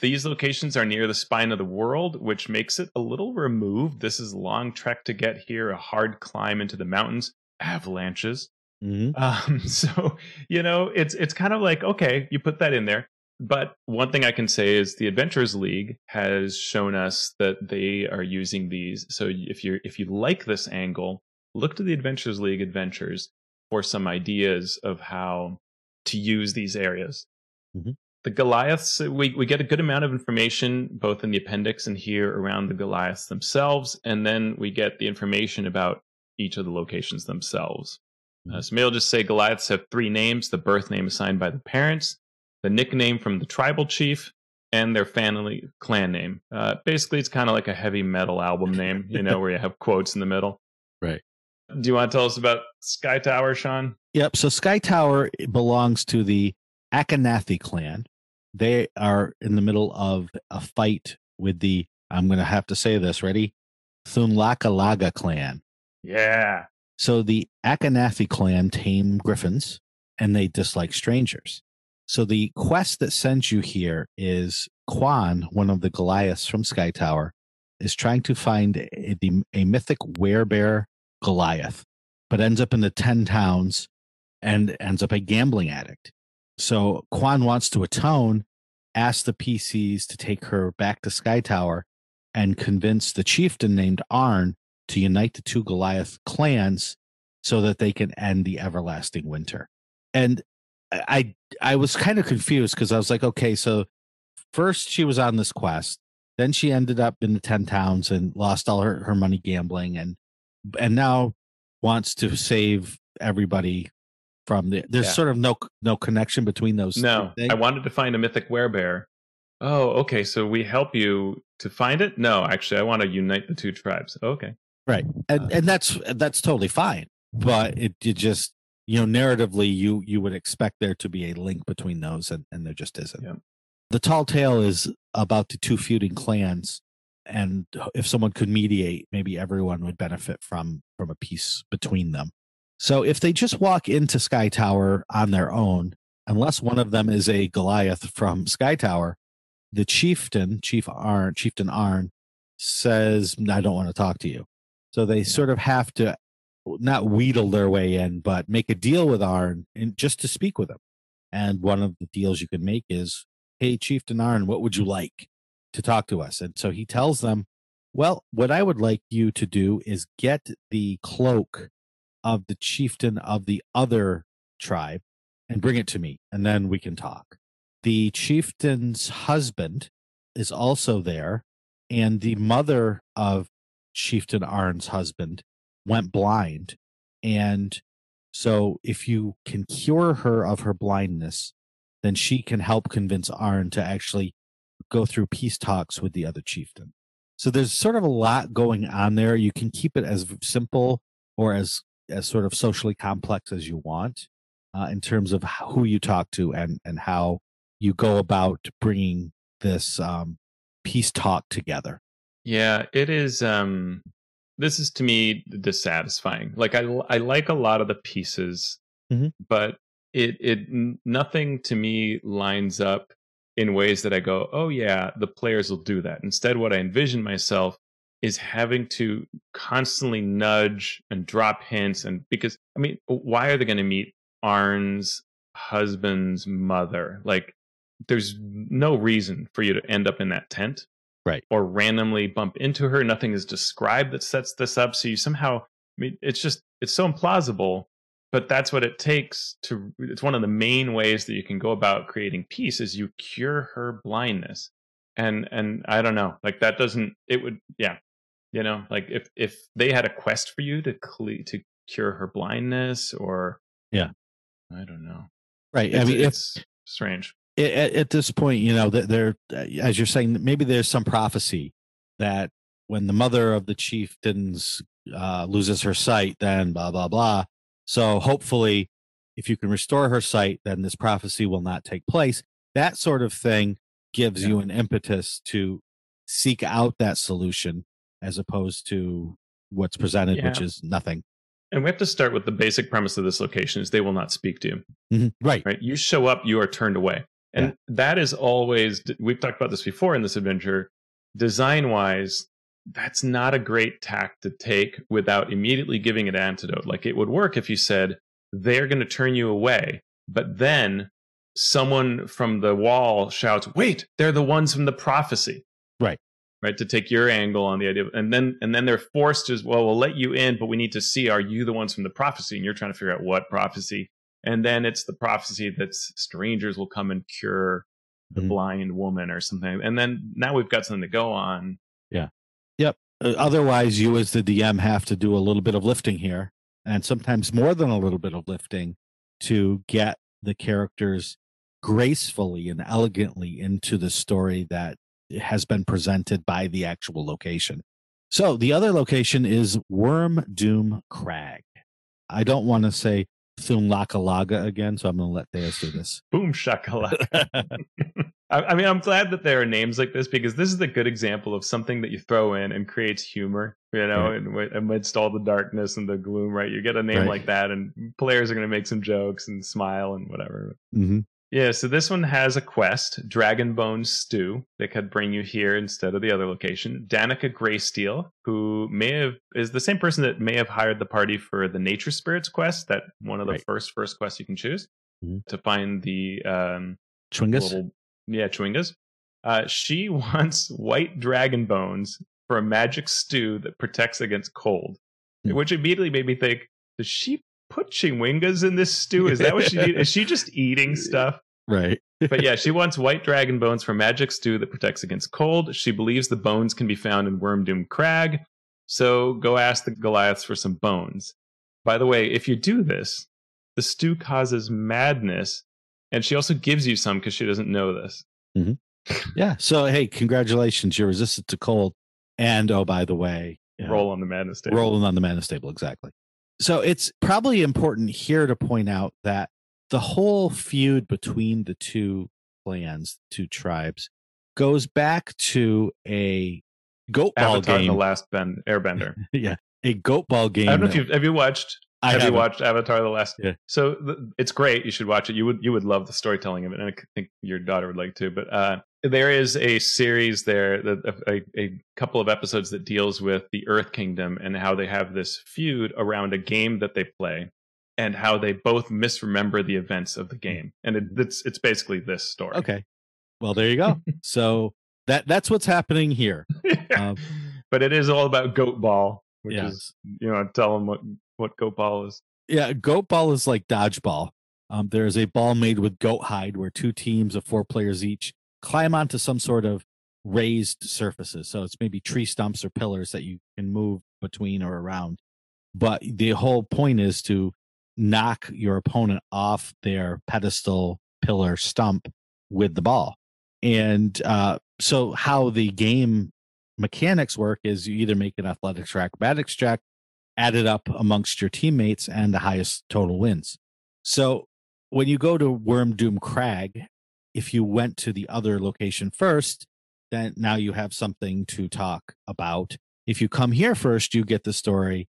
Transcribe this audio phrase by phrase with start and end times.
[0.00, 4.00] these locations are near the spine of the world, which makes it a little removed.
[4.00, 8.50] This is a long trek to get here, a hard climb into the mountains, avalanches.
[8.84, 9.22] Mm-hmm.
[9.22, 10.16] Um, so
[10.48, 13.08] you know, it's it's kind of like okay, you put that in there.
[13.40, 18.06] But one thing I can say is the Adventurers League has shown us that they
[18.06, 19.06] are using these.
[19.10, 21.20] So if you if you like this angle,
[21.54, 23.30] look to the Adventurers League adventures
[23.70, 25.58] for some ideas of how
[26.06, 27.26] to use these areas.
[27.76, 27.94] Mhm.
[28.22, 31.98] The Goliaths, we, we get a good amount of information both in the appendix and
[31.98, 36.00] here around the Goliaths themselves, and then we get the information about
[36.38, 38.00] each of the locations themselves.
[38.52, 41.50] Uh, so maybe I'll just say Goliaths have three names the birth name assigned by
[41.50, 42.18] the parents,
[42.62, 44.32] the nickname from the tribal chief,
[44.72, 46.40] and their family clan name.
[46.52, 49.58] Uh, basically, it's kind of like a heavy metal album name, you know, where you
[49.58, 50.60] have quotes in the middle.
[51.02, 51.20] Right.
[51.80, 53.94] Do you want to tell us about Sky Tower, Sean?
[54.14, 54.36] Yep.
[54.36, 56.54] So Sky Tower belongs to the
[56.94, 58.06] Akanathi clan.
[58.54, 62.74] They are in the middle of a fight with the, I'm going to have to
[62.74, 63.52] say this, ready?
[64.06, 65.60] Thunlakalaga clan.
[66.02, 66.66] Yeah.
[66.96, 69.80] So the Akanathi clan tame griffins
[70.18, 71.62] and they dislike strangers.
[72.06, 76.90] So the quest that sends you here is Quan, one of the Goliaths from Sky
[76.90, 77.32] Tower,
[77.80, 79.16] is trying to find a,
[79.52, 80.84] a mythic werebear
[81.22, 81.84] Goliath,
[82.28, 83.88] but ends up in the 10 towns
[84.42, 86.12] and ends up a gambling addict.
[86.58, 88.44] So Quan wants to atone,
[88.94, 91.84] asks the PCs to take her back to Sky Tower
[92.34, 94.54] and convince the chieftain named Arn
[94.88, 96.96] to unite the two Goliath clans
[97.42, 99.68] so that they can end the everlasting winter.
[100.12, 100.42] And
[100.92, 103.84] I I was kind of confused because I was like, okay, so
[104.52, 105.98] first she was on this quest,
[106.38, 109.96] then she ended up in the ten towns and lost all her, her money gambling,
[109.98, 110.16] and
[110.78, 111.34] and now
[111.82, 113.90] wants to save everybody
[114.46, 114.84] from the.
[114.88, 115.12] There's Yeah.
[115.12, 116.96] sort of no no connection between those.
[116.96, 117.32] No.
[117.50, 119.04] I wanted to find a mythic werebear.
[119.60, 120.24] Oh, okay.
[120.24, 122.18] So we help you to find it?
[122.18, 124.18] No, actually, I want to unite the two tribes.
[124.22, 124.54] Okay.
[124.86, 127.06] Right, and and that's that's totally fine.
[127.32, 128.52] But it you just
[128.86, 132.44] you know narratively you you would expect there to be a link between those, and
[132.52, 133.22] and there just isn't.
[133.22, 133.34] Yeah.
[133.90, 136.80] The tall tale is about the two feuding clans,
[137.26, 142.30] and if someone could mediate, maybe everyone would benefit from from a peace between them.
[142.78, 145.94] So if they just walk into Sky Tower on their own,
[146.26, 149.16] unless one of them is a Goliath from Sky Tower,
[149.72, 152.10] the chieftain, Chief Arn, Chieftain Arn,
[152.58, 154.46] says, "I don't want to talk to you."
[154.94, 156.16] So they sort of have to
[156.64, 160.56] not wheedle their way in, but make a deal with Arn and just to speak
[160.56, 160.78] with him.
[161.32, 163.26] And one of the deals you can make is,
[163.58, 165.28] "Hey, Chieftain Arn, what would you like
[165.72, 167.46] to talk to us?" And so he tells them,
[167.92, 171.70] "Well, what I would like you to do is get the cloak
[172.22, 174.24] of the chieftain of the other
[174.60, 175.02] tribe
[175.48, 177.38] and bring it to me, and then we can talk."
[177.82, 179.90] The chieftain's husband
[180.36, 181.44] is also there,
[181.90, 183.50] and the mother of
[183.94, 185.42] Chieftain Arn's husband
[185.86, 186.76] went blind.
[187.22, 187.80] And
[188.32, 191.54] so, if you can cure her of her blindness,
[192.02, 194.34] then she can help convince Arn to actually
[194.90, 196.92] go through peace talks with the other chieftain.
[197.36, 199.34] So there's sort of a lot going on there.
[199.34, 201.00] You can keep it as simple
[201.36, 204.28] or as as sort of socially complex as you want
[204.74, 207.38] uh, in terms of who you talk to and and how
[207.80, 210.38] you go about bringing this um,
[210.84, 212.00] peace talk together.
[212.44, 213.42] Yeah, it is.
[213.42, 214.02] Um,
[214.58, 216.52] this is to me dissatisfying.
[216.56, 218.78] Like I, I like a lot of the pieces,
[219.12, 219.32] Mhm.
[219.48, 219.76] but
[220.12, 220.58] it, it,
[221.04, 223.12] nothing to me lines up
[223.56, 226.20] in ways that I go, oh yeah, the players will do that.
[226.22, 227.76] Instead, what I envision myself
[228.22, 233.64] is having to constantly nudge and drop hints, and because I mean, why are they
[233.64, 235.22] going to meet Arn's
[235.56, 237.20] husband's mother?
[237.24, 237.52] Like,
[238.08, 240.86] there's no reason for you to end up in that tent
[241.50, 243.02] or randomly bump into her.
[243.02, 244.94] Nothing is described that sets this up.
[244.94, 247.84] So you somehow, I mean, it's just, it's so implausible,
[248.32, 251.58] but that's what it takes to, it's one of the main ways that you can
[251.58, 254.70] go about creating peace is you cure her blindness.
[255.16, 257.98] And, and I don't know, like that doesn't, it would, yeah,
[258.52, 262.12] you know, like if, if they had a quest for you to cle- to cure
[262.12, 263.60] her blindness or,
[263.92, 264.10] Yeah.
[264.72, 265.26] I don't know.
[265.72, 265.94] Right.
[265.94, 267.34] I It's, mean, if it's strange.
[267.58, 269.36] At, at this point, you know, that there,
[269.80, 271.72] as you're saying, maybe there's some prophecy
[272.18, 272.50] that
[272.86, 274.82] when the mother of the chieftains
[275.14, 277.44] uh, loses her sight, then blah blah blah.
[277.86, 278.90] So hopefully,
[279.36, 282.42] if you can restore her sight, then this prophecy will not take place.
[282.74, 283.78] That sort of thing
[284.12, 284.48] gives Yeah.
[284.48, 285.80] you an impetus to
[286.26, 287.84] seek out that solution
[288.22, 289.36] as opposed to
[289.70, 291.22] what's presented, which is nothing.
[291.72, 294.12] And we have to start with the basic premise of this location is they will
[294.12, 294.82] not speak to you.
[295.12, 295.32] Mhm.
[295.42, 295.62] Right.
[295.66, 295.82] right?
[295.82, 297.24] You show up, you are turned away.
[297.54, 297.72] And Yeah.
[297.88, 300.90] that is always, we've talked about this before in this adventure,
[301.36, 302.46] design wise,
[302.92, 306.84] that's not a great tack to take without immediately giving it antidote.
[306.84, 308.18] Like it would work if you said,
[308.52, 311.10] they're going to turn you away, but then
[311.56, 315.64] someone from the wall shouts, wait, they're the ones from the prophecy.
[316.00, 316.18] Right.
[316.62, 316.76] Right.
[316.76, 318.04] To take your angle on the idea.
[318.12, 320.92] And then, and then they're forced as well, we'll let you in, but we need
[320.92, 322.56] to see, are you the ones from the prophecy?
[322.56, 324.10] And you're trying to figure out what prophecy
[324.44, 327.86] and then it's the prophecy that strangers will come and cure
[328.30, 328.48] the Mhm.
[328.48, 331.78] blind woman or something and then now we've got something to go on
[332.10, 332.28] Yeah.
[332.78, 332.96] Yep.
[333.20, 336.52] otherwise, you as the DM have to do a little bit of lifting here,
[336.84, 338.96] and sometimes more than a little bit of lifting
[339.40, 341.36] to get the characters
[341.82, 344.96] gracefully and elegantly into the story that
[345.40, 347.82] has been presented by the actual location.
[348.30, 351.62] So the other location is Worm Doom Crag.
[352.28, 353.26] I don't want to say
[353.60, 356.20] Thunlakalaga again, so I'm going to let Teos do this.
[356.32, 357.46] boom shakalaka
[358.50, 360.86] I, I mean i'm glad that there are names like this because this is a
[360.86, 364.72] good example of something that you throw in and creates humor you know Right.
[364.74, 367.28] amidst all the darkness and the gloom right you get a name Right.
[367.28, 371.20] like that and players are going to make some jokes and smile and whatever hmm
[371.54, 376.16] Yeah, so this one has a quest, Dragonbone Stew, that could bring you here instead
[376.16, 377.04] of the other location.
[377.06, 381.38] Danica Greysteel, who may have is the same person that may have hired the party
[381.38, 383.62] for the Nature Spirits quest, that one of the Right.
[383.64, 384.88] first first quests you can choose
[385.24, 385.46] Mhm.
[385.46, 386.98] to find the um
[387.32, 387.62] Chwingus?
[387.72, 387.94] little
[388.26, 388.92] yeah, Chwingas.
[389.44, 394.98] Uh, she wants white dragon bones for a magic stew that protects against cold.
[395.44, 395.54] Hmm.
[395.54, 399.28] Which immediately made me think, does she put chewingas in this stew?
[399.28, 400.00] Is that what she did?
[400.00, 401.40] Is she just eating stuff?
[401.68, 402.00] Right.
[402.20, 405.74] but yeah, she wants white dragon bones for magic stew that protects against cold.
[405.74, 408.40] She believes the bones can be found in Wormdoom Crag.
[408.86, 411.34] So go ask the Goliaths for some bones.
[411.84, 413.26] by the way, if you do this,
[413.76, 415.62] the stew causes madness.
[416.12, 418.24] And she also gives you some because she doesn't know this.
[418.56, 418.72] Mm-hmm.
[419.36, 419.56] Yeah.
[419.58, 421.92] So hey, congratulations, you're resistant to cold.
[422.38, 424.76] And oh, by the way, know, Roll on the madness table.
[424.76, 426.10] rolling on the madness table exactly
[426.60, 429.50] so it's probably important here to point out that
[429.94, 432.28] the whole feud between the two
[432.66, 434.10] clans two tribes
[434.56, 436.60] goes back to a
[437.12, 439.14] goat ball Avatar: game The Last Ben- Airbender.
[439.32, 441.78] yeah a goat ball game I don't know if you've have you watched.
[442.02, 442.38] I have you haven't.
[442.38, 443.36] watched Avatar: The Last?
[443.38, 443.52] Yeah.
[443.68, 444.84] So th- it's great.
[444.84, 445.36] You should watch it.
[445.36, 447.96] You would you would love the storytelling of it, and I think your daughter would
[447.96, 448.32] like to.
[448.32, 453.22] But uh, there is a series there that a, a couple of episodes that deals
[453.22, 457.04] with the Earth Kingdom and how they have this feud around a game that they
[457.04, 457.50] play,
[457.98, 460.72] and how they both misremember the events of the game.
[460.84, 462.56] And it, it's it's basically this story.
[462.56, 462.84] okay
[463.40, 464.72] well there you go so
[465.06, 466.46] that that's what's happening here
[466.96, 467.16] Um,
[467.70, 469.72] but it is all about goat ball, which Yes.
[469.72, 471.00] is you know tell them what
[471.36, 472.22] what goat ball is.
[472.48, 474.30] Yeah, goat ball is like dodgeball.
[474.70, 478.04] Um, there is a ball made with goat hide where two teams of four players
[478.04, 478.32] each
[478.62, 479.84] climb onto some sort of
[480.24, 481.48] raised surfaces.
[481.48, 485.18] So it's maybe tree stumps or pillars that you can move between or around.
[485.74, 487.52] But the whole point is to
[487.96, 492.12] knock your opponent off their pedestal, pillar, stump
[492.50, 493.16] with the ball.
[493.62, 496.32] And uh, so, how the game
[496.76, 499.80] mechanics work is you either make an athletics or acrobatics check,
[500.36, 503.58] add it up amongst your teammates, and the highest total wins.
[504.02, 504.46] So,
[504.90, 506.86] when you go to Worm Doom Crag,
[507.32, 509.66] if you went to the other location first,
[510.10, 512.76] then now you have something to talk about.
[513.06, 515.08] If you come here first, you get the story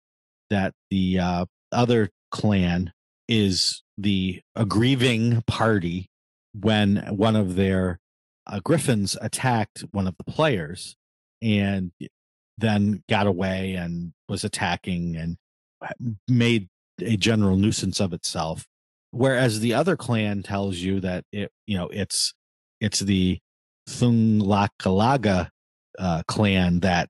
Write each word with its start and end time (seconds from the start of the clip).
that 0.49 0.73
the 0.89 1.19
uh, 1.19 1.45
other 1.71 2.09
clan 2.35 2.91
is 3.29 3.81
the 3.97 4.41
aggrieving 4.57 5.41
party 5.47 6.09
when 6.53 6.97
one 7.15 7.37
of 7.37 7.55
their 7.55 7.97
uh, 8.45 8.59
griffins 8.59 9.15
attacked 9.21 9.85
one 9.91 10.05
of 10.05 10.15
the 10.17 10.29
players 10.29 10.97
and 11.41 11.93
then 12.57 13.01
got 13.09 13.25
away 13.25 13.75
and 13.75 14.11
was 14.27 14.43
attacking 14.43 15.15
and 15.15 15.37
made 16.27 16.67
a 16.99 17.15
general 17.15 17.55
nuisance 17.55 18.01
of 18.01 18.11
itself. 18.11 18.65
Whereas 19.11 19.61
the 19.61 19.73
other 19.73 19.95
clan 19.95 20.43
tells 20.43 20.75
you 20.75 20.99
that 20.99 21.23
it 21.31 21.51
you 21.65 21.77
know 21.77 21.87
it's 21.87 22.33
it's 22.81 22.99
the 22.99 23.39
Thunglakalaga 23.89 25.47
uh, 25.97 26.23
clan 26.27 26.81
that 26.81 27.07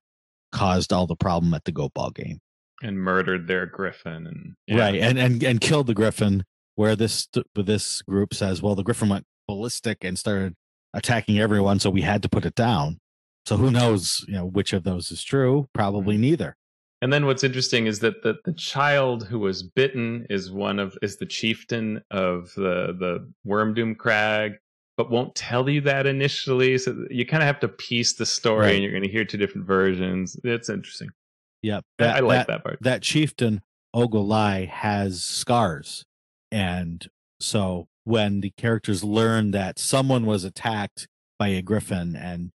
caused 0.52 0.92
all 0.92 1.08
the 1.08 1.16
problem 1.16 1.52
at 1.52 1.64
the 1.64 1.72
goat 1.72 1.92
ball 1.94 2.10
game 2.10 2.38
and 2.82 2.98
murdered 2.98 3.46
their 3.46 3.66
griffin 3.66 4.26
and 4.26 4.54
yeah. 4.66 4.78
right 4.78 5.00
and 5.00 5.18
and 5.18 5.42
and 5.42 5.60
killed 5.60 5.86
the 5.86 5.94
griffin 5.94 6.44
where 6.74 6.94
this 6.94 7.28
this 7.54 8.02
group 8.02 8.34
says 8.34 8.60
well 8.60 8.74
the 8.74 8.82
griffin 8.82 9.08
went 9.08 9.26
ballistic 9.46 10.04
and 10.04 10.18
started 10.18 10.54
attacking 10.94 11.38
everyone 11.38 11.78
so 11.78 11.90
we 11.90 12.02
had 12.02 12.22
to 12.22 12.28
put 12.28 12.44
it 12.44 12.54
down. 12.54 12.98
So 13.44 13.56
who 13.56 13.70
knows 13.70 14.24
you 14.26 14.34
know 14.34 14.46
which 14.46 14.72
of 14.72 14.82
those 14.82 15.12
is 15.12 15.22
true? 15.22 15.68
Probably 15.72 16.14
mm-hmm. 16.14 16.22
neither. 16.22 16.56
And 17.02 17.12
then 17.12 17.26
what's 17.26 17.44
interesting 17.44 17.86
is 17.86 18.00
that 18.00 18.22
the, 18.22 18.36
the 18.46 18.54
child 18.54 19.26
who 19.26 19.38
was 19.38 19.62
bitten 19.62 20.26
is 20.30 20.50
one 20.50 20.78
of 20.78 20.96
is 21.02 21.18
the 21.18 21.26
chieftain 21.26 22.02
of 22.10 22.52
the 22.56 22.96
the 22.98 23.30
wormdoom 23.46 23.96
crag 23.96 24.54
but 24.96 25.10
won't 25.10 25.34
tell 25.34 25.68
you 25.68 25.82
that 25.82 26.06
initially 26.06 26.78
so 26.78 27.06
you 27.10 27.26
kind 27.26 27.42
of 27.42 27.46
have 27.46 27.60
to 27.60 27.68
piece 27.68 28.14
the 28.14 28.24
story 28.24 28.60
Right. 28.60 28.74
and 28.74 28.82
you're 28.82 28.92
going 28.92 29.04
to 29.04 29.10
hear 29.10 29.26
two 29.26 29.36
different 29.36 29.66
versions. 29.66 30.36
It's 30.42 30.70
interesting 30.70 31.10
yep 31.66 31.84
I- 31.98 32.04
i 32.04 32.20
like 32.20 32.46
that, 32.46 32.62
part 32.64 32.78
that 32.80 33.02
chieftain 33.02 33.62
Ogolai 33.96 34.68
has 34.68 35.24
scars. 35.24 36.04
And 36.52 37.08
so 37.40 37.88
when 38.04 38.40
the 38.42 38.50
characters 38.50 39.02
learn 39.02 39.52
that 39.52 39.78
someone 39.78 40.26
was 40.26 40.44
attacked 40.44 41.08
by 41.38 41.48
a 41.48 41.62
griffin 41.62 42.14
and 42.14 42.50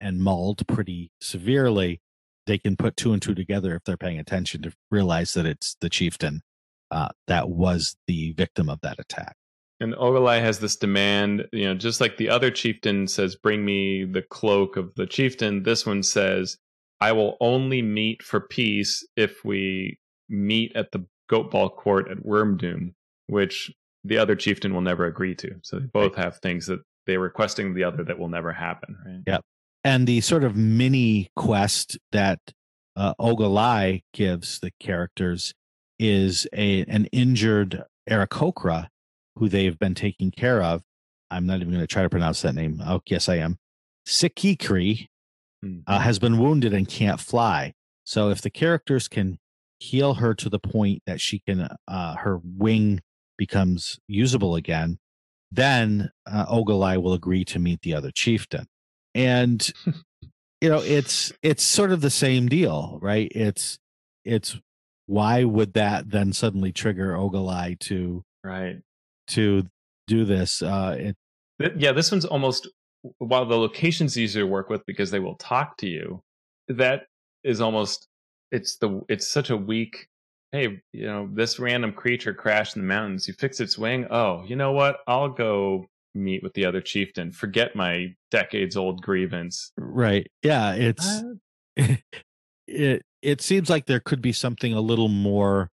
and 0.00 0.22
mauled 0.22 0.66
pretty 0.66 1.10
severely, 1.20 2.00
they 2.46 2.58
can 2.58 2.76
put 2.76 2.96
two 2.96 3.12
and 3.12 3.20
two 3.20 3.34
together 3.34 3.74
if 3.74 3.84
they're 3.84 3.96
paying 3.96 4.18
attention 4.18 4.62
to 4.62 4.72
realize 4.90 5.32
that 5.34 5.46
it's 5.46 5.76
the 5.80 5.90
chieftain 5.90 6.42
uh, 6.90 7.08
that 7.26 7.48
was 7.48 7.96
the 8.06 8.32
victim 8.32 8.68
of 8.70 8.80
that 8.82 8.98
attack. 8.98 9.36
And 9.80 9.94
Ogolai 9.94 10.40
has 10.40 10.58
this 10.60 10.76
demand, 10.76 11.46
you 11.52 11.64
know, 11.64 11.74
just 11.74 12.00
like 12.00 12.16
the 12.16 12.30
other 12.30 12.50
chieftain 12.50 13.06
says, 13.06 13.36
bring 13.36 13.64
me 13.64 14.04
the 14.04 14.22
cloak 14.22 14.76
of 14.76 14.94
the 14.94 15.06
chieftain. 15.06 15.62
This 15.62 15.84
one 15.84 16.02
says, 16.02 16.56
I 17.00 17.12
will 17.12 17.36
only 17.40 17.82
meet 17.82 18.22
for 18.22 18.40
peace 18.40 19.06
if 19.16 19.44
we 19.44 19.98
meet 20.28 20.74
at 20.74 20.92
the 20.92 21.04
goat 21.28 21.50
ball 21.50 21.68
court 21.68 22.10
at 22.10 22.18
Wormdoom, 22.18 22.94
which 23.26 23.72
the 24.04 24.18
other 24.18 24.36
chieftain 24.36 24.72
will 24.72 24.80
never 24.80 25.06
agree 25.06 25.34
to. 25.36 25.56
So 25.62 25.78
they 25.78 25.86
both 25.86 26.14
have 26.16 26.38
things 26.38 26.66
that 26.66 26.80
they're 27.06 27.20
requesting 27.20 27.74
the 27.74 27.84
other 27.84 28.04
that 28.04 28.18
will 28.18 28.28
never 28.28 28.52
happen, 28.52 28.96
right? 29.04 29.22
Yeah. 29.26 29.38
And 29.84 30.06
the 30.06 30.20
sort 30.20 30.42
of 30.42 30.56
mini 30.56 31.30
quest 31.36 31.98
that 32.12 32.40
uh, 32.96 33.14
Ogolai 33.20 34.02
gives 34.12 34.58
the 34.58 34.72
characters 34.80 35.54
is 35.98 36.46
a 36.52 36.84
an 36.84 37.06
injured 37.06 37.82
Aarakocra 38.10 38.88
who 39.36 39.48
they've 39.48 39.78
been 39.78 39.94
taking 39.94 40.30
care 40.30 40.62
of. 40.62 40.82
I'm 41.30 41.46
not 41.46 41.56
even 41.60 41.70
going 41.70 41.80
to 41.80 41.86
try 41.86 42.02
to 42.02 42.10
pronounce 42.10 42.42
that 42.42 42.54
name. 42.54 42.80
Oh, 42.84 43.00
yes, 43.06 43.28
I 43.28 43.36
am. 43.36 43.58
Sikikri 44.06 45.08
Mhm. 45.64 45.82
uh, 45.86 45.98
has 46.00 46.18
been 46.18 46.38
wounded 46.38 46.72
and 46.74 46.88
can't 46.88 47.20
fly. 47.20 47.72
So 48.04 48.30
if 48.30 48.40
the 48.42 48.50
characters 48.50 49.08
can 49.08 49.38
heal 49.78 50.14
her 50.14 50.34
to 50.34 50.48
the 50.48 50.58
point 50.58 51.02
that 51.06 51.20
she 51.20 51.40
can, 51.40 51.68
uh, 51.88 52.14
her 52.16 52.40
wing 52.44 53.00
becomes 53.36 53.98
usable 54.08 54.54
again, 54.56 54.98
then 55.50 56.10
uh, 56.26 56.46
Ogolai 56.46 57.00
will 57.02 57.12
agree 57.12 57.44
to 57.46 57.58
meet 57.58 57.80
the 57.82 57.94
other 57.94 58.10
chieftain. 58.10 58.66
And 59.14 59.70
you 60.60 60.68
know, 60.68 60.80
it's 60.82 61.32
it's 61.42 61.62
sort 61.62 61.92
of 61.92 62.00
the 62.00 62.10
same 62.10 62.48
deal, 62.48 62.98
right? 63.02 63.30
It's 63.34 63.78
it's 64.24 64.58
why 65.06 65.44
would 65.44 65.74
that 65.74 66.10
then 66.10 66.32
suddenly 66.32 66.72
trigger 66.72 67.12
Ogolai 67.14 67.78
to 67.80 68.22
Right. 68.44 68.80
to 69.28 69.66
do 70.06 70.24
this? 70.24 70.62
Uh, 70.62 70.96
it, 71.60 71.72
Yeah, 71.78 71.92
this 71.92 72.10
one's 72.10 72.24
almost 72.24 72.68
while 73.18 73.46
the 73.46 73.56
location's 73.56 74.18
easier 74.18 74.42
to 74.42 74.48
work 74.48 74.70
with 74.70 74.84
because 74.86 75.10
they 75.10 75.20
will 75.20 75.36
talk 75.36 75.76
to 75.78 75.88
you. 75.88 76.22
That 76.68 77.02
is 77.44 77.60
almost 77.60 78.08
it's 78.50 78.76
the 78.76 79.02
it's 79.08 79.28
such 79.28 79.50
a 79.50 79.56
weak. 79.56 80.08
Hey, 80.52 80.80
you 80.92 81.06
know 81.06 81.28
this 81.32 81.58
random 81.58 81.92
creature 81.92 82.32
crashed 82.34 82.76
in 82.76 82.82
the 82.82 82.88
mountains. 82.88 83.28
You 83.28 83.34
fix 83.34 83.60
its 83.60 83.76
wing. 83.76 84.06
Oh, 84.10 84.44
you 84.46 84.56
know 84.56 84.72
what? 84.72 84.98
I'll 85.06 85.28
go 85.28 85.86
meet 86.14 86.42
with 86.42 86.54
the 86.54 86.64
other 86.64 86.80
chieftain. 86.80 87.32
Forget 87.32 87.76
my 87.76 88.14
decades 88.30 88.76
old 88.76 89.02
grievance. 89.02 89.72
right? 89.76 90.26
Yeah, 90.42 90.74
it's 90.74 91.06
uh 91.06 91.32
it. 92.66 93.02
It 93.22 93.40
seems 93.40 93.68
like 93.68 93.86
there 93.86 94.00
could 94.00 94.22
be 94.22 94.32
something 94.32 94.72
a 94.72 94.80
little 94.80 95.08
more, 95.08 95.68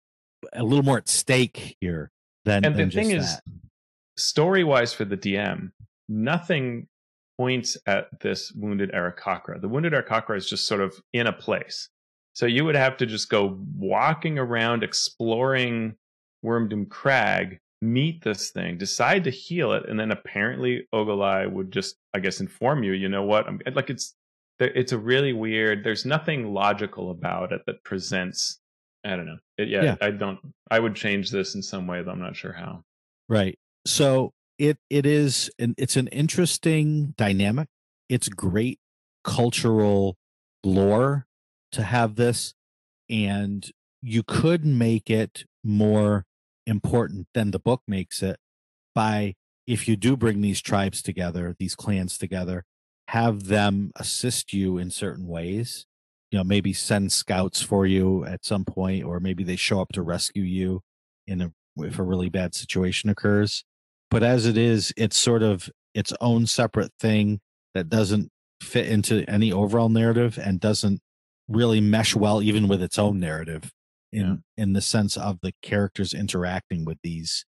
a 0.53 0.63
little 0.63 0.85
more 0.85 0.97
at 0.97 1.09
stake 1.09 1.75
here 1.81 2.09
than. 2.45 2.63
and 2.63 2.75
the 2.75 2.79
than 2.79 2.89
just 2.89 3.07
thing 3.07 3.17
is, 3.17 3.35
that. 3.35 3.43
story 4.15 4.63
wise 4.63 4.93
for 4.93 5.03
the 5.03 5.17
DM, 5.17 5.71
nothing 6.07 6.87
points 7.41 7.75
at 7.87 8.19
this 8.19 8.51
wounded 8.51 8.91
Aarakocra. 8.91 9.59
The 9.59 9.67
wounded 9.67 9.93
Aarakocra 9.93 10.37
is 10.37 10.47
just 10.47 10.67
sort 10.67 10.79
of 10.79 10.93
in 11.11 11.25
a 11.25 11.33
place. 11.33 11.89
So 12.33 12.45
you 12.45 12.63
would 12.65 12.75
have 12.75 12.97
to 12.97 13.07
just 13.07 13.29
go 13.29 13.59
walking 13.75 14.37
around 14.37 14.83
exploring 14.83 15.95
Wormdoom 16.45 16.87
Crag, 16.89 17.57
meet 17.81 18.23
this 18.23 18.51
thing, 18.51 18.77
decide 18.77 19.23
to 19.23 19.31
heal 19.31 19.73
it, 19.73 19.89
and 19.89 19.99
then 19.99 20.11
apparently 20.11 20.87
Ogolai 20.93 21.51
would 21.51 21.71
just, 21.71 21.95
I 22.13 22.19
guess, 22.19 22.41
inform 22.41 22.83
you. 22.83 22.91
You 22.91 23.09
know 23.09 23.23
what? 23.23 23.47
I'm 23.47 23.59
like 23.73 23.89
it's 23.89 24.13
it's 24.59 24.91
a 24.91 24.99
really 24.99 25.33
weird. 25.33 25.83
There's 25.83 26.05
nothing 26.05 26.53
logical 26.53 27.09
about 27.09 27.51
it 27.53 27.61
that 27.65 27.83
presents 27.83 28.59
I 29.03 29.15
don't 29.15 29.25
know. 29.25 29.39
It, 29.57 29.67
yeah, 29.67 29.83
Yeah. 29.83 29.95
I 29.99 30.11
don't. 30.11 30.37
I 30.69 30.79
would 30.79 30.93
change 30.93 31.31
this 31.31 31.55
in 31.55 31.63
some 31.63 31.87
way, 31.87 32.03
though 32.03 32.11
I'm 32.11 32.21
not 32.21 32.35
sure 32.35 32.53
how. 32.53 32.83
Right. 33.27 33.57
So 33.87 34.31
it 34.61 34.77
it 34.91 35.07
is 35.07 35.49
an 35.59 35.73
it's 35.77 35.97
an 35.97 36.07
interesting 36.09 37.15
dynamic. 37.17 37.67
It's 38.09 38.29
great 38.29 38.79
cultural 39.23 40.17
lore 40.63 41.25
to 41.71 41.83
have 41.83 42.15
this 42.15 42.53
and 43.09 43.71
you 44.01 44.23
could 44.23 44.65
make 44.65 45.09
it 45.09 45.45
more 45.63 46.25
important 46.67 47.27
than 47.33 47.51
the 47.51 47.59
book 47.59 47.83
makes 47.87 48.23
it 48.23 48.39
by 48.95 49.35
if 49.67 49.87
you 49.87 49.95
do 49.97 50.17
bring 50.17 50.41
these 50.41 50.61
tribes 50.61 51.01
together, 51.01 51.55
these 51.59 51.75
clans 51.75 52.17
together, 52.17 52.65
have 53.09 53.45
them 53.45 53.91
assist 53.95 54.53
you 54.53 54.77
in 54.77 54.91
certain 54.91 55.27
ways. 55.27 55.85
You 56.31 56.39
know, 56.39 56.43
maybe 56.45 56.73
send 56.73 57.11
scouts 57.13 57.61
for 57.61 57.85
you 57.85 58.25
at 58.25 58.45
some 58.45 58.65
point, 58.65 59.05
or 59.05 59.19
maybe 59.19 59.43
they 59.43 59.57
show 59.57 59.81
up 59.81 59.91
to 59.93 60.01
rescue 60.03 60.43
you 60.43 60.81
in 61.27 61.41
a 61.41 61.53
if 61.77 61.99
a 61.99 62.03
really 62.03 62.29
bad 62.29 62.55
situation 62.55 63.09
occurs. 63.09 63.63
But 64.11 64.23
as 64.23 64.45
it 64.45 64.57
is, 64.57 64.93
it's 64.97 65.17
sort 65.17 65.41
of 65.41 65.69
its 65.95 66.13
own 66.21 66.45
separate 66.45 66.91
thing 66.99 67.39
that 67.73 67.89
doesn't 67.89 68.29
fit 68.61 68.87
into 68.87 69.27
any 69.27 69.51
overall 69.51 69.89
narrative 69.89 70.37
and 70.37 70.59
doesn't 70.59 71.01
really 71.47 71.81
mesh 71.81 72.15
well 72.15 72.41
even 72.43 72.67
with 72.67 72.83
its 72.83 72.99
own 72.99 73.19
narrative 73.19 73.71
in 74.11 74.43
in 74.57 74.73
the 74.73 74.81
sense 74.81 75.17
of 75.17 75.39
the 75.41 75.53
characters 75.61 76.13
interacting 76.13 76.85
with 76.85 76.97
these 77.01 77.45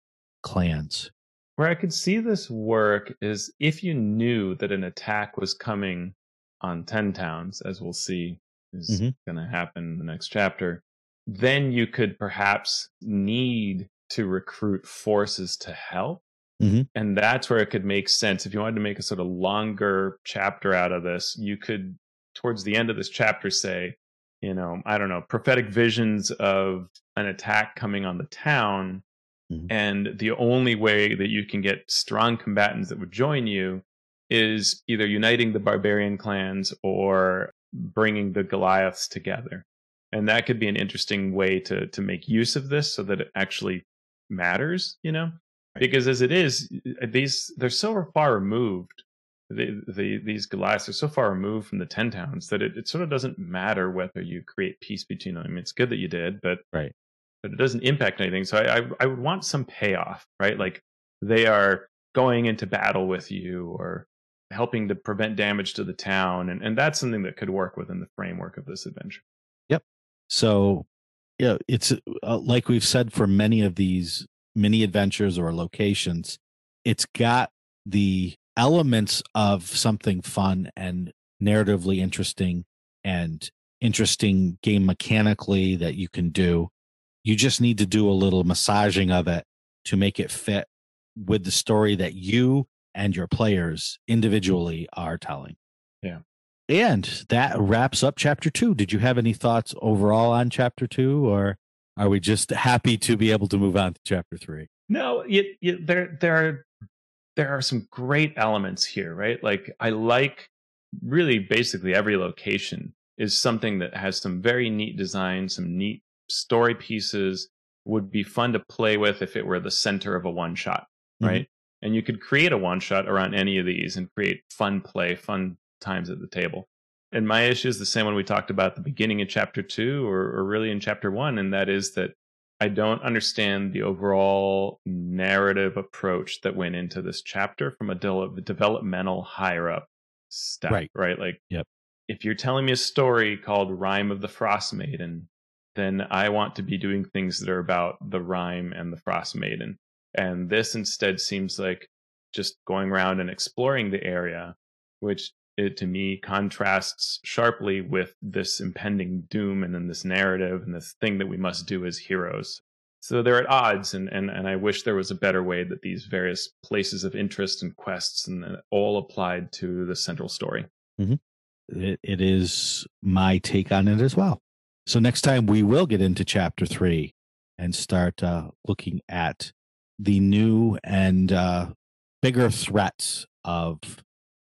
clans. 0.42 1.10
Where 1.56 1.68
I 1.68 1.74
could 1.74 1.92
see 1.92 2.18
this 2.18 2.50
work 2.50 3.14
is 3.20 3.52
if 3.60 3.84
you 3.84 3.94
knew 3.94 4.54
that 4.56 4.72
an 4.72 4.84
attack 4.84 5.36
was 5.36 5.54
coming 5.54 6.14
on 6.62 6.84
10 6.84 7.12
towns, 7.12 7.60
as 7.62 7.80
we'll 7.80 7.92
see 7.92 8.40
is 8.72 9.00
Mhm. 9.00 9.14
going 9.26 9.36
to 9.36 9.46
happen 9.46 9.92
in 9.92 9.98
the 9.98 10.04
next 10.04 10.28
chapter, 10.28 10.82
then 11.26 11.72
you 11.72 11.86
could 11.86 12.18
perhaps 12.18 12.88
need 13.00 13.88
to 14.10 14.26
recruit 14.26 14.86
forces 14.86 15.56
to 15.58 15.72
help. 15.72 16.22
Mhm. 16.62 16.88
And 16.94 17.16
that's 17.16 17.50
where 17.50 17.58
it 17.60 17.70
could 17.70 17.84
make 17.84 18.08
sense. 18.08 18.46
If 18.46 18.54
you 18.54 18.60
wanted 18.60 18.76
to 18.76 18.80
make 18.82 18.98
a 18.98 19.02
sort 19.02 19.20
of 19.20 19.26
longer 19.26 20.18
chapter 20.24 20.72
out 20.74 20.92
of 20.92 21.02
this, 21.02 21.36
you 21.38 21.56
could, 21.56 21.98
towards 22.34 22.64
the 22.64 22.76
end 22.76 22.88
of 22.90 22.96
this 22.96 23.10
chapter, 23.10 23.50
say, 23.50 23.96
you 24.40 24.54
know, 24.54 24.80
I 24.86 24.96
don't 24.98 25.08
know, 25.08 25.22
prophetic 25.22 25.68
visions 25.68 26.30
of 26.32 26.88
an 27.16 27.26
attack 27.26 27.76
coming 27.76 28.04
on 28.06 28.18
the 28.18 28.24
town. 28.24 29.02
Mhm. 29.52 29.66
And 29.70 30.18
the 30.18 30.30
only 30.32 30.74
way 30.74 31.14
that 31.14 31.28
you 31.28 31.44
can 31.44 31.60
get 31.60 31.90
strong 31.90 32.36
combatants 32.36 32.88
that 32.88 32.98
would 32.98 33.12
join 33.12 33.46
you 33.46 33.82
is 34.30 34.82
either 34.88 35.06
uniting 35.06 35.52
the 35.52 35.60
barbarian 35.60 36.18
clans 36.18 36.74
or 36.82 37.52
bringing 37.72 38.32
the 38.32 38.42
Goliaths 38.42 39.08
together. 39.08 39.64
And 40.12 40.28
that 40.28 40.46
could 40.46 40.58
be 40.58 40.68
an 40.68 40.76
interesting 40.76 41.32
way 41.32 41.60
to 41.60 41.86
to 41.88 42.00
make 42.00 42.28
use 42.28 42.56
of 42.56 42.68
this 42.70 42.92
so 42.94 43.02
that 43.04 43.20
it 43.20 43.30
actually 43.34 43.84
matters, 44.30 44.96
you 45.02 45.12
know? 45.12 45.32
Because 45.78 46.08
as 46.08 46.22
it 46.22 46.32
is, 46.32 46.68
these 47.08 47.52
they're 47.56 47.70
so 47.70 48.10
far 48.14 48.34
removed. 48.34 49.02
The, 49.48 49.80
the 49.86 50.18
these 50.24 50.46
Goliaths 50.46 50.88
are 50.88 50.92
so 50.92 51.06
far 51.06 51.30
removed 51.30 51.68
from 51.68 51.78
the 51.78 51.86
ten 51.86 52.10
towns 52.10 52.48
that 52.48 52.62
it, 52.62 52.76
it 52.76 52.88
sort 52.88 53.02
of 53.04 53.10
doesn't 53.10 53.38
matter 53.38 53.90
whether 53.90 54.20
you 54.20 54.42
create 54.42 54.80
peace 54.80 55.04
between 55.04 55.34
them. 55.34 55.44
I 55.44 55.48
mean, 55.48 55.58
it's 55.58 55.72
good 55.72 55.90
that 55.90 55.98
you 55.98 56.08
did, 56.08 56.40
but 56.40 56.58
Right. 56.72 56.92
but 57.42 57.52
it 57.52 57.56
doesn't 57.58 57.84
impact 57.84 58.20
anything. 58.20 58.44
So 58.44 58.58
I, 58.58 58.78
I 58.78 58.90
I 59.00 59.06
would 59.06 59.20
want 59.20 59.44
some 59.44 59.64
payoff, 59.64 60.26
right? 60.40 60.58
Like 60.58 60.82
they 61.22 61.46
are 61.46 61.88
going 62.14 62.46
into 62.46 62.66
battle 62.66 63.06
with 63.06 63.30
you 63.30 63.68
or 63.78 64.06
helping 64.50 64.88
to 64.88 64.94
prevent 64.94 65.36
damage 65.36 65.74
to 65.74 65.84
the 65.84 65.92
town, 65.92 66.48
and 66.50 66.62
and 66.62 66.76
that's 66.76 66.98
something 66.98 67.22
that 67.22 67.36
could 67.36 67.50
work 67.50 67.76
within 67.76 68.00
the 68.00 68.08
framework 68.16 68.56
of 68.56 68.64
this 68.64 68.84
adventure. 68.86 69.22
Yep 69.68 69.84
so, 70.28 70.86
yeah, 71.38 71.56
it's 71.68 71.92
uh, 72.22 72.38
like 72.38 72.68
we've 72.68 72.84
said 72.84 73.12
for 73.12 73.26
many 73.26 73.62
of 73.62 73.76
these 73.76 74.26
mini 74.56 74.82
adventures 74.82 75.38
or 75.38 75.52
locations, 75.54 76.38
it's 76.84 77.04
got 77.04 77.50
the 77.84 78.34
elements 78.56 79.22
of 79.34 79.64
something 79.66 80.22
fun 80.22 80.70
and 80.76 81.12
narratively 81.42 81.98
interesting 81.98 82.64
and 83.04 83.50
interesting 83.80 84.58
game 84.62 84.86
mechanically 84.86 85.76
that 85.76 85.94
you 85.94 86.08
can 86.08 86.30
do. 86.30 86.68
You 87.22 87.36
just 87.36 87.60
need 87.60 87.78
to 87.78 87.86
do 87.86 88.08
a 88.08 88.12
little 88.12 88.44
massaging 88.44 89.10
of 89.10 89.28
it 89.28 89.44
to 89.84 89.96
make 89.96 90.18
it 90.18 90.30
fit 90.30 90.66
with 91.16 91.44
the 91.44 91.50
story 91.50 91.94
that 91.96 92.14
you 92.14 92.66
and 92.94 93.14
your 93.14 93.26
players 93.26 93.98
individually 94.08 94.88
are 94.94 95.18
telling. 95.18 95.56
Yeah. 96.02 96.20
And 96.68 97.24
that 97.28 97.58
wraps 97.58 98.02
up 98.02 98.16
chapter 98.16 98.50
two. 98.50 98.74
Did 98.74 98.92
you 98.92 98.98
have 98.98 99.18
any 99.18 99.32
thoughts 99.32 99.74
overall 99.80 100.32
on 100.32 100.50
chapter 100.50 100.86
two, 100.86 101.28
or 101.28 101.58
are 101.96 102.08
we 102.08 102.20
just 102.20 102.50
happy 102.50 102.96
to 102.98 103.16
be 103.16 103.30
able 103.32 103.46
to 103.48 103.58
move 103.58 103.76
on 103.76 103.94
to 103.94 104.00
chapter 104.04 104.36
three? 104.36 104.68
No, 104.88 105.24
you, 105.24 105.54
you, 105.60 105.78
there 105.84 106.16
there 106.20 106.36
are 106.36 106.66
there 107.36 107.48
are 107.50 107.62
some 107.62 107.86
great 107.90 108.34
elements 108.36 108.84
here, 108.84 109.14
right? 109.14 109.42
Like 109.42 109.74
I 109.80 109.90
like 109.90 110.48
really 111.04 111.38
basically 111.38 111.94
every 111.94 112.16
location 112.16 112.94
is 113.18 113.38
something 113.38 113.78
that 113.80 113.94
has 113.96 114.18
some 114.18 114.40
very 114.42 114.70
neat 114.70 114.96
design, 114.96 115.48
some 115.48 115.76
neat 115.76 116.02
story 116.28 116.74
pieces. 116.74 117.48
Would 117.88 118.10
be 118.10 118.24
fun 118.24 118.52
to 118.54 118.58
play 118.58 118.96
with 118.96 119.22
if 119.22 119.36
it 119.36 119.46
were 119.46 119.60
the 119.60 119.70
center 119.70 120.16
of 120.16 120.24
a 120.24 120.30
one 120.30 120.56
shot, 120.56 120.88
Mhm. 121.22 121.26
right? 121.28 121.46
And 121.82 121.94
you 121.94 122.02
could 122.02 122.20
create 122.20 122.50
a 122.50 122.58
one 122.58 122.80
shot 122.80 123.08
around 123.08 123.34
any 123.34 123.58
of 123.58 123.66
these 123.66 123.96
and 123.96 124.12
create 124.12 124.42
fun 124.50 124.80
play, 124.80 125.14
fun 125.14 125.56
times 125.80 126.10
at 126.10 126.18
the 126.18 126.26
table. 126.26 126.68
And 127.12 127.26
my 127.26 127.42
issue 127.42 127.68
is 127.68 127.78
the 127.78 127.86
same 127.86 128.04
one 128.04 128.14
we 128.14 128.24
talked 128.24 128.50
about 128.50 128.72
at 128.72 128.74
the 128.76 128.82
beginning 128.82 129.22
of 129.22 129.28
chapter 129.28 129.62
two, 129.62 130.06
or, 130.06 130.36
or 130.36 130.44
really 130.44 130.70
in 130.70 130.80
chapter 130.80 131.10
one, 131.10 131.38
and 131.38 131.52
that 131.54 131.68
is 131.68 131.94
that 131.94 132.10
I 132.60 132.68
don't 132.68 133.02
understand 133.02 133.72
the 133.72 133.82
overall 133.82 134.80
narrative 134.86 135.76
approach 135.76 136.40
that 136.40 136.56
went 136.56 136.74
into 136.74 137.02
this 137.02 137.22
chapter 137.22 137.70
from 137.72 137.90
a 137.90 137.94
de- 137.94 138.40
developmental 138.42 139.22
higher 139.22 139.70
up 139.70 139.86
step, 140.30 140.72
Right. 140.72 140.90
Right. 140.94 141.18
Like, 141.18 141.38
Yep. 141.50 141.66
if 142.08 142.24
you're 142.24 142.34
telling 142.34 142.64
me 142.64 142.72
a 142.72 142.76
story 142.76 143.36
called 143.36 143.70
Rime 143.78 144.10
of 144.10 144.20
the 144.20 144.28
Frostmaiden, 144.28 145.26
then 145.74 146.06
I 146.10 146.30
want 146.30 146.56
to 146.56 146.62
be 146.62 146.78
doing 146.78 147.04
things 147.04 147.38
that 147.40 147.50
are 147.50 147.58
about 147.58 147.98
the 148.10 148.20
rhyme 148.22 148.72
and 148.72 148.90
the 148.92 148.96
Frost 148.96 149.36
Maiden. 149.36 149.78
And 150.14 150.48
this 150.48 150.74
instead 150.74 151.20
seems 151.20 151.58
like 151.58 151.86
just 152.32 152.56
going 152.66 152.90
around 152.90 153.20
and 153.20 153.28
exploring 153.28 153.90
the 153.90 154.02
area, 154.02 154.56
which 155.00 155.30
it 155.56 155.76
to 155.78 155.86
me 155.86 156.18
contrasts 156.18 157.20
sharply 157.24 157.80
with 157.80 158.14
this 158.20 158.60
impending 158.60 159.22
doom 159.30 159.62
and 159.62 159.74
then 159.74 159.88
this 159.88 160.04
narrative 160.04 160.62
and 160.62 160.74
this 160.74 160.94
thing 161.00 161.18
that 161.18 161.28
we 161.28 161.36
must 161.36 161.66
do 161.66 161.86
as 161.86 161.98
heroes. 161.98 162.60
So 163.00 163.22
they're 163.22 163.40
at 163.40 163.48
odds, 163.48 163.94
and, 163.94 164.08
and, 164.08 164.30
and 164.30 164.48
I 164.48 164.56
wish 164.56 164.82
there 164.82 164.96
was 164.96 165.12
a 165.12 165.14
better 165.14 165.42
way 165.42 165.62
that 165.62 165.82
these 165.82 166.06
various 166.06 166.50
places 166.64 167.04
of 167.04 167.14
interest 167.14 167.62
and 167.62 167.76
quests 167.76 168.26
and 168.26 168.44
all 168.70 168.98
applied 168.98 169.52
to 169.52 169.84
the 169.86 169.94
central 169.94 170.28
story. 170.28 170.66
It, 171.68 172.00
it 172.02 172.20
is 172.20 172.86
my 173.02 173.38
take 173.38 173.70
on 173.70 173.86
it 173.86 174.00
as 174.00 174.16
well. 174.16 174.40
So 174.86 174.98
next 174.98 175.22
time 175.22 175.46
we 175.46 175.62
will 175.62 175.86
get 175.86 176.00
into 176.00 176.24
chapter 176.24 176.66
three 176.66 177.14
and 177.58 177.74
start 177.74 178.22
uh, 178.22 178.50
looking 178.66 179.00
at 179.08 179.52
the 179.98 180.20
new 180.20 180.78
and 180.82 181.32
uh, 181.32 181.68
bigger 182.22 182.50
threats 182.50 183.26
of 183.44 183.78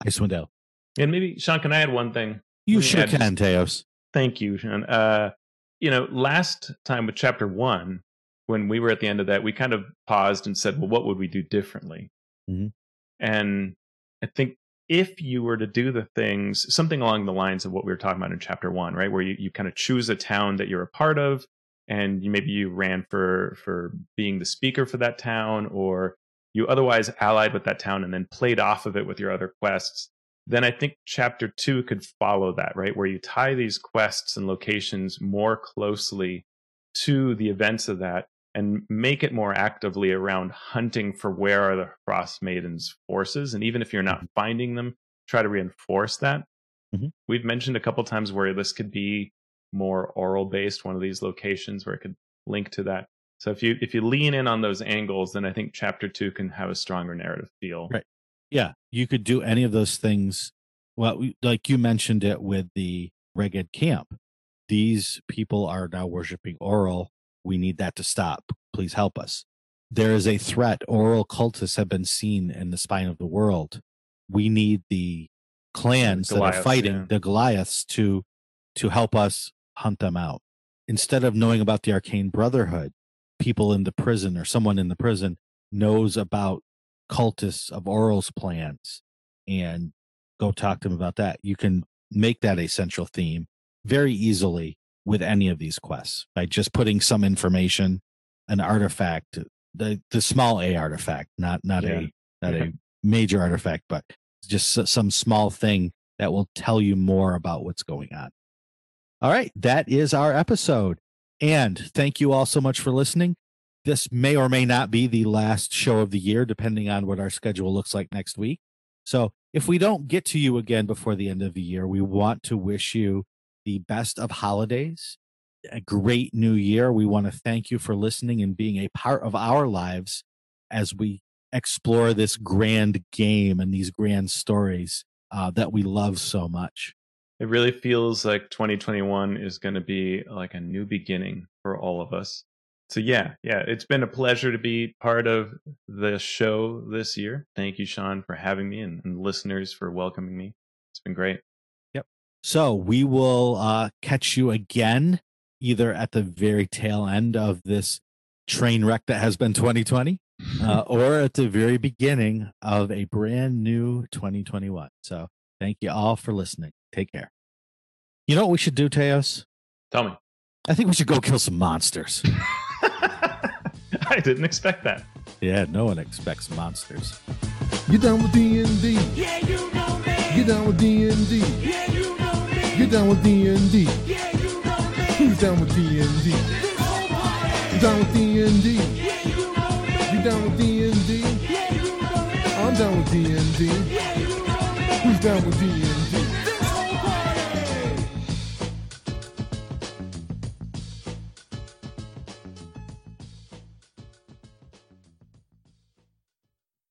Icewind 0.04 0.30
Dale. 0.30 0.50
And 0.98 1.12
maybe 1.12 1.38
Sean, 1.40 1.60
can 1.60 1.74
I 1.74 1.82
add 1.82 1.92
one 1.92 2.14
thing? 2.14 2.42
You 2.66 2.82
sure 2.82 3.02
add 3.02 3.10
can, 3.10 3.36
Teos. 3.36 3.86
Thank 4.14 4.42
you, 4.42 4.58
Sean. 4.58 4.84
Uh, 4.86 5.32
you 5.80 5.92
know, 5.92 6.08
last 6.10 6.72
time 6.86 7.06
with 7.06 7.16
chapter 7.16 7.48
one, 7.48 8.02
when 8.48 8.68
we 8.68 8.80
were 8.80 8.90
at 8.90 9.00
the 9.00 9.08
end 9.08 9.20
of 9.20 9.28
that, 9.28 9.44
we 9.44 9.52
kind 9.52 9.74
of 9.74 9.86
paused 10.08 10.48
and 10.48 10.58
said, 10.58 10.80
well, 10.80 10.88
what 10.88 11.06
would 11.06 11.18
we 11.18 11.28
do 11.28 11.42
differently? 11.42 12.10
Mhm. 12.50 12.72
And 13.20 13.76
I 14.24 14.28
think 14.28 14.56
if 14.88 15.22
you 15.22 15.42
were 15.44 15.58
to 15.58 15.68
do 15.68 15.92
the 15.92 16.08
things, 16.16 16.74
something 16.74 17.02
along 17.02 17.26
the 17.26 17.34
lines 17.34 17.66
of 17.66 17.72
what 17.72 17.86
we 17.86 17.92
were 17.92 17.98
talking 17.98 18.22
about 18.22 18.32
in 18.32 18.40
chapter 18.40 18.72
one, 18.72 18.94
right? 18.94 19.12
Where 19.12 19.22
you, 19.22 19.36
you 19.38 19.52
kind 19.52 19.68
of 19.68 19.76
choose 19.76 20.10
a 20.10 20.16
town 20.16 20.58
that 20.58 20.68
you're 20.68 20.84
a 20.84 20.88
part 20.88 21.18
of 21.18 21.46
and 21.88 22.24
you, 22.24 22.30
maybe 22.30 22.52
you 22.52 22.70
ran 22.70 23.06
for, 23.10 23.58
for 23.64 23.94
being 24.16 24.40
the 24.40 24.46
speaker 24.46 24.86
for 24.86 24.98
that 24.98 25.18
town 25.18 25.66
or 25.68 26.16
you 26.54 26.68
otherwise 26.68 27.10
allied 27.20 27.54
with 27.54 27.64
that 27.66 27.80
town 27.80 28.04
and 28.04 28.14
then 28.14 28.28
played 28.32 28.60
off 28.60 28.86
of 28.86 28.96
it 28.96 29.06
with 29.06 29.20
your 29.20 29.32
other 29.32 29.54
quests 29.60 30.10
then 30.48 30.64
I 30.64 30.72
think 30.72 30.98
chapter 31.06 31.48
two 31.48 31.84
could 31.84 32.06
follow 32.20 32.54
that, 32.56 32.76
right? 32.76 32.96
Where 32.96 33.08
you 33.08 33.20
tie 33.20 33.56
these 33.56 33.78
quests 33.78 34.38
and 34.38 34.48
locations 34.48 35.20
more 35.20 35.58
closely 35.58 36.46
to 37.06 37.36
the 37.36 37.50
events 37.50 37.88
of 37.88 38.00
that 38.00 38.28
and 38.54 38.84
make 38.90 39.24
it 39.24 39.34
more 39.34 39.54
actively 39.54 40.12
around 40.12 40.52
hunting 40.52 41.14
for 41.14 41.32
where 41.32 41.64
are 41.64 41.76
the 41.76 41.90
Frost 42.06 42.42
Maiden's 42.42 42.96
forces. 43.08 43.54
And 43.54 43.64
even 43.64 43.82
if 43.82 43.92
you're 43.92 44.04
not 44.04 44.24
finding 44.36 44.76
them, 44.76 44.96
try 45.28 45.42
to 45.42 45.50
reinforce 45.50 46.18
that. 46.18 46.46
Mhm. 46.96 47.12
We've 47.28 47.44
mentioned 47.44 47.76
a 47.76 47.82
couple 47.82 48.04
times 48.04 48.32
where 48.32 48.54
this 48.54 48.72
could 48.72 48.92
be 48.92 49.34
more 49.74 50.14
Auril 50.16 50.50
based, 50.50 50.86
one 50.86 50.96
of 50.96 51.02
these 51.02 51.22
locations 51.22 51.86
where 51.86 51.96
it 51.96 52.00
could 52.00 52.16
link 52.48 52.70
to 52.72 52.84
that. 52.84 53.08
So 53.40 53.52
if 53.52 53.62
you 53.62 53.78
if 53.82 53.94
you 53.94 54.02
lean 54.02 54.34
in 54.34 54.48
on 54.48 54.62
those 54.62 54.82
angles, 54.82 55.34
then 55.34 55.44
I 55.44 55.52
think 55.52 55.74
chapter 55.74 56.08
two 56.08 56.32
can 56.32 56.50
have 56.50 56.70
a 56.70 56.76
stronger 56.76 57.14
narrative 57.16 57.50
feel. 57.60 57.90
Right. 57.90 58.04
Yeah, 58.52 58.74
you 58.92 59.08
could 59.08 59.24
do 59.24 59.42
any 59.42 59.64
of 59.64 59.72
those 59.72 59.98
things. 59.98 60.52
Well, 60.96 61.18
we- 61.18 61.38
like 61.42 61.68
you 61.70 61.78
mentioned 61.78 62.24
it 62.24 62.42
with 62.42 62.70
the 62.76 63.12
Reghed 63.38 63.72
camp. 63.74 64.18
these 64.68 65.22
people 65.28 65.68
are 65.68 65.88
now 65.92 66.08
worshiping 66.08 66.58
Auril. 66.60 67.08
We 67.44 67.58
need 67.58 67.78
that 67.78 67.96
to 67.98 68.04
stop. 68.04 68.52
Please 68.74 68.94
help 68.94 69.20
us. 69.20 69.46
There 69.92 70.14
is 70.14 70.26
a 70.26 70.40
threat. 70.40 70.82
Auril 70.90 71.28
cultists 71.28 71.78
have 71.78 71.88
been 71.88 72.06
seen 72.06 72.50
in 72.50 72.72
the 72.72 72.78
spine 72.78 73.08
of 73.08 73.20
the 73.20 73.28
world. 73.28 73.82
We 74.28 74.50
need 74.50 74.82
the 74.90 75.28
clans 75.74 76.30
that 76.30 76.42
are 76.42 76.54
fighting 76.54 76.96
yeah. 76.96 77.06
the 77.08 77.20
Goliaths 77.20 77.86
to 77.86 78.24
to 78.76 78.90
help 78.90 79.16
us 79.16 79.52
hunt 79.78 80.00
them 80.00 80.18
out. 80.18 80.42
Instead 80.88 81.24
of 81.24 81.36
knowing 81.36 81.62
about 81.62 81.84
the 81.84 81.94
arcane 81.94 82.30
brotherhood, 82.30 82.92
people 83.40 83.72
in 83.72 83.84
the 83.84 83.92
prison 83.92 84.38
or 84.38 84.46
someone 84.46 84.80
in 84.80 84.88
the 84.88 84.96
prison 84.96 85.38
knows 85.72 86.18
about 86.18 86.64
cultists 87.10 87.72
of 87.72 87.88
Auril's 87.88 88.32
plans 88.32 89.02
and 89.48 89.92
go 90.40 90.52
talk 90.52 90.82
to 90.82 90.90
them 90.90 90.98
about 90.98 91.16
that. 91.18 91.40
You 91.44 91.56
can 91.56 91.84
make 92.12 92.42
that 92.42 92.60
a 92.60 92.68
central 92.68 93.08
theme 93.12 93.48
very 93.86 94.14
easily 94.14 94.78
with 95.06 95.22
any 95.22 95.48
of 95.50 95.60
these 95.60 95.78
quests 95.80 96.26
by 96.36 96.46
just 96.46 96.74
putting 96.74 97.00
some 97.00 97.24
information, 97.24 98.02
an 98.48 98.60
artifact, 98.60 99.40
the 99.74 100.02
the 100.12 100.22
small 100.22 100.62
A 100.62 100.76
artifact, 100.76 101.30
not 101.38 101.62
not 101.64 101.84
Yeah. 101.84 102.00
a 102.02 102.12
not 102.42 102.54
a 102.54 102.74
major 103.04 103.40
artifact, 103.42 103.84
but 103.88 104.04
just 104.44 104.88
some 104.88 105.12
small 105.12 105.50
thing 105.50 105.92
that 106.18 106.32
will 106.32 106.48
tell 106.56 106.80
you 106.82 106.96
more 106.96 107.36
about 107.36 107.64
what's 107.64 107.84
going 107.84 108.10
on. 108.14 108.30
All 109.22 109.32
right, 109.32 109.52
that 109.56 109.90
is 109.90 110.14
our 110.14 110.34
episode. 110.34 111.00
And 111.42 111.78
thank 111.94 112.20
you 112.22 112.32
all 112.32 112.46
so 112.46 112.62
much 112.62 112.80
for 112.80 112.92
listening. 112.92 113.36
This 113.86 114.12
may 114.12 114.36
or 114.36 114.50
may 114.50 114.66
not 114.66 114.90
be 114.90 115.06
the 115.06 115.26
last 115.26 115.72
show 115.72 116.00
of 116.00 116.10
the 116.10 116.20
year, 116.20 116.44
depending 116.44 116.90
on 116.90 117.06
what 117.06 117.20
our 117.20 117.30
schedule 117.30 117.72
looks 117.72 117.94
like 117.94 118.12
next 118.12 118.36
week. 118.36 118.60
So 119.06 119.32
if 119.54 119.68
we 119.68 119.78
don't 119.78 120.08
get 120.08 120.26
to 120.26 120.40
you 120.40 120.58
again 120.58 120.88
before 120.88 121.14
the 121.14 121.30
end 121.30 121.44
of 121.44 121.54
the 121.54 121.62
year, 121.62 121.88
we 121.88 122.02
want 122.02 122.42
to 122.44 122.58
wish 122.58 122.96
you 122.96 123.26
the 123.64 123.80
best 123.80 124.18
of 124.18 124.32
holidays, 124.32 125.20
a 125.72 125.82
great 125.82 126.34
new 126.34 126.54
year. 126.54 126.92
We 126.92 127.06
want 127.06 127.28
to 127.28 127.32
thank 127.32 127.70
you 127.70 127.78
for 127.78 127.96
listening 127.96 128.42
and 128.42 128.58
being 128.58 128.78
a 128.78 128.90
part 128.90 129.22
of 129.22 129.36
our 129.36 129.68
lives 129.68 130.24
as 130.72 130.96
we 130.96 131.22
explore 131.54 132.12
this 132.14 132.38
grand 132.38 133.04
game 133.12 133.60
and 133.60 133.72
these 133.72 133.92
grand 133.92 134.32
stories 134.32 135.06
uh, 135.32 135.52
that 135.52 135.72
we 135.72 135.84
love 135.84 136.18
so 136.20 136.48
much. 136.50 136.96
It 137.40 137.50
really 137.50 137.72
feels 137.72 138.26
like 138.26 138.50
2021 138.50 139.38
is 139.38 139.60
going 139.60 139.76
to 139.76 139.82
be 139.82 140.24
like 140.28 140.56
a 140.56 140.60
new 140.60 140.86
beginning 140.86 141.46
for 141.62 141.78
all 141.78 142.02
of 142.02 142.14
us. 142.14 142.44
So 142.90 143.00
yeah, 143.00 143.34
yeah, 143.42 143.64
it's 143.66 143.86
been 143.86 144.04
a 144.04 144.08
pleasure 144.08 144.52
to 144.52 144.58
be 144.58 144.96
part 145.02 145.26
of 145.26 145.54
the 145.88 146.20
show 146.20 146.82
this 146.82 147.18
year. 147.18 147.48
Thank 147.56 147.80
you, 147.80 147.86
Sean, 147.86 148.22
for 148.22 148.36
having 148.36 148.70
me 148.70 148.82
and, 148.82 149.02
and 149.04 149.20
listeners 149.20 149.74
for 149.74 149.92
welcoming 149.92 150.38
me. 150.38 150.54
It's 150.92 151.00
been 151.00 151.14
great. 151.14 151.42
Yep. 151.94 152.06
So 152.44 152.76
we 152.76 153.04
will 153.04 153.56
uh, 153.56 153.90
catch 154.02 154.38
you 154.38 154.52
again, 154.52 155.20
either 155.60 155.92
at 155.92 156.12
the 156.12 156.22
very 156.22 156.68
tail 156.68 157.08
end 157.08 157.36
of 157.36 157.64
this 157.64 158.02
train 158.48 158.86
wreck 158.86 159.02
that 159.08 159.20
has 159.20 159.36
been 159.36 159.54
2020, 159.54 160.20
uh, 160.62 160.82
or 160.88 161.16
at 161.16 161.34
the 161.34 161.50
very 161.50 161.78
beginning 161.78 162.52
of 162.62 162.92
a 162.92 163.06
brand 163.06 163.64
new 163.64 164.06
2021. 164.12 164.90
So 165.02 165.28
thank 165.60 165.78
you 165.82 165.90
all 165.90 166.16
for 166.16 166.34
listening. 166.34 166.72
Take 166.94 167.12
care. 167.12 167.32
You 168.28 168.36
know 168.36 168.44
what 168.44 168.52
we 168.52 168.58
should 168.60 168.76
do, 168.76 168.90
Teos? 168.90 169.46
Tell 169.92 170.04
me. 170.04 170.18
I 170.68 170.76
think 170.76 170.88
we 170.88 170.96
should 170.96 171.08
go 171.08 171.20
kill 171.20 171.40
some 171.40 171.58
monsters. 171.58 172.24
I 174.16 174.20
didn't 174.22 174.46
expect 174.46 174.86
that. 174.86 175.04
yeah, 175.42 175.66
no 175.68 175.84
one 175.84 176.00
expects 176.00 176.50
monsters. 176.52 177.20
You 177.90 177.98
down 177.98 178.24
with 178.24 178.32
D&D? 178.32 178.94
Yeah, 179.14 179.40
you 179.40 179.70
know 179.74 179.98
me. 180.00 180.06
Get 180.36 180.48
down 180.48 180.68
with 180.68 180.80
D&D. 180.80 181.40
Yeah, 181.60 181.92
you 181.92 182.18
know 182.18 182.46
me. 182.48 182.78
Get 182.78 182.92
down 182.92 183.10
with 183.10 183.22
D&D. 183.22 183.84
Yeah, 184.06 184.32
you 184.38 184.64
know 184.64 184.78
me. 184.96 185.04
Who's 185.18 185.38
down 185.38 185.60
with 185.60 185.76
D&D? 185.76 186.32
This 186.32 186.80
whole 186.80 187.08
party. 187.10 187.76
You 187.76 187.82
down 187.82 188.00
with 188.00 188.14
D&D? 188.14 188.68
Yeah, 188.72 189.28
you 189.28 189.36
know 189.54 189.82
me. 189.84 190.18
You 190.18 190.24
down 190.24 190.44
with 190.44 190.58
D&D? 190.58 191.18
Yeah, 191.52 191.74
you 191.74 192.02
know 192.02 192.24
me. 192.32 192.40
I'm 192.56 192.74
down 192.76 192.96
with 192.98 193.12
D&D. 193.12 193.66
Yeah, 193.94 194.18
you 194.18 194.28
know 194.30 194.74
me. 194.80 195.00
Who's 195.04 195.20
down 195.20 195.46
with 195.46 195.60
D&D? 195.60 195.95